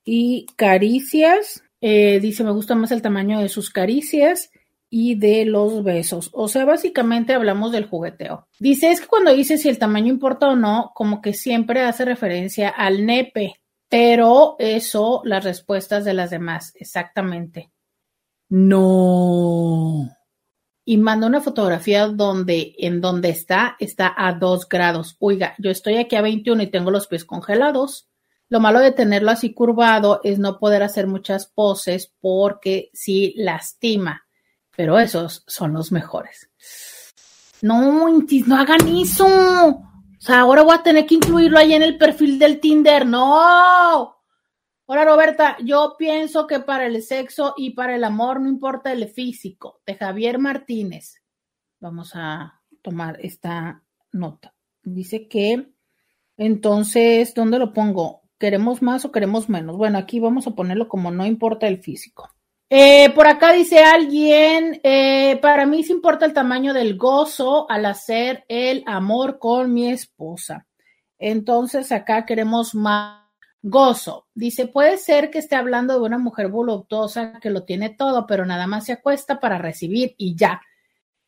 y 0.04 0.46
caricias. 0.56 1.62
Eh, 1.80 2.20
dice, 2.20 2.42
me 2.42 2.52
gusta 2.52 2.74
más 2.74 2.90
el 2.90 3.02
tamaño 3.02 3.38
de 3.40 3.48
sus 3.48 3.70
caricias 3.70 4.50
y 4.94 5.14
de 5.14 5.46
los 5.46 5.82
besos. 5.82 6.28
O 6.34 6.48
sea, 6.48 6.66
básicamente 6.66 7.32
hablamos 7.32 7.72
del 7.72 7.88
jugueteo. 7.88 8.46
Dice, 8.60 8.90
es 8.90 9.00
que 9.00 9.06
cuando 9.06 9.32
dice 9.32 9.56
si 9.56 9.70
el 9.70 9.78
tamaño 9.78 10.12
importa 10.12 10.50
o 10.50 10.54
no, 10.54 10.92
como 10.94 11.22
que 11.22 11.32
siempre 11.32 11.80
hace 11.80 12.04
referencia 12.04 12.68
al 12.68 13.06
nepe. 13.06 13.54
Pero 13.88 14.54
eso, 14.58 15.22
las 15.24 15.44
respuestas 15.44 16.04
de 16.04 16.12
las 16.12 16.28
demás, 16.28 16.74
exactamente. 16.74 17.72
No. 18.50 20.10
Y 20.84 20.98
manda 20.98 21.26
una 21.26 21.40
fotografía 21.40 22.08
donde, 22.08 22.74
en 22.76 23.00
donde 23.00 23.30
está, 23.30 23.76
está 23.80 24.12
a 24.14 24.34
2 24.34 24.68
grados. 24.68 25.16
Oiga, 25.20 25.54
yo 25.56 25.70
estoy 25.70 25.96
aquí 25.96 26.16
a 26.16 26.20
21 26.20 26.64
y 26.64 26.70
tengo 26.70 26.90
los 26.90 27.06
pies 27.06 27.24
congelados. 27.24 28.10
Lo 28.50 28.60
malo 28.60 28.80
de 28.80 28.92
tenerlo 28.92 29.30
así 29.30 29.54
curvado 29.54 30.20
es 30.22 30.38
no 30.38 30.58
poder 30.58 30.82
hacer 30.82 31.06
muchas 31.06 31.46
poses 31.46 32.12
porque 32.20 32.90
sí 32.92 33.32
lastima. 33.38 34.26
Pero 34.76 34.98
esos 34.98 35.44
son 35.46 35.72
los 35.72 35.92
mejores. 35.92 36.50
No, 37.60 38.08
no 38.46 38.56
hagan 38.56 38.88
eso. 38.88 39.26
O 39.26 40.24
sea, 40.24 40.40
ahora 40.40 40.62
voy 40.62 40.74
a 40.74 40.82
tener 40.82 41.06
que 41.06 41.16
incluirlo 41.16 41.58
ahí 41.58 41.74
en 41.74 41.82
el 41.82 41.98
perfil 41.98 42.38
del 42.38 42.60
Tinder. 42.60 43.06
No. 43.06 44.16
Hola 44.86 45.04
Roberta, 45.04 45.56
yo 45.64 45.94
pienso 45.98 46.46
que 46.46 46.60
para 46.60 46.86
el 46.86 47.02
sexo 47.02 47.54
y 47.56 47.70
para 47.70 47.94
el 47.94 48.04
amor 48.04 48.40
no 48.40 48.48
importa 48.48 48.92
el 48.92 49.08
físico. 49.08 49.80
De 49.86 49.94
Javier 49.94 50.38
Martínez. 50.38 51.22
Vamos 51.80 52.12
a 52.14 52.60
tomar 52.82 53.18
esta 53.20 53.82
nota. 54.12 54.54
Dice 54.82 55.28
que 55.28 55.72
entonces, 56.36 57.34
¿dónde 57.34 57.58
lo 57.58 57.72
pongo? 57.72 58.22
¿Queremos 58.38 58.82
más 58.82 59.04
o 59.04 59.12
queremos 59.12 59.48
menos? 59.48 59.76
Bueno, 59.76 59.98
aquí 59.98 60.18
vamos 60.18 60.46
a 60.46 60.56
ponerlo 60.56 60.88
como 60.88 61.10
no 61.10 61.24
importa 61.26 61.68
el 61.68 61.82
físico. 61.82 62.31
Eh, 62.74 63.10
por 63.14 63.26
acá 63.26 63.52
dice 63.52 63.84
alguien, 63.84 64.80
eh, 64.82 65.38
para 65.42 65.66
mí 65.66 65.84
sí 65.84 65.92
importa 65.92 66.24
el 66.24 66.32
tamaño 66.32 66.72
del 66.72 66.96
gozo 66.96 67.70
al 67.70 67.84
hacer 67.84 68.46
el 68.48 68.82
amor 68.86 69.38
con 69.38 69.74
mi 69.74 69.90
esposa. 69.90 70.66
Entonces 71.18 71.92
acá 71.92 72.24
queremos 72.24 72.74
más 72.74 73.26
gozo. 73.60 74.26
Dice, 74.32 74.68
puede 74.68 74.96
ser 74.96 75.30
que 75.30 75.40
esté 75.40 75.54
hablando 75.54 75.92
de 75.92 76.00
una 76.00 76.16
mujer 76.16 76.48
voluptuosa 76.48 77.38
que 77.42 77.50
lo 77.50 77.64
tiene 77.64 77.90
todo, 77.90 78.26
pero 78.26 78.46
nada 78.46 78.66
más 78.66 78.86
se 78.86 78.92
acuesta 78.92 79.38
para 79.38 79.58
recibir 79.58 80.14
y 80.16 80.34
ya. 80.34 80.62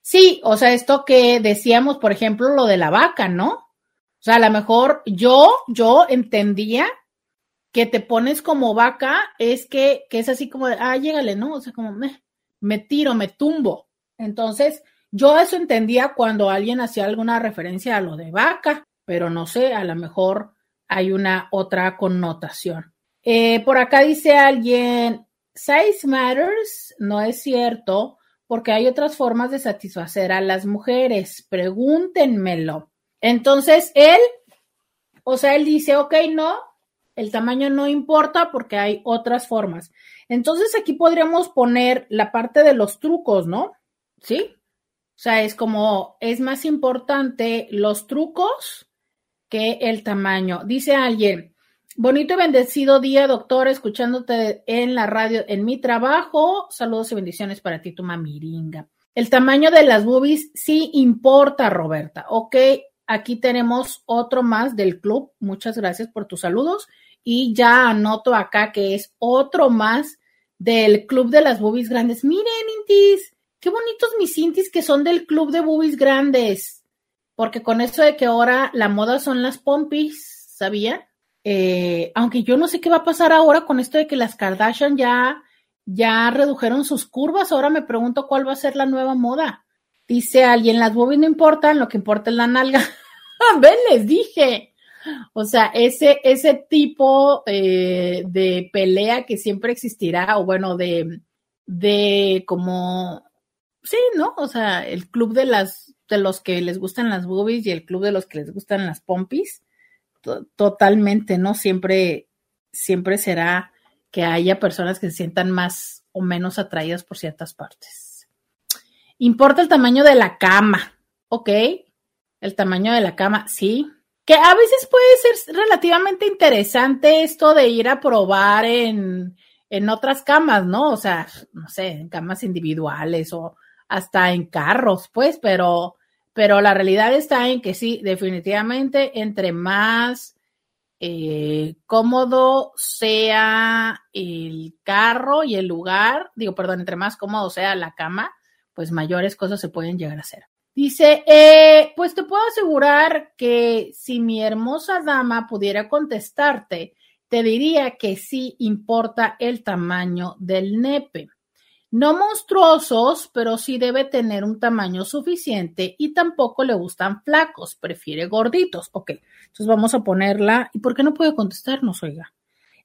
Sí, 0.01 0.41
o 0.45 0.57
sea, 0.57 0.73
esto 0.73 1.05
que 1.05 1.41
decíamos, 1.41 1.99
por 1.99 2.11
ejemplo, 2.11 2.49
lo 2.55 2.65
de 2.65 2.79
la 2.79 2.89
vaca, 2.89 3.29
¿no? 3.29 3.51
O 3.51 4.21
sea, 4.21 4.37
a 4.37 4.39
lo 4.39 4.51
mejor 4.51 5.03
yo, 5.05 5.55
yo 5.69 6.07
entendía 6.09 6.87
que 7.75 7.87
te 7.87 7.99
pones 7.99 8.41
como 8.41 8.73
vaca 8.73 9.19
es 9.37 9.67
que, 9.67 10.07
que 10.09 10.21
es 10.21 10.29
así 10.29 10.49
como 10.49 10.69
de, 10.69 10.77
ah, 10.79 10.97
llégale, 10.97 11.35
¿no? 11.35 11.55
O 11.55 11.61
sea, 11.61 11.73
como 11.73 11.91
me, 11.91 12.23
me 12.61 12.79
tiro, 12.79 13.15
me 13.15 13.27
tumbo. 13.27 13.89
Entonces, 14.17 14.85
yo 15.11 15.37
eso 15.41 15.57
entendía 15.57 16.15
cuando 16.15 16.51
alguien 16.51 16.81
hacía 16.81 17.05
alguna 17.05 17.41
referencia 17.41 17.97
a 17.97 18.01
lo 18.01 18.17
de 18.17 18.31
vaca, 18.31 18.87
pero 19.05 19.29
no 19.29 19.49
sé, 19.49 19.75
a 19.75 19.83
lo 19.83 19.97
mejor 19.97 20.53
hay 20.87 21.11
una 21.11 21.49
otra 21.51 21.97
connotación. 21.97 22.95
Eh, 23.25 23.59
por 23.65 23.77
acá 23.77 24.03
dice 24.03 24.37
alguien, 24.37 25.27
size 25.53 26.07
matters, 26.07 26.95
no 27.01 27.21
es 27.23 27.43
cierto 27.43 28.19
porque 28.47 28.71
hay 28.71 28.87
otras 28.87 29.17
formas 29.17 29.51
de 29.51 29.59
satisfacer 29.59 30.31
a 30.31 30.41
las 30.41 30.65
mujeres. 30.65 31.45
Pregúntenmelo. 31.49 32.93
Entonces, 33.21 33.91
él, 33.97 34.21
o 35.25 35.37
sea, 35.37 35.57
él 35.57 35.65
dice, 35.65 35.97
ok, 35.97 36.15
no, 36.31 36.57
el 37.17 37.31
tamaño 37.31 37.71
no 37.71 37.87
importa 37.87 38.51
porque 38.51 38.77
hay 38.77 39.01
otras 39.05 39.49
formas. 39.49 39.93
Entonces, 40.29 40.75
aquí 40.79 40.95
podríamos 40.95 41.49
poner 41.49 42.07
la 42.11 42.33
parte 42.33 42.63
de 42.63 42.75
los 42.75 43.01
trucos, 43.01 43.47
¿no? 43.47 43.73
¿Sí? 44.21 44.55
O 44.57 45.19
sea, 45.19 45.43
es 45.43 45.55
como, 45.55 46.17
es 46.21 46.41
más 46.41 46.65
importante 46.65 47.69
los 47.71 48.07
trucos 48.07 48.91
que 49.49 49.79
el 49.83 50.03
tamaño. 50.03 50.63
Dice 50.65 50.95
alguien, 50.95 51.55
Bonito 51.97 52.35
y 52.35 52.37
bendecido 52.37 52.99
día, 52.99 53.29
doctor, 53.29 53.69
escuchándote 53.69 54.65
en 54.67 54.97
la 54.97 55.07
radio 55.07 55.45
en 55.47 55.65
mi 55.65 55.81
trabajo. 55.81 56.67
Saludos 56.71 57.13
y 57.13 57.15
bendiciones 57.15 57.61
para 57.61 57.81
ti, 57.81 57.93
tu 57.93 58.03
mamiringa. 58.03 58.89
El 59.15 59.31
tamaño 59.31 59.71
de 59.71 59.85
las 59.85 60.05
boobies 60.05 60.51
sí 60.55 60.91
importa, 60.95 61.71
Roberta. 61.71 62.27
Ok, 62.31 62.57
aquí 63.07 63.37
tenemos 63.37 64.03
otro 64.07 64.43
más 64.43 64.75
del 64.75 65.01
club. 65.01 65.31
Muchas 65.39 65.79
gracias 65.79 66.09
por 66.09 66.27
tus 66.27 66.41
saludos. 66.41 66.89
Y 67.25 67.55
ya 67.55 67.89
anoto 67.89 68.35
acá 68.35 68.71
que 68.71 68.95
es 68.95 69.13
otro 69.19 69.71
más 69.71 70.19
del 70.59 71.07
club 71.07 71.31
de 71.31 71.41
las 71.41 71.59
boobies 71.59 71.89
grandes. 71.89 72.25
Miren, 72.25 72.45
Intis, 72.79 73.35
qué 73.59 73.71
bonitos 73.71 74.11
mis 74.19 74.37
Intis 74.39 74.71
que 74.71 74.83
son 74.83 75.03
del 75.03 75.27
club 75.27 75.51
de 75.51 75.61
boobies 75.61 75.97
grandes. 75.97 76.85
Porque 77.35 77.63
con 77.63 77.81
eso 77.81 78.03
de 78.03 78.17
que 78.17 78.27
ahora 78.27 78.71
la 78.75 78.89
moda 78.89 79.19
son 79.19 79.43
las 79.43 79.59
pompis, 79.59 80.47
¿sabían? 80.55 81.01
Eh, 81.43 82.13
aunque 82.15 82.43
yo 82.43 82.57
no 82.57 82.69
sé 82.69 82.81
qué 82.81 82.89
va 82.89 82.99
a 82.99 83.05
pasar 83.05 83.33
ahora 83.33 83.67
con 83.67 83.81
esto 83.81 83.99
de 83.99 84.07
que 84.07 84.17
las 84.17 84.37
Kardashian 84.37 84.97
ya, 84.97 85.43
ya 85.85 86.31
redujeron 86.31 86.85
sus 86.85 87.07
curvas, 87.07 87.53
ahora 87.53 87.71
me 87.71 87.83
pregunto 87.83 88.27
cuál 88.27 88.47
va 88.47 88.53
a 88.53 88.57
ser 88.57 88.77
la 88.77 88.87
nueva 88.87 89.15
moda. 89.15 89.65
Dice 90.07 90.45
alguien, 90.45 90.79
las 90.79 90.95
boobies 90.95 91.21
no 91.21 91.27
importan, 91.27 91.79
lo 91.79 91.89
que 91.89 91.97
importa 91.97 92.31
es 92.31 92.37
la 92.37 92.47
nalga. 92.47 92.81
Ven, 93.61 93.77
les 93.91 94.07
dije. 94.07 94.74
O 95.33 95.45
sea, 95.45 95.67
ese, 95.75 96.21
ese 96.25 96.55
tipo 96.69 97.43
eh, 97.47 98.25
de 98.27 98.71
pelea 98.73 99.25
que 99.27 99.37
siempre 99.37 99.73
existirá, 99.73 100.39
o 100.39 100.45
bueno, 100.45 100.77
de, 100.77 101.21
de 101.67 102.45
como, 102.47 103.25
sí, 103.83 103.99
¿no? 104.17 104.35
O 104.37 104.49
sea, 104.49 104.87
el 104.87 105.11
club 105.11 105.35
de 105.35 105.45
las, 105.45 105.95
de 106.09 106.19
los 106.19 106.41
que 106.41 106.61
les 106.61 106.79
gustan 106.79 107.11
las 107.11 107.27
boobies 107.27 107.67
y 107.67 107.71
el 107.71 107.85
club 107.85 108.03
de 108.03 108.13
los 108.13 108.27
que 108.27 108.39
les 108.39 108.53
gustan 108.53 108.87
las 108.87 109.01
pompis 109.01 109.63
totalmente, 110.57 111.39
¿no? 111.39 111.55
Siempre, 111.55 112.29
siempre 112.73 113.19
será 113.19 113.73
que 114.11 114.25
haya 114.25 114.61
personas 114.61 114.99
que 114.99 115.11
se 115.11 115.17
sientan 115.17 115.51
más 115.51 116.05
o 116.13 116.23
menos 116.23 116.59
atraídas 116.59 117.05
por 117.05 117.19
ciertas 117.19 117.55
partes. 117.55 118.29
Importa 119.19 119.63
el 119.63 119.69
tamaño 119.69 120.05
de 120.05 120.15
la 120.15 120.39
cama, 120.39 120.95
¿ok? 121.29 121.51
El 122.41 122.55
tamaño 122.55 122.93
de 122.93 123.01
la 123.01 123.17
cama, 123.17 123.47
sí. 123.49 123.91
Que 124.25 124.35
a 124.35 124.55
veces 124.55 124.89
puede 124.91 125.37
ser 125.45 125.55
relativamente 125.55 126.27
interesante 126.27 127.23
esto 127.23 127.55
de 127.55 127.69
ir 127.69 127.89
a 127.89 128.01
probar 128.01 128.65
en, 128.65 129.37
en 129.69 129.89
otras 129.89 130.23
camas, 130.23 130.65
¿no? 130.65 130.93
O 130.93 130.97
sea, 130.97 131.27
no 131.53 131.69
sé, 131.69 131.89
en 131.89 132.09
camas 132.09 132.43
individuales 132.43 133.33
o 133.33 133.57
hasta 133.89 134.33
en 134.33 134.47
carros, 134.47 135.11
pues, 135.13 135.39
pero 135.39 135.97
pero 136.35 136.61
la 136.61 136.75
realidad 136.75 137.15
está 137.15 137.49
en 137.49 137.63
que 137.63 137.75
sí, 137.75 138.01
definitivamente, 138.03 139.21
entre 139.21 139.53
más 139.53 140.37
eh, 140.99 141.77
cómodo 141.87 142.73
sea 142.77 144.03
el 144.13 144.75
carro 144.83 145.45
y 145.45 145.55
el 145.55 145.67
lugar, 145.67 146.33
digo, 146.35 146.55
perdón, 146.55 146.81
entre 146.81 146.97
más 146.97 147.17
cómodo 147.17 147.51
sea 147.51 147.77
la 147.77 147.95
cama, 147.95 148.33
pues 148.75 148.91
mayores 148.91 149.37
cosas 149.37 149.61
se 149.61 149.69
pueden 149.69 149.97
llegar 149.97 150.19
a 150.19 150.23
hacer. 150.23 150.47
Dice, 150.75 151.23
eh, 151.27 151.93
pues 151.95 152.15
te 152.15 152.25
puedo 152.25 152.43
asegurar 152.49 153.33
que 153.37 153.91
si 153.95 154.19
mi 154.19 154.43
hermosa 154.43 155.01
dama 155.03 155.47
pudiera 155.47 155.89
contestarte, 155.89 156.95
te 157.29 157.43
diría 157.43 157.97
que 157.97 158.17
sí 158.17 158.57
importa 158.59 159.37
el 159.39 159.63
tamaño 159.63 160.35
del 160.39 160.81
nepe. 160.81 161.29
No 161.93 162.19
monstruosos, 162.19 163.31
pero 163.33 163.57
sí 163.57 163.79
debe 163.79 164.05
tener 164.05 164.43
un 164.43 164.59
tamaño 164.59 165.05
suficiente 165.05 165.95
y 165.97 166.13
tampoco 166.13 166.65
le 166.65 166.75
gustan 166.75 167.23
flacos, 167.23 167.77
prefiere 167.77 168.27
gorditos. 168.27 168.89
Ok, 168.91 169.11
entonces 169.11 169.67
vamos 169.69 169.95
a 169.95 170.03
ponerla. 170.03 170.71
¿Y 170.73 170.81
por 170.81 170.97
qué 170.97 171.05
no 171.05 171.15
puede 171.15 171.37
contestarnos, 171.37 172.03
oiga? 172.03 172.33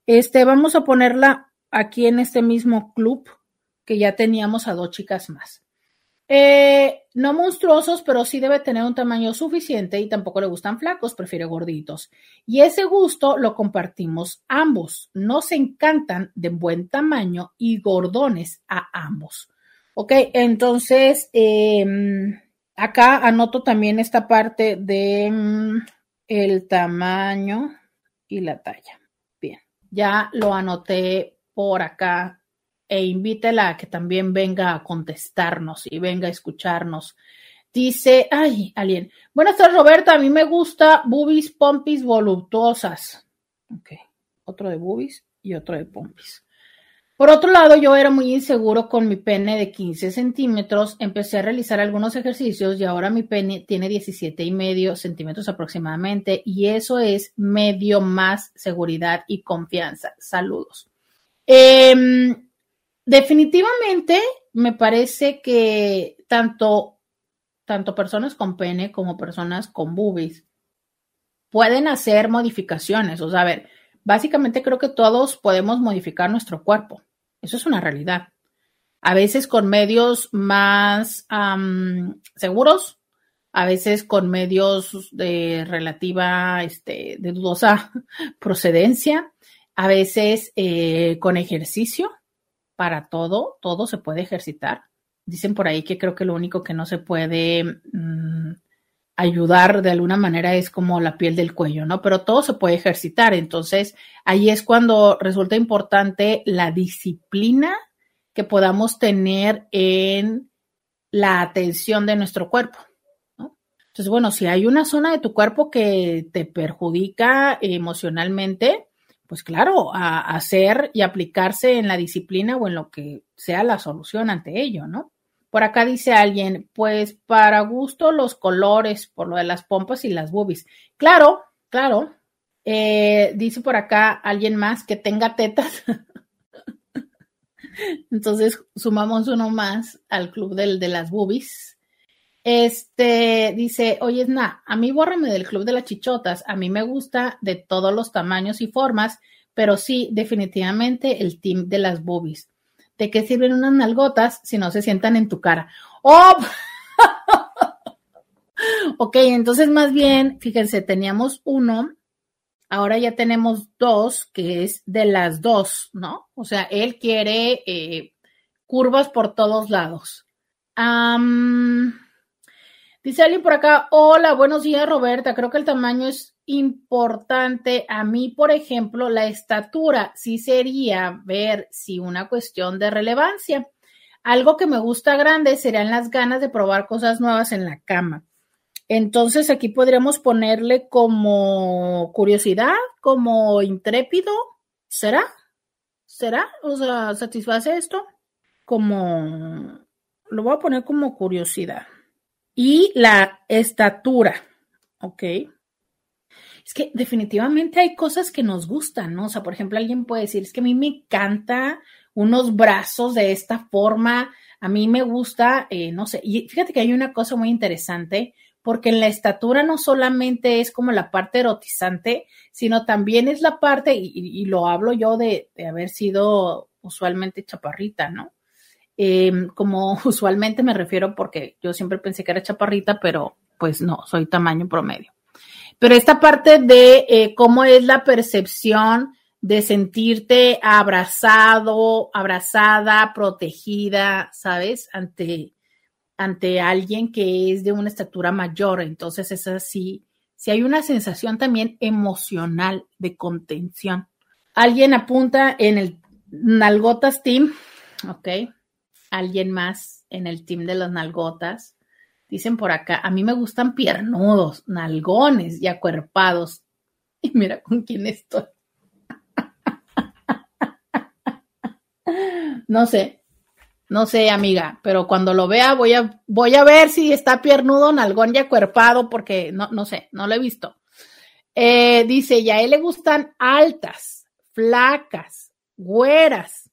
Este, 0.05 0.45
vamos 0.45 0.75
a 0.75 0.83
ponerla 0.83 1.51
aquí 1.71 2.05
en 2.05 2.19
este 2.19 2.43
mismo 2.43 2.93
club 2.93 3.27
que 3.83 3.97
ya 3.97 4.15
teníamos 4.15 4.67
a 4.67 4.75
dos 4.75 4.91
chicas 4.91 5.31
más. 5.31 5.63
Eh, 6.31 7.07
no 7.15 7.33
monstruosos, 7.33 8.03
pero 8.03 8.23
sí 8.23 8.39
debe 8.39 8.59
tener 8.59 8.83
un 8.83 8.93
tamaño 8.93 9.33
suficiente 9.33 9.99
y 9.99 10.07
tampoco 10.07 10.39
le 10.39 10.45
gustan 10.45 10.77
flacos, 10.77 11.15
prefiere 11.15 11.45
gorditos. 11.45 12.11
Y 12.45 12.61
ese 12.61 12.83
gusto 12.83 13.35
lo 13.35 13.55
compartimos 13.55 14.43
ambos. 14.47 15.09
Nos 15.15 15.51
encantan 15.51 16.31
de 16.35 16.49
buen 16.49 16.87
tamaño 16.87 17.53
y 17.57 17.81
gordones 17.81 18.61
a 18.67 18.89
ambos. 18.93 19.49
Ok, 19.95 20.11
entonces 20.33 21.31
em, 21.33 22.39
acá 22.75 23.25
anoto 23.25 23.63
también 23.63 23.99
esta 23.99 24.27
parte 24.27 24.77
de 24.79 25.31
mm, 25.31 25.77
el 26.27 26.67
tamaño 26.67 27.75
y 28.27 28.41
la 28.41 28.61
talla. 28.61 28.99
Bien, 29.41 29.59
ya 29.89 30.29
lo 30.33 30.53
anoté 30.53 31.39
por 31.55 31.81
acá 31.81 32.38
e 32.89 33.05
invítela 33.05 33.69
a 33.69 33.77
que 33.77 33.85
también 33.85 34.33
venga 34.33 34.73
a 34.73 34.83
contestarnos 34.83 35.83
y 35.85 35.99
venga 35.99 36.27
a 36.27 36.31
escucharnos. 36.31 37.15
Dice, 37.71 38.27
ay, 38.31 38.73
alguien. 38.75 39.11
Buenas 39.31 39.55
tardes, 39.55 39.77
Roberta. 39.77 40.15
A 40.15 40.19
mí 40.19 40.29
me 40.31 40.43
gusta 40.43 41.03
boobies, 41.05 41.51
pompis 41.51 42.03
voluptuosas. 42.03 43.27
Ok, 43.71 43.91
otro 44.45 44.69
de 44.69 44.77
boobies 44.77 45.23
y 45.43 45.53
otro 45.53 45.77
de 45.77 45.85
pompis. 45.85 46.43
Por 47.15 47.29
otro 47.29 47.51
lado, 47.51 47.75
yo 47.75 47.95
era 47.95 48.09
muy 48.09 48.33
inseguro 48.33 48.89
con 48.89 49.07
mi 49.07 49.17
pene 49.17 49.57
de 49.57 49.71
15 49.71 50.09
centímetros. 50.11 50.95
Empecé 50.99 51.37
a 51.37 51.41
realizar 51.41 51.79
algunos 51.79 52.15
ejercicios 52.15 52.79
y 52.79 52.85
ahora 52.85 53.09
mi 53.09 53.23
pene 53.23 53.65
tiene 53.67 53.89
17 53.89 54.41
y 54.43 54.51
medio 54.51 54.95
centímetros 54.95 55.47
aproximadamente 55.49 56.41
y 56.45 56.67
eso 56.67 56.97
es 56.97 57.33
medio 57.35 58.01
más 58.01 58.51
seguridad 58.55 59.25
y 59.27 59.41
confianza. 59.41 60.13
Saludos. 60.17 60.89
Eh, 61.45 61.93
Definitivamente 63.09 64.21
me 64.53 64.73
parece 64.73 65.41
que 65.41 66.15
tanto, 66.27 66.99
tanto 67.65 67.95
personas 67.95 68.35
con 68.35 68.55
pene 68.55 68.91
como 68.91 69.17
personas 69.17 69.67
con 69.67 69.95
boobies 69.95 70.45
pueden 71.49 71.87
hacer 71.87 72.29
modificaciones. 72.29 73.19
O 73.21 73.31
sea, 73.31 73.41
a 73.41 73.45
ver, 73.45 73.67
básicamente 74.03 74.61
creo 74.61 74.77
que 74.77 74.89
todos 74.89 75.37
podemos 75.37 75.79
modificar 75.79 76.29
nuestro 76.29 76.63
cuerpo. 76.63 77.01
Eso 77.41 77.57
es 77.57 77.65
una 77.65 77.81
realidad. 77.81 78.27
A 79.01 79.15
veces 79.15 79.47
con 79.47 79.65
medios 79.65 80.29
más 80.31 81.25
seguros, 82.35 82.99
a 83.51 83.65
veces 83.65 84.03
con 84.03 84.29
medios 84.29 85.09
de 85.11 85.65
relativa, 85.67 86.63
este, 86.63 87.15
de 87.17 87.31
dudosa 87.31 87.91
procedencia, 88.39 89.33
a 89.75 89.87
veces 89.87 90.53
eh, 90.55 91.17
con 91.19 91.37
ejercicio 91.37 92.11
para 92.79 93.09
todo, 93.09 93.57
todo 93.61 93.87
se 93.87 93.97
puede 93.97 94.21
ejercitar. 94.21 94.83
Dicen 95.25 95.53
por 95.53 95.67
ahí 95.67 95.83
que 95.83 95.97
creo 95.97 96.15
que 96.15 96.23
lo 96.23 96.33
único 96.33 96.63
que 96.63 96.73
no 96.73 96.85
se 96.85 96.97
puede 96.97 97.81
mm, 97.91 98.53
ayudar 99.17 99.81
de 99.81 99.91
alguna 99.91 100.15
manera 100.15 100.55
es 100.55 100.69
como 100.69 101.01
la 101.01 101.17
piel 101.17 101.35
del 101.35 101.53
cuello, 101.53 101.85
¿no? 101.85 102.01
Pero 102.01 102.21
todo 102.21 102.41
se 102.41 102.53
puede 102.53 102.75
ejercitar. 102.75 103.33
Entonces, 103.33 103.95
ahí 104.23 104.49
es 104.49 104.63
cuando 104.63 105.17
resulta 105.19 105.57
importante 105.57 106.41
la 106.45 106.71
disciplina 106.71 107.75
que 108.33 108.45
podamos 108.45 108.97
tener 108.97 109.67
en 109.73 110.49
la 111.11 111.41
atención 111.41 112.05
de 112.05 112.15
nuestro 112.15 112.49
cuerpo. 112.49 112.79
Entonces, 113.37 114.07
bueno, 114.07 114.31
si 114.31 114.45
hay 114.45 114.65
una 114.65 114.85
zona 114.85 115.11
de 115.11 115.19
tu 115.19 115.33
cuerpo 115.33 115.69
que 115.69 116.29
te 116.31 116.45
perjudica 116.45 117.59
emocionalmente, 117.59 118.88
pues 119.29 119.43
claro, 119.43 119.95
a 119.95 120.21
hacer 120.21 120.89
y 120.91 121.01
aplicarse 121.01 121.77
en 121.77 121.87
la 121.87 121.97
disciplina 121.97 122.57
o 122.57 122.67
en 122.67 122.73
lo 122.73 122.89
que 122.89 123.25
sea 123.35 123.63
la 123.63 123.77
solución 123.77 124.31
ante 124.31 124.59
ello, 124.59 124.87
¿no? 124.87 125.11
Por 125.51 125.61
acá 125.61 125.85
dice 125.85 126.13
alguien, 126.13 126.67
pues 126.73 127.13
para 127.27 127.61
gusto 127.61 128.11
los 128.11 128.33
colores, 128.33 129.05
por 129.05 129.27
lo 129.27 129.35
de 129.35 129.43
las 129.43 129.63
pompas 129.63 130.03
y 130.03 130.09
las 130.09 130.31
boobies. 130.31 130.65
Claro, 130.97 131.43
claro. 131.69 132.11
Eh, 132.65 133.33
dice 133.35 133.61
por 133.61 133.75
acá 133.75 134.13
alguien 134.13 134.55
más 134.55 134.83
que 134.83 134.95
tenga 134.95 135.35
tetas. 135.35 135.83
Entonces 138.09 138.63
sumamos 138.75 139.27
uno 139.27 139.51
más 139.51 140.01
al 140.09 140.31
club 140.31 140.55
del, 140.55 140.79
de 140.79 140.87
las 140.87 141.11
boobies. 141.11 141.77
Este 142.51 143.53
dice, 143.55 143.99
oye, 144.01 144.25
na, 144.25 144.63
a 144.65 144.75
mí 144.75 144.91
bórrame 144.91 145.31
del 145.31 145.47
club 145.47 145.65
de 145.65 145.71
las 145.71 145.83
chichotas. 145.83 146.43
A 146.47 146.55
mí 146.55 146.71
me 146.71 146.81
gusta 146.81 147.37
de 147.41 147.53
todos 147.53 147.93
los 147.93 148.11
tamaños 148.11 148.59
y 148.61 148.71
formas, 148.71 149.19
pero 149.53 149.77
sí, 149.77 150.09
definitivamente 150.13 151.21
el 151.21 151.39
team 151.39 151.69
de 151.69 151.77
las 151.77 152.03
boobies. 152.03 152.49
¿De 152.97 153.11
qué 153.11 153.21
sirven 153.21 153.53
unas 153.53 153.73
nalgotas 153.73 154.39
si 154.43 154.57
no 154.57 154.71
se 154.71 154.81
sientan 154.81 155.15
en 155.15 155.29
tu 155.29 155.39
cara? 155.39 155.69
¡Oh! 156.01 156.37
ok, 158.97 159.15
entonces 159.17 159.69
más 159.69 159.93
bien, 159.93 160.39
fíjense, 160.39 160.81
teníamos 160.81 161.41
uno, 161.43 161.91
ahora 162.67 162.97
ya 162.97 163.15
tenemos 163.15 163.67
dos, 163.77 164.25
que 164.25 164.63
es 164.63 164.81
de 164.87 165.05
las 165.05 165.41
dos, 165.41 165.91
¿no? 165.93 166.29
O 166.33 166.45
sea, 166.45 166.63
él 166.63 166.97
quiere 166.97 167.61
eh, 167.67 168.15
curvas 168.65 169.09
por 169.09 169.35
todos 169.35 169.69
lados. 169.69 170.25
Dice 173.09 173.23
alguien 173.23 173.41
por 173.41 173.53
acá, 173.53 173.87
hola, 173.89 174.35
buenos 174.35 174.61
días 174.61 174.87
Roberta, 174.87 175.33
creo 175.33 175.49
que 175.49 175.57
el 175.57 175.65
tamaño 175.65 176.05
es 176.07 176.35
importante. 176.45 177.87
A 177.89 178.03
mí, 178.03 178.29
por 178.29 178.51
ejemplo, 178.51 179.09
la 179.09 179.25
estatura 179.25 180.11
sí 180.15 180.37
sería 180.37 181.19
ver 181.25 181.67
si 181.71 181.97
una 181.97 182.29
cuestión 182.29 182.77
de 182.77 182.91
relevancia. 182.91 183.67
Algo 184.21 184.57
que 184.57 184.67
me 184.67 184.77
gusta 184.77 185.17
grande 185.17 185.55
serían 185.55 185.89
las 185.89 186.11
ganas 186.11 186.39
de 186.39 186.49
probar 186.49 186.85
cosas 186.85 187.19
nuevas 187.19 187.51
en 187.51 187.65
la 187.65 187.79
cama. 187.79 188.25
Entonces 188.87 189.49
aquí 189.49 189.69
podríamos 189.69 190.19
ponerle 190.19 190.87
como 190.87 192.11
curiosidad, 192.13 192.75
como 193.01 193.63
intrépido. 193.63 194.31
¿Será? 194.87 195.23
¿Será? 196.05 196.45
O 196.61 196.77
sea, 196.77 197.15
¿satisface 197.15 197.75
esto? 197.75 198.05
Como, 198.65 199.79
lo 200.29 200.43
voy 200.43 200.53
a 200.53 200.59
poner 200.59 200.83
como 200.83 201.17
curiosidad 201.17 201.87
y 202.61 202.91
la 202.93 203.39
estatura, 203.47 204.35
¿ok? 204.99 205.23
Es 206.65 206.73
que 206.73 206.91
definitivamente 206.93 207.79
hay 207.79 207.95
cosas 207.95 208.33
que 208.33 208.43
nos 208.43 208.67
gustan, 208.67 209.13
¿no? 209.13 209.27
O 209.27 209.29
sea, 209.29 209.43
por 209.43 209.53
ejemplo, 209.53 209.77
alguien 209.77 210.03
puede 210.03 210.23
decir, 210.23 210.43
es 210.43 210.51
que 210.51 210.59
a 210.59 210.63
mí 210.63 210.75
me 210.75 210.87
encanta 210.87 211.79
unos 212.13 212.57
brazos 212.57 213.15
de 213.15 213.31
esta 213.31 213.59
forma, 213.71 214.35
a 214.59 214.67
mí 214.67 214.89
me 214.89 215.03
gusta, 215.03 215.67
eh, 215.69 215.93
no 215.93 216.05
sé, 216.05 216.19
y 216.21 216.49
fíjate 216.49 216.73
que 216.73 216.81
hay 216.81 216.91
una 216.91 217.13
cosa 217.13 217.37
muy 217.37 217.47
interesante, 217.47 218.35
porque 218.61 218.89
en 218.89 218.99
la 218.99 219.07
estatura 219.07 219.63
no 219.63 219.77
solamente 219.77 220.59
es 220.59 220.73
como 220.73 220.91
la 220.91 221.11
parte 221.11 221.39
erotizante, 221.39 222.25
sino 222.51 222.85
también 222.85 223.29
es 223.29 223.39
la 223.39 223.61
parte, 223.61 223.95
y, 223.95 224.43
lo 224.47 224.67
hablo 224.67 224.91
yo 224.91 225.15
de 225.15 225.49
haber 225.65 225.87
sido 225.87 226.71
usualmente 226.81 227.45
chaparrita, 227.45 228.09
¿no? 228.09 228.33
Em, 229.01 229.47
como 229.47 229.93
usualmente 230.03 230.61
me 230.61 230.73
refiero 230.73 231.15
porque 231.15 231.57
yo 231.61 231.71
siempre 231.73 231.99
pensé 231.99 232.21
que 232.21 232.31
era 232.31 232.43
chaparrita, 232.43 232.99
pero 232.99 233.37
pues 233.57 233.81
no, 233.81 234.03
soy 234.05 234.25
tamaño 234.25 234.67
promedio. 234.67 235.13
Pero 235.79 235.95
esta 235.95 236.19
parte 236.19 236.59
de 236.59 237.05
eh, 237.07 237.33
cómo 237.33 237.63
es 237.63 237.81
la 237.85 238.03
percepción 238.03 239.13
de 239.39 239.61
sentirte 239.61 240.59
abrazado, 240.61 242.09
abrazada, 242.13 243.13
protegida, 243.15 244.31
¿sabes? 244.33 244.89
Ante, 244.91 245.53
ante 246.17 246.59
alguien 246.59 247.13
que 247.13 247.53
es 247.53 247.63
de 247.63 247.71
una 247.71 247.87
estatura 247.87 248.33
mayor. 248.33 248.81
Entonces 248.81 249.31
es 249.31 249.47
así. 249.47 250.03
Si 250.35 250.51
hay 250.51 250.61
una 250.61 250.81
sensación 250.83 251.37
también 251.37 251.77
emocional 251.79 252.85
de 252.97 253.15
contención. 253.15 254.09
Alguien 254.55 254.93
apunta 254.93 255.55
en 255.57 255.77
el 255.77 256.01
Nalgotas 256.31 257.23
Team, 257.23 257.53
¿ok? 258.09 258.27
Alguien 259.11 259.51
más 259.51 260.05
en 260.09 260.27
el 260.27 260.45
team 260.45 260.65
de 260.65 260.75
las 260.75 260.91
nalgotas. 260.91 261.75
Dicen 262.27 262.57
por 262.57 262.71
acá, 262.71 262.99
a 263.03 263.09
mí 263.09 263.23
me 263.23 263.33
gustan 263.33 263.75
piernudos, 263.75 264.63
nalgones 264.67 265.61
y 265.61 265.67
acuerpados. 265.67 266.63
Y 267.21 267.31
mira 267.33 267.61
con 267.61 267.83
quién 267.83 268.07
estoy. 268.07 268.45
No 272.67 272.85
sé, 272.85 273.19
no 273.89 274.05
sé, 274.05 274.29
amiga, 274.29 274.79
pero 274.83 275.07
cuando 275.07 275.33
lo 275.33 275.47
vea 275.47 275.73
voy 275.73 275.93
a, 275.93 276.21
voy 276.27 276.53
a 276.53 276.63
ver 276.63 276.89
si 276.89 277.11
está 277.11 277.41
piernudo, 277.41 277.91
nalgón 277.91 278.35
y 278.35 278.37
acuerpado, 278.37 279.09
porque 279.09 279.51
no, 279.51 279.69
no 279.71 279.85
sé, 279.85 280.09
no 280.11 280.27
lo 280.27 280.35
he 280.35 280.39
visto. 280.39 280.77
Eh, 281.55 282.05
dice, 282.05 282.39
y 282.39 282.51
a 282.51 282.61
él 282.61 282.69
le 282.69 282.77
gustan 282.77 283.33
altas, 283.39 284.27
flacas, 284.53 285.51
güeras, 285.75 286.68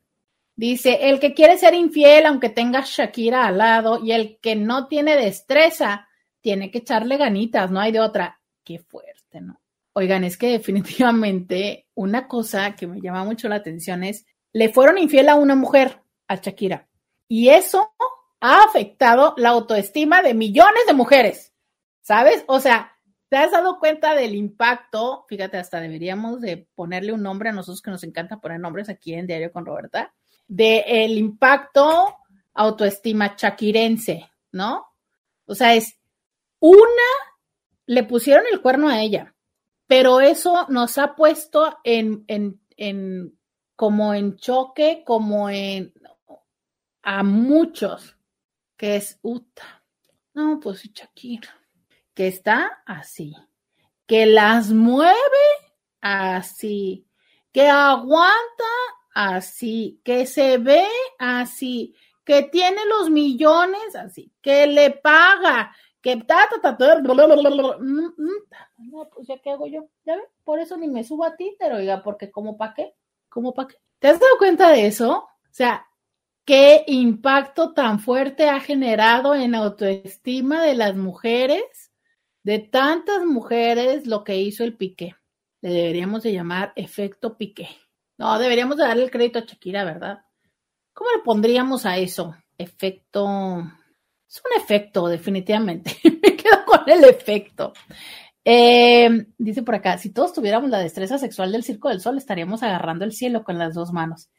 Dice, 0.56 1.08
el 1.08 1.18
que 1.18 1.34
quiere 1.34 1.58
ser 1.58 1.74
infiel, 1.74 2.26
aunque 2.26 2.48
tenga 2.48 2.84
Shakira 2.84 3.46
al 3.46 3.58
lado, 3.58 3.98
y 4.04 4.12
el 4.12 4.38
que 4.40 4.54
no 4.54 4.86
tiene 4.86 5.16
destreza, 5.16 6.08
tiene 6.40 6.70
que 6.70 6.78
echarle 6.78 7.16
ganitas, 7.16 7.70
no 7.70 7.80
hay 7.80 7.90
de 7.90 8.00
otra. 8.00 8.40
Qué 8.62 8.78
fuerte, 8.78 9.40
¿no? 9.40 9.60
Oigan, 9.94 10.22
es 10.22 10.36
que 10.36 10.48
definitivamente 10.48 11.86
una 11.94 12.28
cosa 12.28 12.76
que 12.76 12.86
me 12.86 13.00
llama 13.00 13.24
mucho 13.24 13.48
la 13.48 13.56
atención 13.56 14.04
es, 14.04 14.26
le 14.52 14.68
fueron 14.68 14.98
infiel 14.98 15.28
a 15.28 15.34
una 15.34 15.56
mujer, 15.56 16.00
a 16.28 16.36
Shakira, 16.36 16.88
y 17.26 17.48
eso 17.48 17.92
ha 18.40 18.62
afectado 18.62 19.34
la 19.36 19.50
autoestima 19.50 20.22
de 20.22 20.34
millones 20.34 20.86
de 20.86 20.92
mujeres, 20.92 21.52
¿sabes? 22.00 22.44
O 22.46 22.60
sea, 22.60 22.96
¿te 23.28 23.36
has 23.36 23.50
dado 23.50 23.80
cuenta 23.80 24.14
del 24.14 24.34
impacto? 24.36 25.24
Fíjate, 25.28 25.56
hasta 25.56 25.80
deberíamos 25.80 26.40
de 26.40 26.68
ponerle 26.74 27.12
un 27.12 27.22
nombre 27.22 27.48
a 27.48 27.52
nosotros 27.52 27.82
que 27.82 27.90
nos 27.90 28.04
encanta 28.04 28.40
poner 28.40 28.60
nombres 28.60 28.88
aquí 28.88 29.14
en 29.14 29.26
Diario 29.26 29.50
con 29.50 29.66
Roberta 29.66 30.14
del 30.46 30.82
el 30.86 31.18
impacto 31.18 32.16
autoestima 32.54 33.36
chaquirense, 33.36 34.30
¿no? 34.52 34.86
O 35.46 35.54
sea, 35.54 35.74
es 35.74 35.98
una, 36.60 36.78
le 37.86 38.04
pusieron 38.04 38.44
el 38.50 38.60
cuerno 38.60 38.88
a 38.88 39.00
ella, 39.00 39.34
pero 39.86 40.20
eso 40.20 40.66
nos 40.68 40.98
ha 40.98 41.14
puesto 41.14 41.78
en, 41.84 42.24
en, 42.28 42.60
en 42.76 43.38
como 43.76 44.14
en 44.14 44.36
choque, 44.36 45.02
como 45.04 45.50
en 45.50 45.92
a 47.02 47.22
muchos, 47.22 48.16
que 48.76 48.96
es 48.96 49.18
Uta. 49.22 49.84
No, 50.32 50.58
pues 50.58 50.82
Shakira, 50.92 51.54
que 52.14 52.28
está 52.28 52.82
así, 52.86 53.34
que 54.06 54.26
las 54.26 54.70
mueve 54.70 55.14
así, 56.00 57.06
que 57.52 57.68
aguanta 57.68 58.64
así, 59.14 60.00
que 60.04 60.26
se 60.26 60.58
ve 60.58 60.84
así, 61.18 61.94
que 62.24 62.42
tiene 62.42 62.84
los 62.86 63.10
millones 63.10 63.94
así, 63.94 64.32
que 64.42 64.66
le 64.66 64.90
paga, 64.90 65.74
que 66.00 66.16
ta, 66.16 66.48
ta, 66.60 66.76
ta, 66.76 67.00
no, 67.00 67.14
pues 69.14 69.26
ya 69.26 69.38
qué 69.38 69.50
hago 69.50 69.66
yo, 69.66 69.86
ya 70.04 70.16
ves, 70.16 70.24
por 70.42 70.58
eso 70.58 70.76
ni 70.76 70.88
me 70.88 71.04
subo 71.04 71.24
a 71.24 71.36
Twitter, 71.36 71.72
oiga, 71.72 72.02
porque 72.02 72.30
como 72.30 72.56
para 72.56 72.74
qué, 72.74 72.94
como 73.28 73.54
para 73.54 73.68
qué. 73.68 73.76
¿Te 74.00 74.08
has 74.08 74.20
dado 74.20 74.36
cuenta 74.38 74.70
de 74.70 74.86
eso? 74.86 75.18
O 75.18 75.28
sea, 75.50 75.86
qué 76.44 76.84
impacto 76.88 77.72
tan 77.72 78.00
fuerte 78.00 78.48
ha 78.48 78.60
generado 78.60 79.34
en 79.34 79.54
autoestima 79.54 80.62
de 80.62 80.74
las 80.74 80.96
mujeres, 80.96 81.92
de 82.42 82.58
tantas 82.58 83.24
mujeres, 83.24 84.06
lo 84.06 84.24
que 84.24 84.36
hizo 84.36 84.64
el 84.64 84.76
piqué. 84.76 85.14
Le 85.62 85.70
deberíamos 85.70 86.22
de 86.22 86.32
llamar 86.32 86.74
efecto 86.76 87.38
piqué. 87.38 87.68
No, 88.16 88.38
deberíamos 88.38 88.76
darle 88.76 89.04
el 89.04 89.10
crédito 89.10 89.40
a 89.40 89.42
Shakira, 89.42 89.84
¿verdad? 89.84 90.20
¿Cómo 90.92 91.10
le 91.10 91.22
pondríamos 91.22 91.84
a 91.84 91.98
eso? 91.98 92.36
Efecto. 92.56 93.60
Es 94.28 94.42
un 94.44 94.62
efecto, 94.62 95.08
definitivamente. 95.08 95.96
Me 96.04 96.36
quedo 96.36 96.64
con 96.64 96.88
el 96.88 97.04
efecto. 97.04 97.72
Eh, 98.44 99.26
dice 99.38 99.62
por 99.62 99.74
acá, 99.74 99.98
si 99.98 100.10
todos 100.10 100.32
tuviéramos 100.32 100.70
la 100.70 100.78
destreza 100.78 101.18
sexual 101.18 101.50
del 101.50 101.64
Circo 101.64 101.88
del 101.88 102.00
Sol, 102.00 102.16
estaríamos 102.18 102.62
agarrando 102.62 103.04
el 103.04 103.12
cielo 103.12 103.42
con 103.42 103.58
las 103.58 103.74
dos 103.74 103.92
manos. 103.92 104.30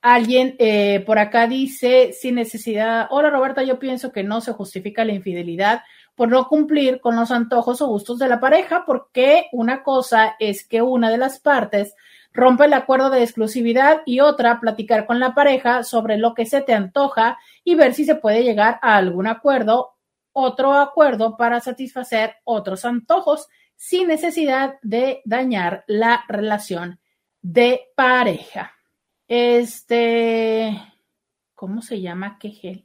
Alguien 0.02 0.56
eh, 0.58 1.02
por 1.04 1.18
acá 1.18 1.46
dice, 1.46 2.12
sin 2.14 2.36
necesidad, 2.36 3.06
hola 3.10 3.28
Roberta, 3.28 3.62
yo 3.62 3.78
pienso 3.78 4.12
que 4.12 4.22
no 4.22 4.40
se 4.40 4.52
justifica 4.52 5.04
la 5.04 5.12
infidelidad 5.12 5.82
por 6.14 6.28
no 6.28 6.48
cumplir 6.48 7.00
con 7.00 7.16
los 7.16 7.30
antojos 7.30 7.82
o 7.82 7.86
gustos 7.86 8.18
de 8.18 8.28
la 8.28 8.40
pareja, 8.40 8.84
porque 8.86 9.46
una 9.52 9.82
cosa 9.82 10.36
es 10.38 10.66
que 10.66 10.80
una 10.80 11.10
de 11.10 11.18
las 11.18 11.38
partes 11.40 11.94
rompe 12.32 12.64
el 12.64 12.72
acuerdo 12.72 13.10
de 13.10 13.22
exclusividad 13.22 14.00
y 14.06 14.20
otra 14.20 14.60
platicar 14.60 15.06
con 15.06 15.20
la 15.20 15.34
pareja 15.34 15.82
sobre 15.82 16.16
lo 16.16 16.34
que 16.34 16.46
se 16.46 16.62
te 16.62 16.72
antoja 16.72 17.38
y 17.64 17.74
ver 17.74 17.92
si 17.92 18.04
se 18.04 18.14
puede 18.14 18.42
llegar 18.42 18.78
a 18.82 18.96
algún 18.96 19.26
acuerdo 19.26 19.92
otro 20.32 20.72
acuerdo 20.74 21.36
para 21.36 21.60
satisfacer 21.60 22.36
otros 22.44 22.84
antojos 22.84 23.48
sin 23.76 24.08
necesidad 24.08 24.74
de 24.82 25.22
dañar 25.24 25.84
la 25.86 26.24
relación 26.28 27.00
de 27.42 27.88
pareja. 27.94 28.72
Este, 29.26 30.76
¿cómo 31.54 31.82
se 31.82 32.00
llama? 32.00 32.38
¿Qué 32.38 32.50
gel? 32.50 32.84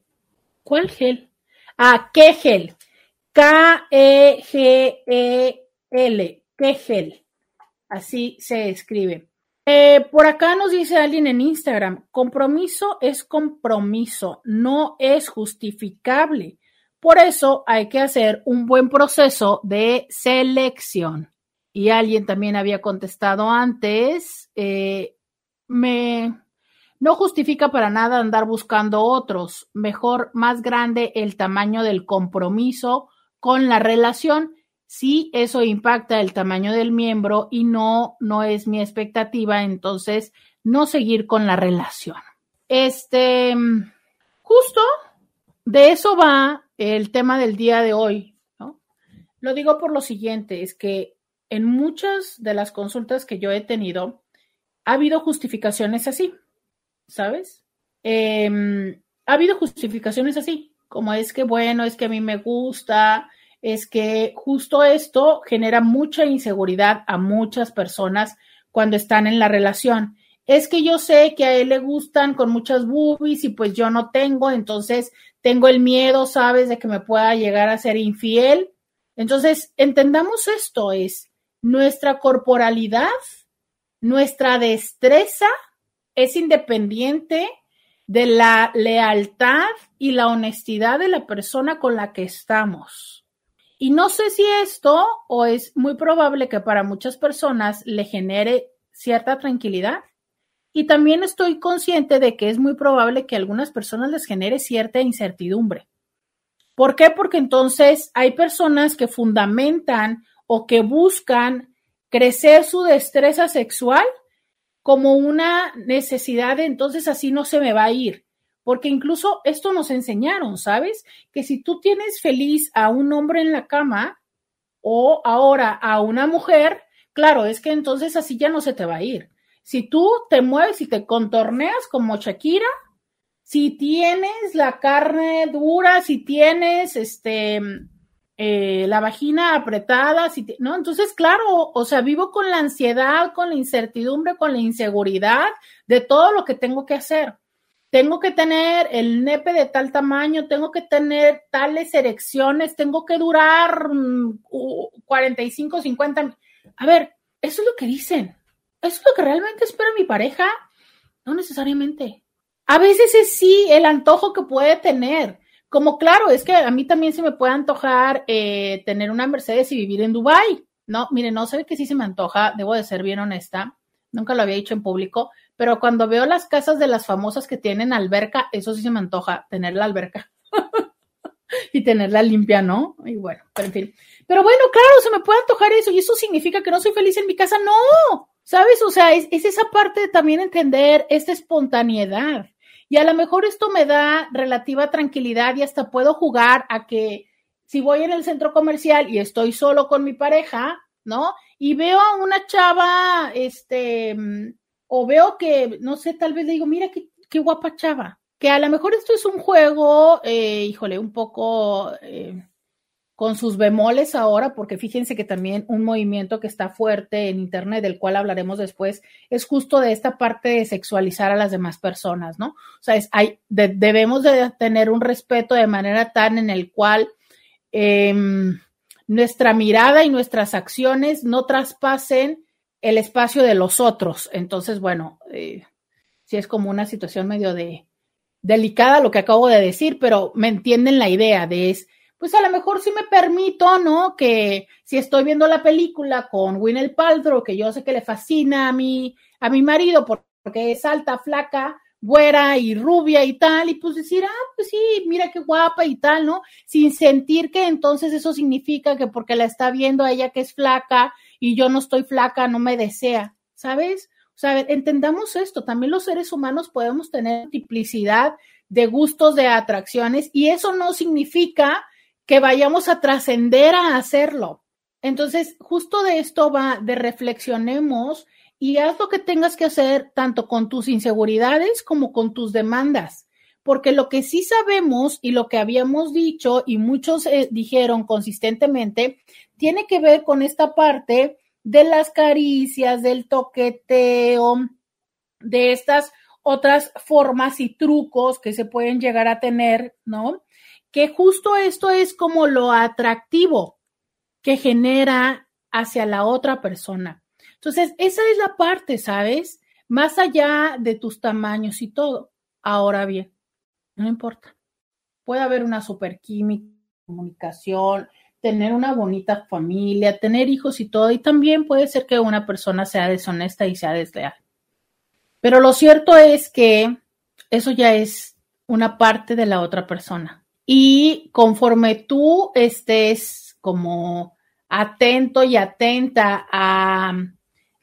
¿Cuál 0.63 0.89
gel? 0.89 1.30
Ah, 1.77 2.09
¿qué 2.13 2.34
gel? 2.34 2.76
K-E-G-E-L, 3.34 3.93
¿qué 6.57 6.73
gel? 6.76 7.26
Así 7.89 8.38
se 8.39 8.69
escribe. 8.69 9.27
Eh, 9.65 10.05
por 10.11 10.27
acá 10.27 10.55
nos 10.55 10.72
dice 10.72 10.95
alguien 10.97 11.27
en 11.27 11.41
Instagram, 11.41 12.05
compromiso 12.11 12.97
es 13.01 13.23
compromiso, 13.23 14.41
no 14.45 14.95
es 14.99 15.27
justificable. 15.27 16.59
Por 17.06 17.19
eso 17.19 17.64
hay 17.68 17.88
que 17.88 17.99
hacer 17.99 18.41
un 18.45 18.65
buen 18.65 18.90
proceso 18.90 19.60
de 19.61 20.07
selección. 20.10 21.32
Y 21.72 21.90
alguien 21.90 22.26
también 22.26 22.56
había 22.56 22.82
contestado 22.82 23.48
antes, 23.48 24.49
eh, 24.56 25.15
me 25.68 26.34
no 26.99 27.14
justifica 27.14 27.69
para 27.69 27.91
nada 27.91 28.18
andar 28.18 28.45
buscando 28.45 29.03
otros. 29.03 29.69
Mejor, 29.72 30.32
más 30.34 30.64
grande 30.64 31.11
el 31.14 31.38
tamaño 31.38 31.84
del 31.84 32.07
compromiso 32.07 33.10
con 33.40 33.69
la 33.69 33.77
relación. 33.77 34.56
Si 34.88 35.30
eso 35.32 35.61
impacta 35.61 36.19
el 36.19 36.34
tamaño 36.34 36.72
del 36.72 36.91
miembro 36.91 37.49
y 37.52 37.65
no, 37.65 38.18
no 38.19 38.41
es 38.41 38.68
mi 38.68 38.82
expectativa, 38.82 39.61
entonces 39.61 40.34
no 40.64 40.88
seguir 40.88 41.27
con 41.27 41.45
la 41.45 41.56
relación. 41.56 42.18
Este, 42.68 43.53
justo 44.41 44.82
de 45.65 45.91
eso 45.91 46.18
va 46.18 46.64
el 46.77 47.11
tema 47.11 47.39
del 47.39 47.56
día 47.56 47.81
de 47.81 47.93
hoy, 47.93 48.38
¿no? 48.60 48.81
Lo 49.39 49.53
digo 49.53 49.77
por 49.77 49.91
lo 49.91 50.02
siguiente, 50.02 50.61
es 50.61 50.76
que 50.76 51.15
en 51.49 51.64
muchas 51.65 52.41
de 52.41 52.53
las 52.53 52.72
consultas 52.72 53.26
que 53.26 53.39
yo 53.39 53.52
he 53.52 53.61
tenido, 53.61 54.23
ha 54.84 54.93
habido 54.93 55.19
justificaciones 55.19 56.07
así, 56.07 56.34
¿sabes? 57.07 57.64
Em, 58.03 59.02
ha 59.26 59.34
habido 59.34 59.57
justificaciones 59.57 60.38
así, 60.38 60.73
como 60.88 61.14
es 61.14 61.34
que, 61.34 61.43
bueno, 61.43 61.84
es 61.84 61.95
que 61.95 62.06
a 62.06 62.10
mí 62.10 62.22
me 62.22 62.38
gusta, 62.38 63.30
es 63.61 63.88
que 63.88 64.34
justo 64.35 64.84
esto 64.84 65.41
genera 65.45 65.81
mucha 65.81 66.26
inseguridad 66.26 67.03
a 67.07 67.18
muchas 67.18 67.72
personas 67.72 68.38
cuando 68.72 68.95
están 68.95 69.27
en 69.27 69.39
la 69.39 69.47
relación. 69.47 70.18
es 70.47 70.68
que 70.68 70.84
yo 70.84 70.99
sé 70.99 71.34
que 71.35 71.45
a 71.45 71.56
él 71.56 71.69
le 71.69 71.80
gustan 71.80 72.35
con 72.35 72.52
muchas 72.52 72.85
boobies 72.85 73.43
y 73.43 73.49
pues 73.49 73.73
yo 73.73 73.89
no 73.89 74.11
tengo, 74.11 74.52
entonces 74.52 75.11
tengo 75.45 75.67
el 75.67 75.80
miedo, 75.80 76.26
¿sabes?, 76.26 76.69
de 76.69 76.80
que 76.80 76.88
me 76.88 77.01
pueda 77.01 77.35
llegar 77.35 77.69
a 77.69 77.77
ser 77.77 77.97
infiel. 77.97 78.72
Entonces, 79.15 79.72
entendamos 79.77 80.47
esto, 80.47 80.91
es 80.91 81.31
nuestra 81.61 82.17
corporalidad, 82.17 83.05
nuestra 84.01 84.57
destreza 84.57 85.45
es 86.15 86.35
independiente 86.35 87.47
de 88.07 88.26
la 88.26 88.72
lealtad 88.73 89.67
y 89.99 90.13
la 90.13 90.30
honestidad 90.30 90.97
de 90.97 91.09
la 91.09 91.27
persona 91.27 91.77
con 91.77 91.95
la 91.95 92.11
que 92.11 92.23
estamos. 92.23 93.23
Y 93.77 93.91
no 93.91 94.09
sé 94.09 94.31
si 94.31 94.43
esto 94.63 95.05
o 95.27 95.45
es 95.45 95.73
muy 95.76 95.93
probable 95.93 96.49
que 96.49 96.59
para 96.59 96.81
muchas 96.81 97.17
personas 97.17 97.84
le 97.85 98.05
genere 98.05 98.72
cierta 98.91 99.38
tranquilidad. 99.38 99.99
Y 100.77 100.88
también 100.88 101.23
estoy 101.23 101.61
consciente 101.61 102.19
de 102.19 102.35
que 102.35 102.49
es 102.49 102.60
muy 102.60 102.76
probable 102.76 103.26
que 103.26 103.35
a 103.35 103.38
algunas 103.38 103.72
personas 103.72 104.11
les 104.11 104.26
genere 104.26 104.60
cierta 104.60 104.99
incertidumbre. 104.99 105.88
¿Por 106.76 106.97
qué? 106.97 107.11
Porque 107.11 107.38
entonces 107.38 108.11
hay 108.14 108.34
personas 108.34 108.97
que 108.97 109.07
fundamentan 109.07 110.26
o 110.47 110.68
que 110.68 110.81
buscan 110.81 111.73
crecer 112.10 112.65
su 112.65 112.84
destreza 112.84 113.47
sexual 113.47 114.03
como 114.81 115.14
una 115.14 115.72
necesidad 115.77 116.57
de 116.57 116.65
entonces 116.65 117.07
así 117.07 117.31
no 117.31 117.45
se 117.45 117.61
me 117.61 117.72
va 117.72 117.85
a 117.85 117.93
ir. 117.93 118.26
Porque 118.61 118.89
incluso 118.89 119.39
esto 119.45 119.72
nos 119.72 119.89
enseñaron, 119.91 120.57
¿sabes? 120.57 121.06
Que 121.31 121.43
si 121.43 121.64
tú 121.64 121.80
tienes 121.80 122.19
feliz 122.19 122.69
a 122.73 122.89
un 122.89 123.14
hombre 123.14 123.39
en 123.39 123.53
la 123.53 123.65
cama 123.65 124.19
o 124.81 125.22
ahora 125.23 125.72
a 125.72 126.02
una 126.02 126.27
mujer, 126.27 126.81
claro, 127.14 127.45
es 127.45 127.61
que 127.61 127.72
entonces 127.72 128.18
así 128.18 128.38
ya 128.38 128.49
no 128.49 128.60
se 128.60 128.73
te 128.73 128.84
va 128.84 128.97
a 128.97 129.03
ir. 129.03 129.30
Si 129.65 129.89
tú 129.89 130.07
te 130.29 130.43
mueves 130.43 130.79
y 130.79 130.85
te 130.85 131.07
contorneas 131.07 131.87
como 131.89 132.17
Shakira, 132.17 132.67
si 133.41 133.71
tienes 133.71 134.53
la 134.53 134.79
carne 134.79 135.47
dura, 135.51 136.01
si 136.01 136.23
tienes 136.23 136.95
este 136.95 137.59
eh, 138.37 138.85
la 138.87 138.99
vagina 138.99 139.55
apretada, 139.55 140.31
¿no? 140.59 140.75
Entonces, 140.75 141.13
claro, 141.13 141.71
o 141.73 141.83
sea, 141.83 142.01
vivo 142.01 142.29
con 142.29 142.51
la 142.51 142.59
ansiedad, 142.59 143.33
con 143.33 143.49
la 143.49 143.55
incertidumbre, 143.55 144.35
con 144.37 144.51
la 144.51 144.59
inseguridad 144.59 145.47
de 145.87 146.01
todo 146.01 146.31
lo 146.31 146.45
que 146.45 146.53
tengo 146.53 146.85
que 146.85 146.93
hacer. 146.93 147.33
Tengo 147.89 148.19
que 148.19 148.29
tener 148.29 148.87
el 148.91 149.23
nepe 149.23 149.51
de 149.51 149.65
tal 149.65 149.91
tamaño, 149.91 150.47
tengo 150.47 150.69
que 150.69 150.83
tener 150.83 151.45
tales 151.49 151.91
erecciones, 151.95 152.75
tengo 152.75 153.03
que 153.03 153.17
durar 153.17 153.89
45, 155.05 155.77
mm, 155.77 155.81
50. 155.81 156.37
A 156.77 156.85
ver, 156.85 157.15
eso 157.41 157.63
es 157.63 157.67
lo 157.67 157.75
que 157.75 157.87
dicen. 157.87 158.35
¿Eso 158.85 158.97
es 158.97 159.05
lo 159.05 159.15
que 159.15 159.21
realmente 159.21 159.65
espera 159.65 159.89
mi 159.97 160.05
pareja? 160.05 160.47
No 161.25 161.33
necesariamente. 161.33 162.23
A 162.67 162.77
veces 162.77 163.13
es 163.15 163.35
sí 163.35 163.67
el 163.69 163.85
antojo 163.85 164.33
que 164.33 164.43
puede 164.43 164.75
tener 164.77 165.39
como 165.75 165.97
claro, 165.97 166.29
es 166.29 166.45
que 166.45 166.53
a 166.53 166.71
mí 166.71 166.85
también 166.85 167.11
se 167.11 167.21
me 167.21 167.33
puede 167.33 167.51
antojar 167.51 168.23
eh, 168.27 168.81
tener 168.85 169.11
una 169.11 169.27
Mercedes 169.27 169.73
y 169.73 169.75
vivir 169.75 170.01
en 170.03 170.13
Dubai. 170.13 170.65
No, 170.87 171.09
mire, 171.11 171.31
no 171.31 171.47
sé 171.47 171.65
que 171.65 171.75
sí 171.75 171.85
se 171.85 171.95
me 171.95 172.05
antoja, 172.05 172.53
debo 172.55 172.75
de 172.75 172.85
ser 172.85 173.03
bien 173.03 173.19
honesta, 173.19 173.77
nunca 174.13 174.35
lo 174.35 174.43
había 174.43 174.55
dicho 174.55 174.73
en 174.73 174.81
público, 174.81 175.31
pero 175.57 175.81
cuando 175.81 176.07
veo 176.07 176.25
las 176.25 176.47
casas 176.47 176.79
de 176.79 176.87
las 176.87 177.05
famosas 177.05 177.45
que 177.45 177.57
tienen 177.57 177.91
alberca, 177.91 178.47
eso 178.53 178.73
sí 178.73 178.83
se 178.83 178.89
me 178.89 178.99
antoja, 178.99 179.47
tener 179.49 179.73
la 179.73 179.83
alberca 179.83 180.31
y 181.73 181.83
tenerla 181.83 182.21
limpia, 182.21 182.61
¿no? 182.61 182.95
Y 183.03 183.17
bueno, 183.17 183.43
pero 183.53 183.65
en 183.65 183.73
fin. 183.73 183.95
Pero 184.27 184.43
bueno, 184.43 184.63
claro, 184.71 185.01
se 185.03 185.11
me 185.11 185.19
puede 185.19 185.39
antojar 185.39 185.73
eso 185.73 185.91
y 185.91 185.99
eso 185.99 186.15
significa 186.15 186.63
que 186.63 186.71
no 186.71 186.79
soy 186.79 186.93
feliz 186.93 187.17
en 187.17 187.27
mi 187.27 187.35
casa, 187.35 187.57
no, 187.57 188.29
¿sabes? 188.45 188.81
O 188.84 188.91
sea, 188.91 189.13
es, 189.13 189.27
es 189.31 189.43
esa 189.43 189.63
parte 189.72 189.99
de 189.99 190.07
también 190.07 190.39
entender 190.39 191.05
esta 191.09 191.34
espontaneidad. 191.34 192.49
Y 192.88 192.97
a 192.97 193.03
lo 193.03 193.13
mejor 193.13 193.43
esto 193.43 193.69
me 193.69 193.85
da 193.85 194.30
relativa 194.31 194.91
tranquilidad 194.91 195.55
y 195.57 195.63
hasta 195.63 195.91
puedo 195.91 196.13
jugar 196.13 196.65
a 196.69 196.88
que 196.88 197.26
si 197.65 197.81
voy 197.81 198.03
en 198.03 198.13
el 198.13 198.23
centro 198.23 198.53
comercial 198.53 199.09
y 199.09 199.17
estoy 199.19 199.51
solo 199.51 199.88
con 199.88 200.03
mi 200.03 200.13
pareja, 200.13 200.80
¿no? 201.03 201.34
Y 201.57 201.73
veo 201.73 201.99
a 201.99 202.15
una 202.15 202.45
chava, 202.45 203.31
este, 203.34 204.15
o 204.88 205.05
veo 205.07 205.38
que, 205.38 205.80
no 205.81 205.97
sé, 205.97 206.13
tal 206.13 206.34
vez 206.34 206.45
le 206.45 206.53
digo, 206.53 206.67
mira 206.67 206.89
qué, 206.91 207.09
qué 207.30 207.39
guapa 207.39 207.76
chava. 207.76 208.19
Que 208.38 208.49
a 208.49 208.59
lo 208.59 208.69
mejor 208.69 208.93
esto 208.93 209.13
es 209.13 209.26
un 209.26 209.39
juego, 209.39 210.22
eh, 210.23 210.65
híjole, 210.65 210.99
un 210.99 211.11
poco 211.11 211.91
eh, 212.01 212.47
con 213.15 213.37
sus 213.37 213.55
bemoles 213.55 214.13
ahora, 214.13 214.53
porque 214.55 214.77
fíjense 214.77 215.15
que 215.15 215.23
también 215.23 215.63
un 215.69 215.83
movimiento 215.83 216.41
que 216.41 216.47
está 216.47 216.69
fuerte 216.69 217.29
en 217.29 217.39
Internet, 217.39 217.81
del 217.81 217.97
cual 217.97 218.17
hablaremos 218.17 218.57
después, 218.57 219.01
es 219.29 219.45
justo 219.45 219.79
de 219.79 219.93
esta 219.93 220.17
parte 220.17 220.49
de 220.49 220.65
sexualizar 220.65 221.31
a 221.31 221.37
las 221.37 221.51
demás 221.51 221.77
personas, 221.77 222.39
¿no? 222.39 222.47
O 222.47 222.81
sea, 222.81 222.99
hay, 223.11 223.39
debemos 223.47 224.23
de 224.23 224.51
tener 224.59 224.89
un 224.89 224.99
respeto 224.99 225.55
de 225.55 225.67
manera 225.67 226.11
tan 226.11 226.37
en 226.37 226.49
el 226.49 226.71
cual 226.71 227.07
em, 227.71 228.59
nuestra 229.07 229.53
mirada 229.53 230.03
y 230.03 230.09
nuestras 230.09 230.53
acciones 230.53 231.23
no 231.23 231.45
traspasen 231.45 232.43
el 232.81 232.97
espacio 232.97 233.43
de 233.43 233.55
los 233.55 233.79
otros. 233.79 234.29
Entonces, 234.33 234.81
bueno, 234.81 235.19
eh, 235.31 235.63
sí 236.25 236.35
es 236.35 236.47
como 236.47 236.69
una 236.69 236.85
situación 236.85 237.27
medio 237.27 237.53
de 237.53 237.85
delicada 238.41 238.99
lo 238.99 239.09
que 239.09 239.19
acabo 239.19 239.47
de 239.47 239.61
decir, 239.61 239.99
pero 239.99 240.33
me 240.35 240.49
entienden 240.49 240.99
la 240.99 241.09
idea 241.09 241.47
de 241.47 241.71
es 241.71 241.87
pues 242.26 242.34
a 242.34 242.41
lo 242.41 242.49
mejor 242.49 242.81
sí 242.81 242.89
me 242.89 243.03
permito, 243.03 243.77
¿no? 243.77 244.15
Que 244.18 244.68
si 244.84 244.97
estoy 244.97 245.23
viendo 245.23 245.45
la 245.45 245.61
película 245.61 246.27
con 246.27 246.56
Winnie 246.57 246.89
Paltrow, 246.89 247.43
que 247.43 247.56
yo 247.56 247.72
sé 247.72 247.84
que 247.84 247.93
le 247.93 248.02
fascina 248.02 248.68
a 248.68 248.72
mi, 248.72 249.15
a 249.39 249.47
mi 249.52 249.61
marido 249.61 250.07
porque 250.07 250.72
es 250.72 250.84
alta, 250.85 251.19
flaca, 251.19 251.80
güera 252.02 252.57
y 252.57 252.73
rubia 252.73 253.23
y 253.23 253.34
tal, 253.34 253.69
y 253.69 253.76
pues 253.76 253.93
decir, 253.93 254.23
ah, 254.26 254.45
pues 254.56 254.69
sí, 254.69 255.06
mira 255.06 255.30
qué 255.31 255.41
guapa 255.41 255.85
y 255.85 255.97
tal, 255.97 256.26
¿no? 256.26 256.41
Sin 256.65 256.91
sentir 256.93 257.52
que 257.52 257.68
entonces 257.68 258.11
eso 258.11 258.34
significa 258.34 258.97
que 258.97 259.06
porque 259.06 259.35
la 259.35 259.45
está 259.45 259.69
viendo 259.69 260.03
a 260.03 260.11
ella 260.11 260.31
que 260.31 260.39
es 260.39 260.56
flaca 260.56 261.14
y 261.39 261.56
yo 261.56 261.69
no 261.69 261.77
estoy 261.77 262.06
flaca, 262.06 262.47
no 262.47 262.57
me 262.57 262.76
desea, 262.76 263.35
¿sabes? 263.53 264.10
O 264.30 264.39
sea, 264.39 264.61
entendamos 264.61 265.35
esto, 265.35 265.64
también 265.64 265.91
los 265.91 266.06
seres 266.06 266.34
humanos 266.34 266.69
podemos 266.69 267.11
tener 267.11 267.43
multiplicidad 267.43 268.34
de 268.68 268.88
gustos, 268.88 269.35
de 269.35 269.45
atracciones, 269.45 270.31
y 270.34 270.49
eso 270.49 270.73
no 270.73 270.91
significa 270.93 271.85
que 272.26 272.39
vayamos 272.39 272.88
a 272.89 273.02
trascender 273.02 273.76
a 273.76 273.97
hacerlo. 273.97 274.64
Entonces, 275.02 275.56
justo 275.60 276.03
de 276.03 276.19
esto 276.19 276.52
va, 276.52 276.80
de 276.81 276.95
reflexionemos 276.95 278.26
y 278.57 278.77
haz 278.77 278.97
lo 278.99 279.10
que 279.10 279.19
tengas 279.19 279.56
que 279.56 279.65
hacer 279.65 280.11
tanto 280.15 280.47
con 280.47 280.69
tus 280.69 280.88
inseguridades 280.88 281.84
como 281.84 282.11
con 282.11 282.34
tus 282.34 282.52
demandas. 282.52 283.27
Porque 283.61 283.91
lo 283.91 284.10
que 284.10 284.23
sí 284.23 284.43
sabemos 284.43 285.19
y 285.22 285.31
lo 285.31 285.47
que 285.47 285.57
habíamos 285.57 286.14
dicho 286.14 286.64
y 286.65 286.77
muchos 286.77 287.26
eh, 287.26 287.49
dijeron 287.52 288.06
consistentemente, 288.06 289.19
tiene 289.57 289.85
que 289.88 289.99
ver 289.99 290.23
con 290.23 290.41
esta 290.41 290.76
parte 290.76 291.38
de 291.64 291.84
las 291.84 292.11
caricias, 292.11 293.02
del 293.02 293.27
toqueteo, 293.27 294.57
de 295.39 295.72
estas 295.72 296.11
otras 296.43 296.91
formas 297.03 297.60
y 297.60 297.69
trucos 297.69 298.39
que 298.39 298.53
se 298.53 298.65
pueden 298.65 298.99
llegar 298.99 299.27
a 299.27 299.39
tener, 299.39 299.95
¿no? 300.06 300.43
Que 300.95 301.09
justo 301.09 301.57
esto 301.57 301.89
es 301.89 302.13
como 302.13 302.47
lo 302.47 302.72
atractivo 302.72 303.81
que 304.41 304.55
genera 304.55 305.49
hacia 305.69 306.05
la 306.05 306.23
otra 306.23 306.61
persona. 306.61 307.22
Entonces, 307.55 307.93
esa 307.97 308.22
es 308.31 308.38
la 308.38 308.55
parte, 308.55 308.97
¿sabes? 308.97 309.59
Más 309.89 310.17
allá 310.17 310.77
de 310.80 310.95
tus 310.95 311.19
tamaños 311.19 311.81
y 311.81 311.89
todo. 311.89 312.31
Ahora 312.61 313.05
bien, 313.05 313.34
no 313.97 314.07
importa. 314.07 314.55
Puede 315.26 315.41
haber 315.41 315.65
una 315.65 315.81
superquímica, 315.81 316.73
comunicación, 317.05 318.07
tener 318.39 318.72
una 318.72 318.93
bonita 318.93 319.47
familia, 319.49 320.17
tener 320.17 320.47
hijos 320.47 320.80
y 320.80 320.85
todo, 320.85 321.11
y 321.11 321.17
también 321.17 321.67
puede 321.67 321.88
ser 321.88 322.05
que 322.05 322.22
una 322.22 322.45
persona 322.45 322.85
sea 322.85 323.09
deshonesta 323.09 323.67
y 323.67 323.76
sea 323.76 323.91
desleal. 323.91 324.35
Pero 325.41 325.59
lo 325.59 325.73
cierto 325.73 326.15
es 326.15 326.49
que 326.49 326.99
eso 327.49 327.72
ya 327.72 327.95
es 327.95 328.38
una 328.65 328.97
parte 328.97 329.35
de 329.35 329.45
la 329.45 329.59
otra 329.59 329.88
persona. 329.88 330.44
Y 330.65 331.29
conforme 331.31 331.95
tú 331.95 332.51
estés 332.55 333.57
como 333.61 334.35
atento 334.67 335.43
y 335.43 335.57
atenta 335.57 336.47
a, 336.51 337.13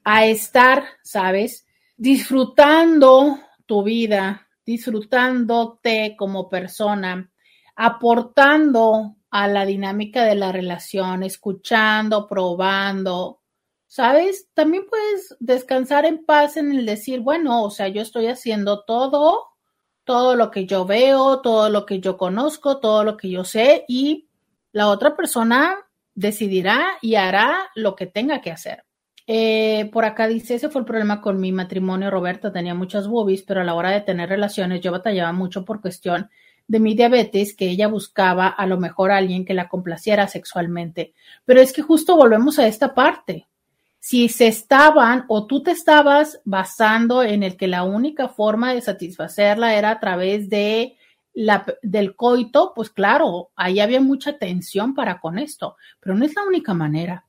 a 0.04 0.26
estar, 0.26 0.84
¿sabes? 1.02 1.66
Disfrutando 1.96 3.38
tu 3.66 3.82
vida, 3.82 4.48
disfrutándote 4.66 6.16
como 6.18 6.48
persona, 6.48 7.30
aportando 7.76 9.16
a 9.30 9.48
la 9.48 9.64
dinámica 9.64 10.24
de 10.24 10.34
la 10.34 10.52
relación, 10.52 11.22
escuchando, 11.22 12.26
probando, 12.26 13.40
¿sabes? 13.86 14.48
También 14.54 14.86
puedes 14.88 15.36
descansar 15.40 16.04
en 16.04 16.24
paz 16.24 16.56
en 16.56 16.72
el 16.72 16.84
decir, 16.84 17.20
bueno, 17.20 17.62
o 17.62 17.70
sea, 17.70 17.88
yo 17.88 18.02
estoy 18.02 18.26
haciendo 18.26 18.84
todo 18.84 19.51
todo 20.04 20.36
lo 20.36 20.50
que 20.50 20.66
yo 20.66 20.84
veo, 20.84 21.40
todo 21.40 21.68
lo 21.68 21.86
que 21.86 22.00
yo 22.00 22.16
conozco, 22.16 22.78
todo 22.78 23.04
lo 23.04 23.16
que 23.16 23.30
yo 23.30 23.44
sé 23.44 23.84
y 23.88 24.28
la 24.72 24.88
otra 24.88 25.16
persona 25.16 25.78
decidirá 26.14 26.98
y 27.00 27.14
hará 27.14 27.70
lo 27.74 27.94
que 27.94 28.06
tenga 28.06 28.40
que 28.40 28.50
hacer. 28.50 28.84
Eh, 29.26 29.88
por 29.92 30.04
acá 30.04 30.26
dice, 30.26 30.54
ese 30.54 30.68
fue 30.68 30.80
el 30.80 30.86
problema 30.86 31.20
con 31.20 31.40
mi 31.40 31.52
matrimonio, 31.52 32.10
Roberta, 32.10 32.52
tenía 32.52 32.74
muchas 32.74 33.06
boobies, 33.06 33.42
pero 33.42 33.60
a 33.60 33.64
la 33.64 33.74
hora 33.74 33.90
de 33.90 34.00
tener 34.00 34.28
relaciones 34.28 34.80
yo 34.80 34.90
batallaba 34.90 35.32
mucho 35.32 35.64
por 35.64 35.80
cuestión 35.80 36.28
de 36.66 36.80
mi 36.80 36.94
diabetes, 36.94 37.54
que 37.54 37.68
ella 37.68 37.86
buscaba 37.86 38.48
a 38.48 38.66
lo 38.66 38.78
mejor 38.78 39.10
a 39.10 39.18
alguien 39.18 39.44
que 39.44 39.54
la 39.54 39.68
complaciera 39.68 40.26
sexualmente. 40.26 41.12
Pero 41.44 41.60
es 41.60 41.72
que 41.72 41.82
justo 41.82 42.16
volvemos 42.16 42.58
a 42.58 42.66
esta 42.66 42.94
parte. 42.94 43.48
Si 44.04 44.28
se 44.28 44.48
estaban 44.48 45.26
o 45.28 45.46
tú 45.46 45.62
te 45.62 45.70
estabas 45.70 46.40
basando 46.44 47.22
en 47.22 47.44
el 47.44 47.56
que 47.56 47.68
la 47.68 47.84
única 47.84 48.28
forma 48.28 48.74
de 48.74 48.80
satisfacerla 48.80 49.76
era 49.76 49.92
a 49.92 50.00
través 50.00 50.50
de 50.50 50.96
la, 51.34 51.64
del 51.82 52.16
coito, 52.16 52.72
pues 52.74 52.90
claro, 52.90 53.52
ahí 53.54 53.78
había 53.78 54.00
mucha 54.00 54.38
tensión 54.38 54.92
para 54.96 55.20
con 55.20 55.38
esto, 55.38 55.76
pero 56.00 56.16
no 56.16 56.24
es 56.24 56.34
la 56.34 56.42
única 56.42 56.74
manera. 56.74 57.26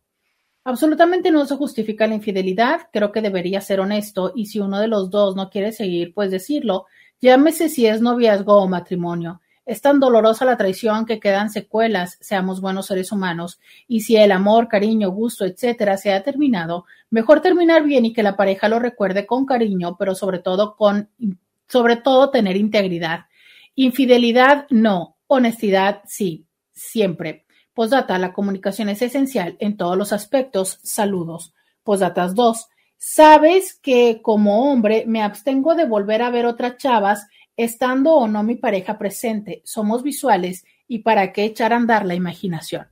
Absolutamente 0.64 1.30
no 1.30 1.46
se 1.46 1.58
justifica 1.58 2.08
la 2.08 2.16
infidelidad, 2.16 2.88
creo 2.92 3.12
que 3.12 3.22
debería 3.22 3.62
ser 3.62 3.80
honesto 3.80 4.32
y 4.36 4.48
si 4.48 4.60
uno 4.60 4.80
de 4.80 4.88
los 4.88 5.12
dos 5.12 5.36
no 5.36 5.52
quiere 5.52 5.74
seguir, 5.74 6.12
pues 6.12 6.32
decirlo, 6.32 6.88
llámese 7.22 7.70
si 7.70 7.86
es 7.86 8.02
noviazgo 8.02 8.58
o 8.58 8.68
matrimonio. 8.68 9.43
Es 9.66 9.82
tan 9.82 10.00
dolorosa 10.00 10.44
la 10.44 10.58
traición 10.58 11.06
que 11.06 11.20
quedan 11.20 11.50
secuelas, 11.50 12.18
seamos 12.20 12.60
buenos 12.60 12.88
seres 12.88 13.12
humanos, 13.12 13.60
y 13.88 14.02
si 14.02 14.18
el 14.18 14.32
amor, 14.32 14.68
cariño, 14.68 15.10
gusto, 15.12 15.46
etcétera, 15.46 15.98
se 15.98 16.12
ha 16.14 16.22
terminado, 16.22 16.86
mejor 17.10 17.42
terminar 17.42 17.84
bien 17.84 18.06
y 18.06 18.14
que 18.14 18.24
la 18.24 18.36
pareja 18.36 18.68
lo 18.68 18.80
recuerde 18.80 19.26
con 19.26 19.46
cariño, 19.46 19.96
pero 19.98 20.16
sobre 20.16 20.40
todo 20.40 20.76
con, 20.76 21.10
sobre 21.68 21.96
todo 21.96 22.30
tener 22.30 22.58
integridad. 22.58 23.26
Infidelidad, 23.76 24.68
no. 24.70 25.18
Honestidad, 25.28 26.02
sí. 26.06 26.46
Siempre. 26.72 27.46
Postdata, 27.74 28.20
la 28.20 28.34
comunicación 28.34 28.90
es 28.90 29.02
esencial 29.02 29.56
en 29.60 29.78
todos 29.78 29.98
los 29.98 30.14
aspectos. 30.14 30.80
Saludos. 30.84 31.54
Postdatas 31.84 32.36
2. 32.36 32.68
Sabes 32.98 33.74
que 33.82 34.22
como 34.22 34.72
hombre 34.72 35.06
me 35.08 35.24
abstengo 35.24 35.76
de 35.76 35.86
volver 35.86 36.22
a 36.22 36.30
ver 36.30 36.46
otras 36.46 36.78
chavas 36.78 37.28
estando 37.58 38.14
o 38.14 38.28
no 38.28 38.44
mi 38.44 38.56
pareja 38.56 38.98
presente. 38.98 39.62
Somos 39.66 40.04
visuales 40.04 40.66
y 40.88 41.00
para 41.00 41.32
qué 41.32 41.46
echar 41.46 41.74
a 41.74 41.78
andar 41.78 42.06
la 42.06 42.16
imaginación. 42.16 42.88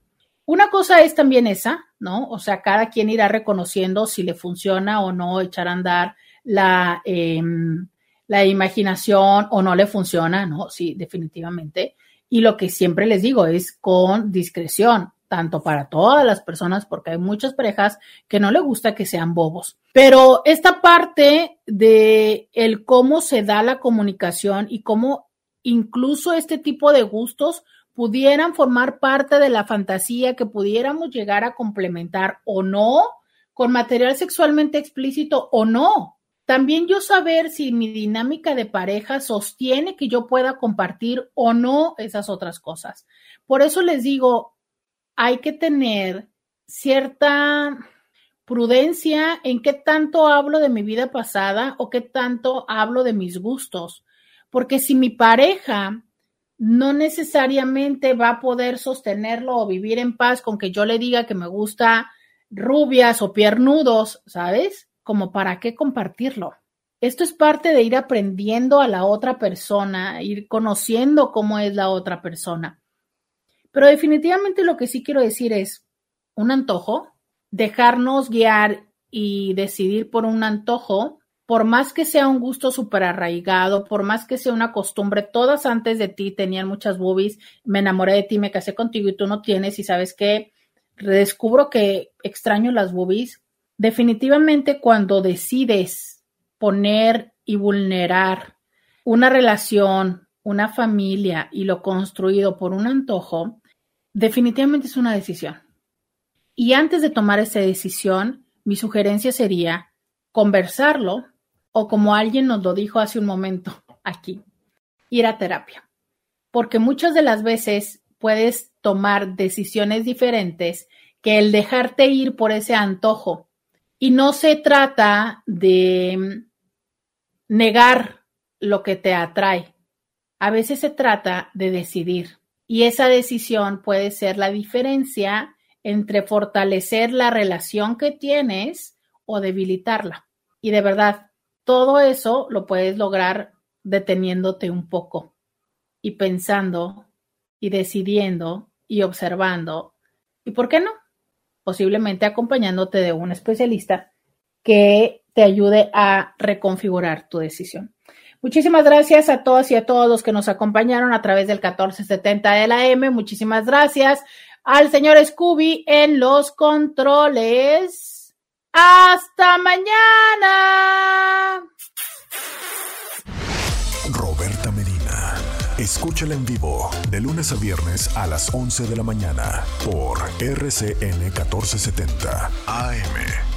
Una 0.45 0.69
cosa 0.69 1.01
es 1.01 1.15
también 1.15 1.47
esa, 1.47 1.85
¿no? 1.99 2.27
O 2.29 2.39
sea, 2.39 2.61
cada 2.61 2.89
quien 2.89 3.09
irá 3.09 3.27
reconociendo 3.27 4.07
si 4.07 4.23
le 4.23 4.33
funciona 4.33 5.01
o 5.01 5.11
no 5.11 5.39
echar 5.39 5.67
a 5.67 5.73
andar 5.73 6.15
la, 6.43 7.01
em, 7.05 7.87
la 8.27 8.45
imaginación 8.45 9.47
o 9.51 9.61
no 9.61 9.75
le 9.75 9.87
funciona, 9.87 10.45
¿no? 10.45 10.69
Sí, 10.69 10.95
definitivamente. 10.95 11.95
Y 12.29 12.41
lo 12.41 12.57
que 12.57 12.69
siempre 12.69 13.05
les 13.05 13.21
digo 13.21 13.45
es 13.45 13.73
con 13.73 14.31
discreción, 14.31 15.11
tanto 15.31 15.63
para 15.63 15.87
todas 15.87 16.25
las 16.25 16.41
personas, 16.41 16.85
porque 16.85 17.11
hay 17.11 17.17
muchas 17.17 17.53
parejas 17.53 17.99
que 18.27 18.41
no 18.41 18.51
le 18.51 18.59
gusta 18.59 18.95
que 18.95 19.05
sean 19.05 19.33
bobos. 19.33 19.77
Pero 19.93 20.41
esta 20.43 20.81
parte 20.81 21.57
de 21.65 22.49
el 22.51 22.83
cómo 22.83 23.21
se 23.21 23.41
da 23.41 23.63
la 23.63 23.79
comunicación 23.79 24.67
y 24.69 24.81
cómo 24.81 25.29
incluso 25.63 26.33
este 26.33 26.57
tipo 26.57 26.91
de 26.91 27.03
gustos 27.03 27.63
pudieran 27.93 28.55
formar 28.55 28.99
parte 28.99 29.39
de 29.39 29.47
la 29.47 29.63
fantasía 29.63 30.35
que 30.35 30.45
pudiéramos 30.45 31.11
llegar 31.11 31.45
a 31.45 31.55
complementar 31.55 32.39
o 32.43 32.61
no 32.61 33.01
con 33.53 33.71
material 33.71 34.17
sexualmente 34.17 34.79
explícito 34.79 35.47
o 35.53 35.63
no. 35.63 36.17
También 36.43 36.87
yo 36.87 36.99
saber 36.99 37.51
si 37.51 37.71
mi 37.71 37.87
dinámica 37.87 38.53
de 38.53 38.65
pareja 38.65 39.21
sostiene 39.21 39.95
que 39.95 40.09
yo 40.09 40.27
pueda 40.27 40.57
compartir 40.57 41.31
o 41.35 41.53
no 41.53 41.95
esas 41.99 42.27
otras 42.27 42.59
cosas. 42.59 43.07
Por 43.45 43.61
eso 43.61 43.81
les 43.81 44.03
digo, 44.03 44.57
hay 45.15 45.39
que 45.39 45.53
tener 45.53 46.29
cierta 46.67 47.77
prudencia 48.45 49.39
en 49.43 49.61
qué 49.61 49.73
tanto 49.73 50.27
hablo 50.27 50.59
de 50.59 50.69
mi 50.69 50.83
vida 50.83 51.11
pasada 51.11 51.75
o 51.77 51.89
qué 51.89 52.01
tanto 52.01 52.65
hablo 52.67 53.03
de 53.03 53.13
mis 53.13 53.39
gustos. 53.39 54.03
Porque 54.49 54.79
si 54.79 54.95
mi 54.95 55.09
pareja 55.09 56.03
no 56.57 56.93
necesariamente 56.93 58.13
va 58.13 58.29
a 58.29 58.39
poder 58.39 58.77
sostenerlo 58.77 59.57
o 59.57 59.67
vivir 59.67 59.99
en 59.99 60.17
paz 60.17 60.41
con 60.41 60.57
que 60.57 60.71
yo 60.71 60.85
le 60.85 60.99
diga 60.99 61.25
que 61.25 61.35
me 61.35 61.47
gusta 61.47 62.11
rubias 62.49 63.21
o 63.21 63.33
piernudos, 63.33 64.21
¿sabes? 64.25 64.89
como 65.03 65.31
para 65.31 65.59
qué 65.59 65.75
compartirlo. 65.75 66.53
Esto 67.01 67.23
es 67.23 67.33
parte 67.33 67.73
de 67.73 67.81
ir 67.81 67.95
aprendiendo 67.95 68.79
a 68.79 68.87
la 68.87 69.05
otra 69.05 69.39
persona, 69.39 70.21
ir 70.21 70.47
conociendo 70.47 71.31
cómo 71.31 71.57
es 71.59 71.73
la 71.73 71.89
otra 71.89 72.21
persona. 72.21 72.79
Pero 73.71 73.87
definitivamente 73.87 74.63
lo 74.63 74.77
que 74.77 74.87
sí 74.87 75.03
quiero 75.03 75.21
decir 75.21 75.53
es 75.53 75.85
un 76.35 76.51
antojo, 76.51 77.07
dejarnos 77.51 78.29
guiar 78.29 78.85
y 79.09 79.53
decidir 79.53 80.09
por 80.09 80.25
un 80.25 80.43
antojo, 80.43 81.19
por 81.45 81.63
más 81.63 81.93
que 81.93 82.05
sea 82.05 82.27
un 82.27 82.39
gusto 82.39 82.71
súper 82.71 83.03
arraigado, 83.03 83.85
por 83.85 84.03
más 84.03 84.25
que 84.25 84.37
sea 84.37 84.53
una 84.53 84.71
costumbre, 84.71 85.21
todas 85.21 85.65
antes 85.65 85.99
de 85.99 86.07
ti 86.07 86.31
tenían 86.31 86.67
muchas 86.67 86.97
boobies, 86.97 87.39
me 87.65 87.79
enamoré 87.79 88.13
de 88.13 88.23
ti, 88.23 88.39
me 88.39 88.51
casé 88.51 88.73
contigo 88.73 89.09
y 89.09 89.17
tú 89.17 89.27
no 89.27 89.41
tienes 89.41 89.77
y 89.79 89.83
sabes 89.83 90.13
que 90.13 90.53
redescubro 90.95 91.69
que 91.69 92.11
extraño 92.23 92.71
las 92.71 92.93
boobies, 92.93 93.41
Definitivamente 93.81 94.79
cuando 94.79 95.23
decides 95.23 96.23
poner 96.59 97.33
y 97.43 97.55
vulnerar 97.55 98.57
una 99.03 99.27
relación, 99.27 100.27
una 100.43 100.69
familia 100.69 101.49
y 101.51 101.63
lo 101.63 101.81
construido 101.81 102.59
por 102.59 102.73
un 102.73 102.85
antojo, 102.85 103.59
definitivamente 104.13 104.87
es 104.87 104.97
una 104.97 105.13
decisión. 105.13 105.61
Y 106.55 106.73
antes 106.73 107.01
de 107.01 107.09
tomar 107.09 107.39
esa 107.39 107.59
decisión, 107.59 108.45
mi 108.63 108.75
sugerencia 108.75 109.31
sería 109.31 109.91
conversarlo 110.31 111.25
o 111.71 111.87
como 111.87 112.15
alguien 112.15 112.47
nos 112.47 112.63
lo 112.63 112.73
dijo 112.73 112.99
hace 112.99 113.19
un 113.19 113.25
momento 113.25 113.83
aquí, 114.03 114.41
ir 115.09 115.25
a 115.25 115.37
terapia. 115.37 115.89
Porque 116.51 116.79
muchas 116.79 117.13
de 117.13 117.21
las 117.21 117.43
veces 117.43 118.03
puedes 118.19 118.71
tomar 118.81 119.35
decisiones 119.35 120.05
diferentes 120.05 120.87
que 121.21 121.39
el 121.39 121.51
dejarte 121.51 122.07
ir 122.07 122.35
por 122.35 122.51
ese 122.51 122.75
antojo 122.75 123.49
y 123.97 124.11
no 124.11 124.33
se 124.33 124.55
trata 124.55 125.43
de 125.45 126.43
negar 127.47 128.25
lo 128.59 128.83
que 128.83 128.95
te 128.95 129.13
atrae. 129.13 129.73
A 130.39 130.49
veces 130.49 130.79
se 130.79 130.89
trata 130.89 131.51
de 131.53 131.71
decidir. 131.71 132.40
Y 132.71 132.83
esa 132.83 133.09
decisión 133.09 133.81
puede 133.81 134.11
ser 134.11 134.37
la 134.37 134.49
diferencia 134.49 135.57
entre 135.83 136.21
fortalecer 136.21 137.11
la 137.11 137.29
relación 137.29 137.97
que 137.97 138.11
tienes 138.11 138.97
o 139.25 139.41
debilitarla. 139.41 140.29
Y 140.61 140.71
de 140.71 140.79
verdad, 140.79 141.31
todo 141.65 141.99
eso 141.99 142.47
lo 142.49 142.65
puedes 142.65 142.97
lograr 142.97 143.51
deteniéndote 143.83 144.71
un 144.71 144.87
poco 144.87 145.35
y 146.01 146.11
pensando 146.11 147.07
y 147.59 147.71
decidiendo 147.71 148.71
y 148.87 149.01
observando. 149.01 149.95
¿Y 150.45 150.51
por 150.51 150.69
qué 150.69 150.79
no? 150.79 150.91
posiblemente 151.65 152.25
acompañándote 152.25 152.99
de 152.99 153.11
un 153.11 153.33
especialista 153.33 154.13
que 154.63 155.25
te 155.33 155.43
ayude 155.43 155.89
a 155.93 156.35
reconfigurar 156.39 157.27
tu 157.27 157.39
decisión. 157.39 157.93
Muchísimas 158.41 158.83
gracias 158.83 159.29
a 159.29 159.43
todas 159.43 159.69
y 159.71 159.75
a 159.75 159.85
todos 159.85 160.09
los 160.09 160.23
que 160.23 160.31
nos 160.31 160.47
acompañaron 160.49 161.13
a 161.13 161.21
través 161.21 161.47
del 161.47 161.57
1470 161.57 162.51
de 162.51 162.67
la 162.67 162.87
M. 162.87 163.09
Muchísimas 163.11 163.65
gracias 163.65 164.21
al 164.63 164.89
señor 164.89 165.23
Scooby 165.23 165.83
en 165.87 166.19
los 166.19 166.51
controles. 166.51 168.33
Hasta 168.73 169.57
mañana. 169.57 171.01
Escúchala 175.81 176.35
en 176.35 176.45
vivo 176.45 176.91
de 177.09 177.19
lunes 177.19 177.51
a 177.51 177.55
viernes 177.55 178.15
a 178.15 178.27
las 178.27 178.53
11 178.53 178.85
de 178.85 178.95
la 178.95 179.01
mañana 179.01 179.63
por 179.83 180.19
RCN 180.39 181.19
1470 181.19 182.51
AM. 182.67 183.50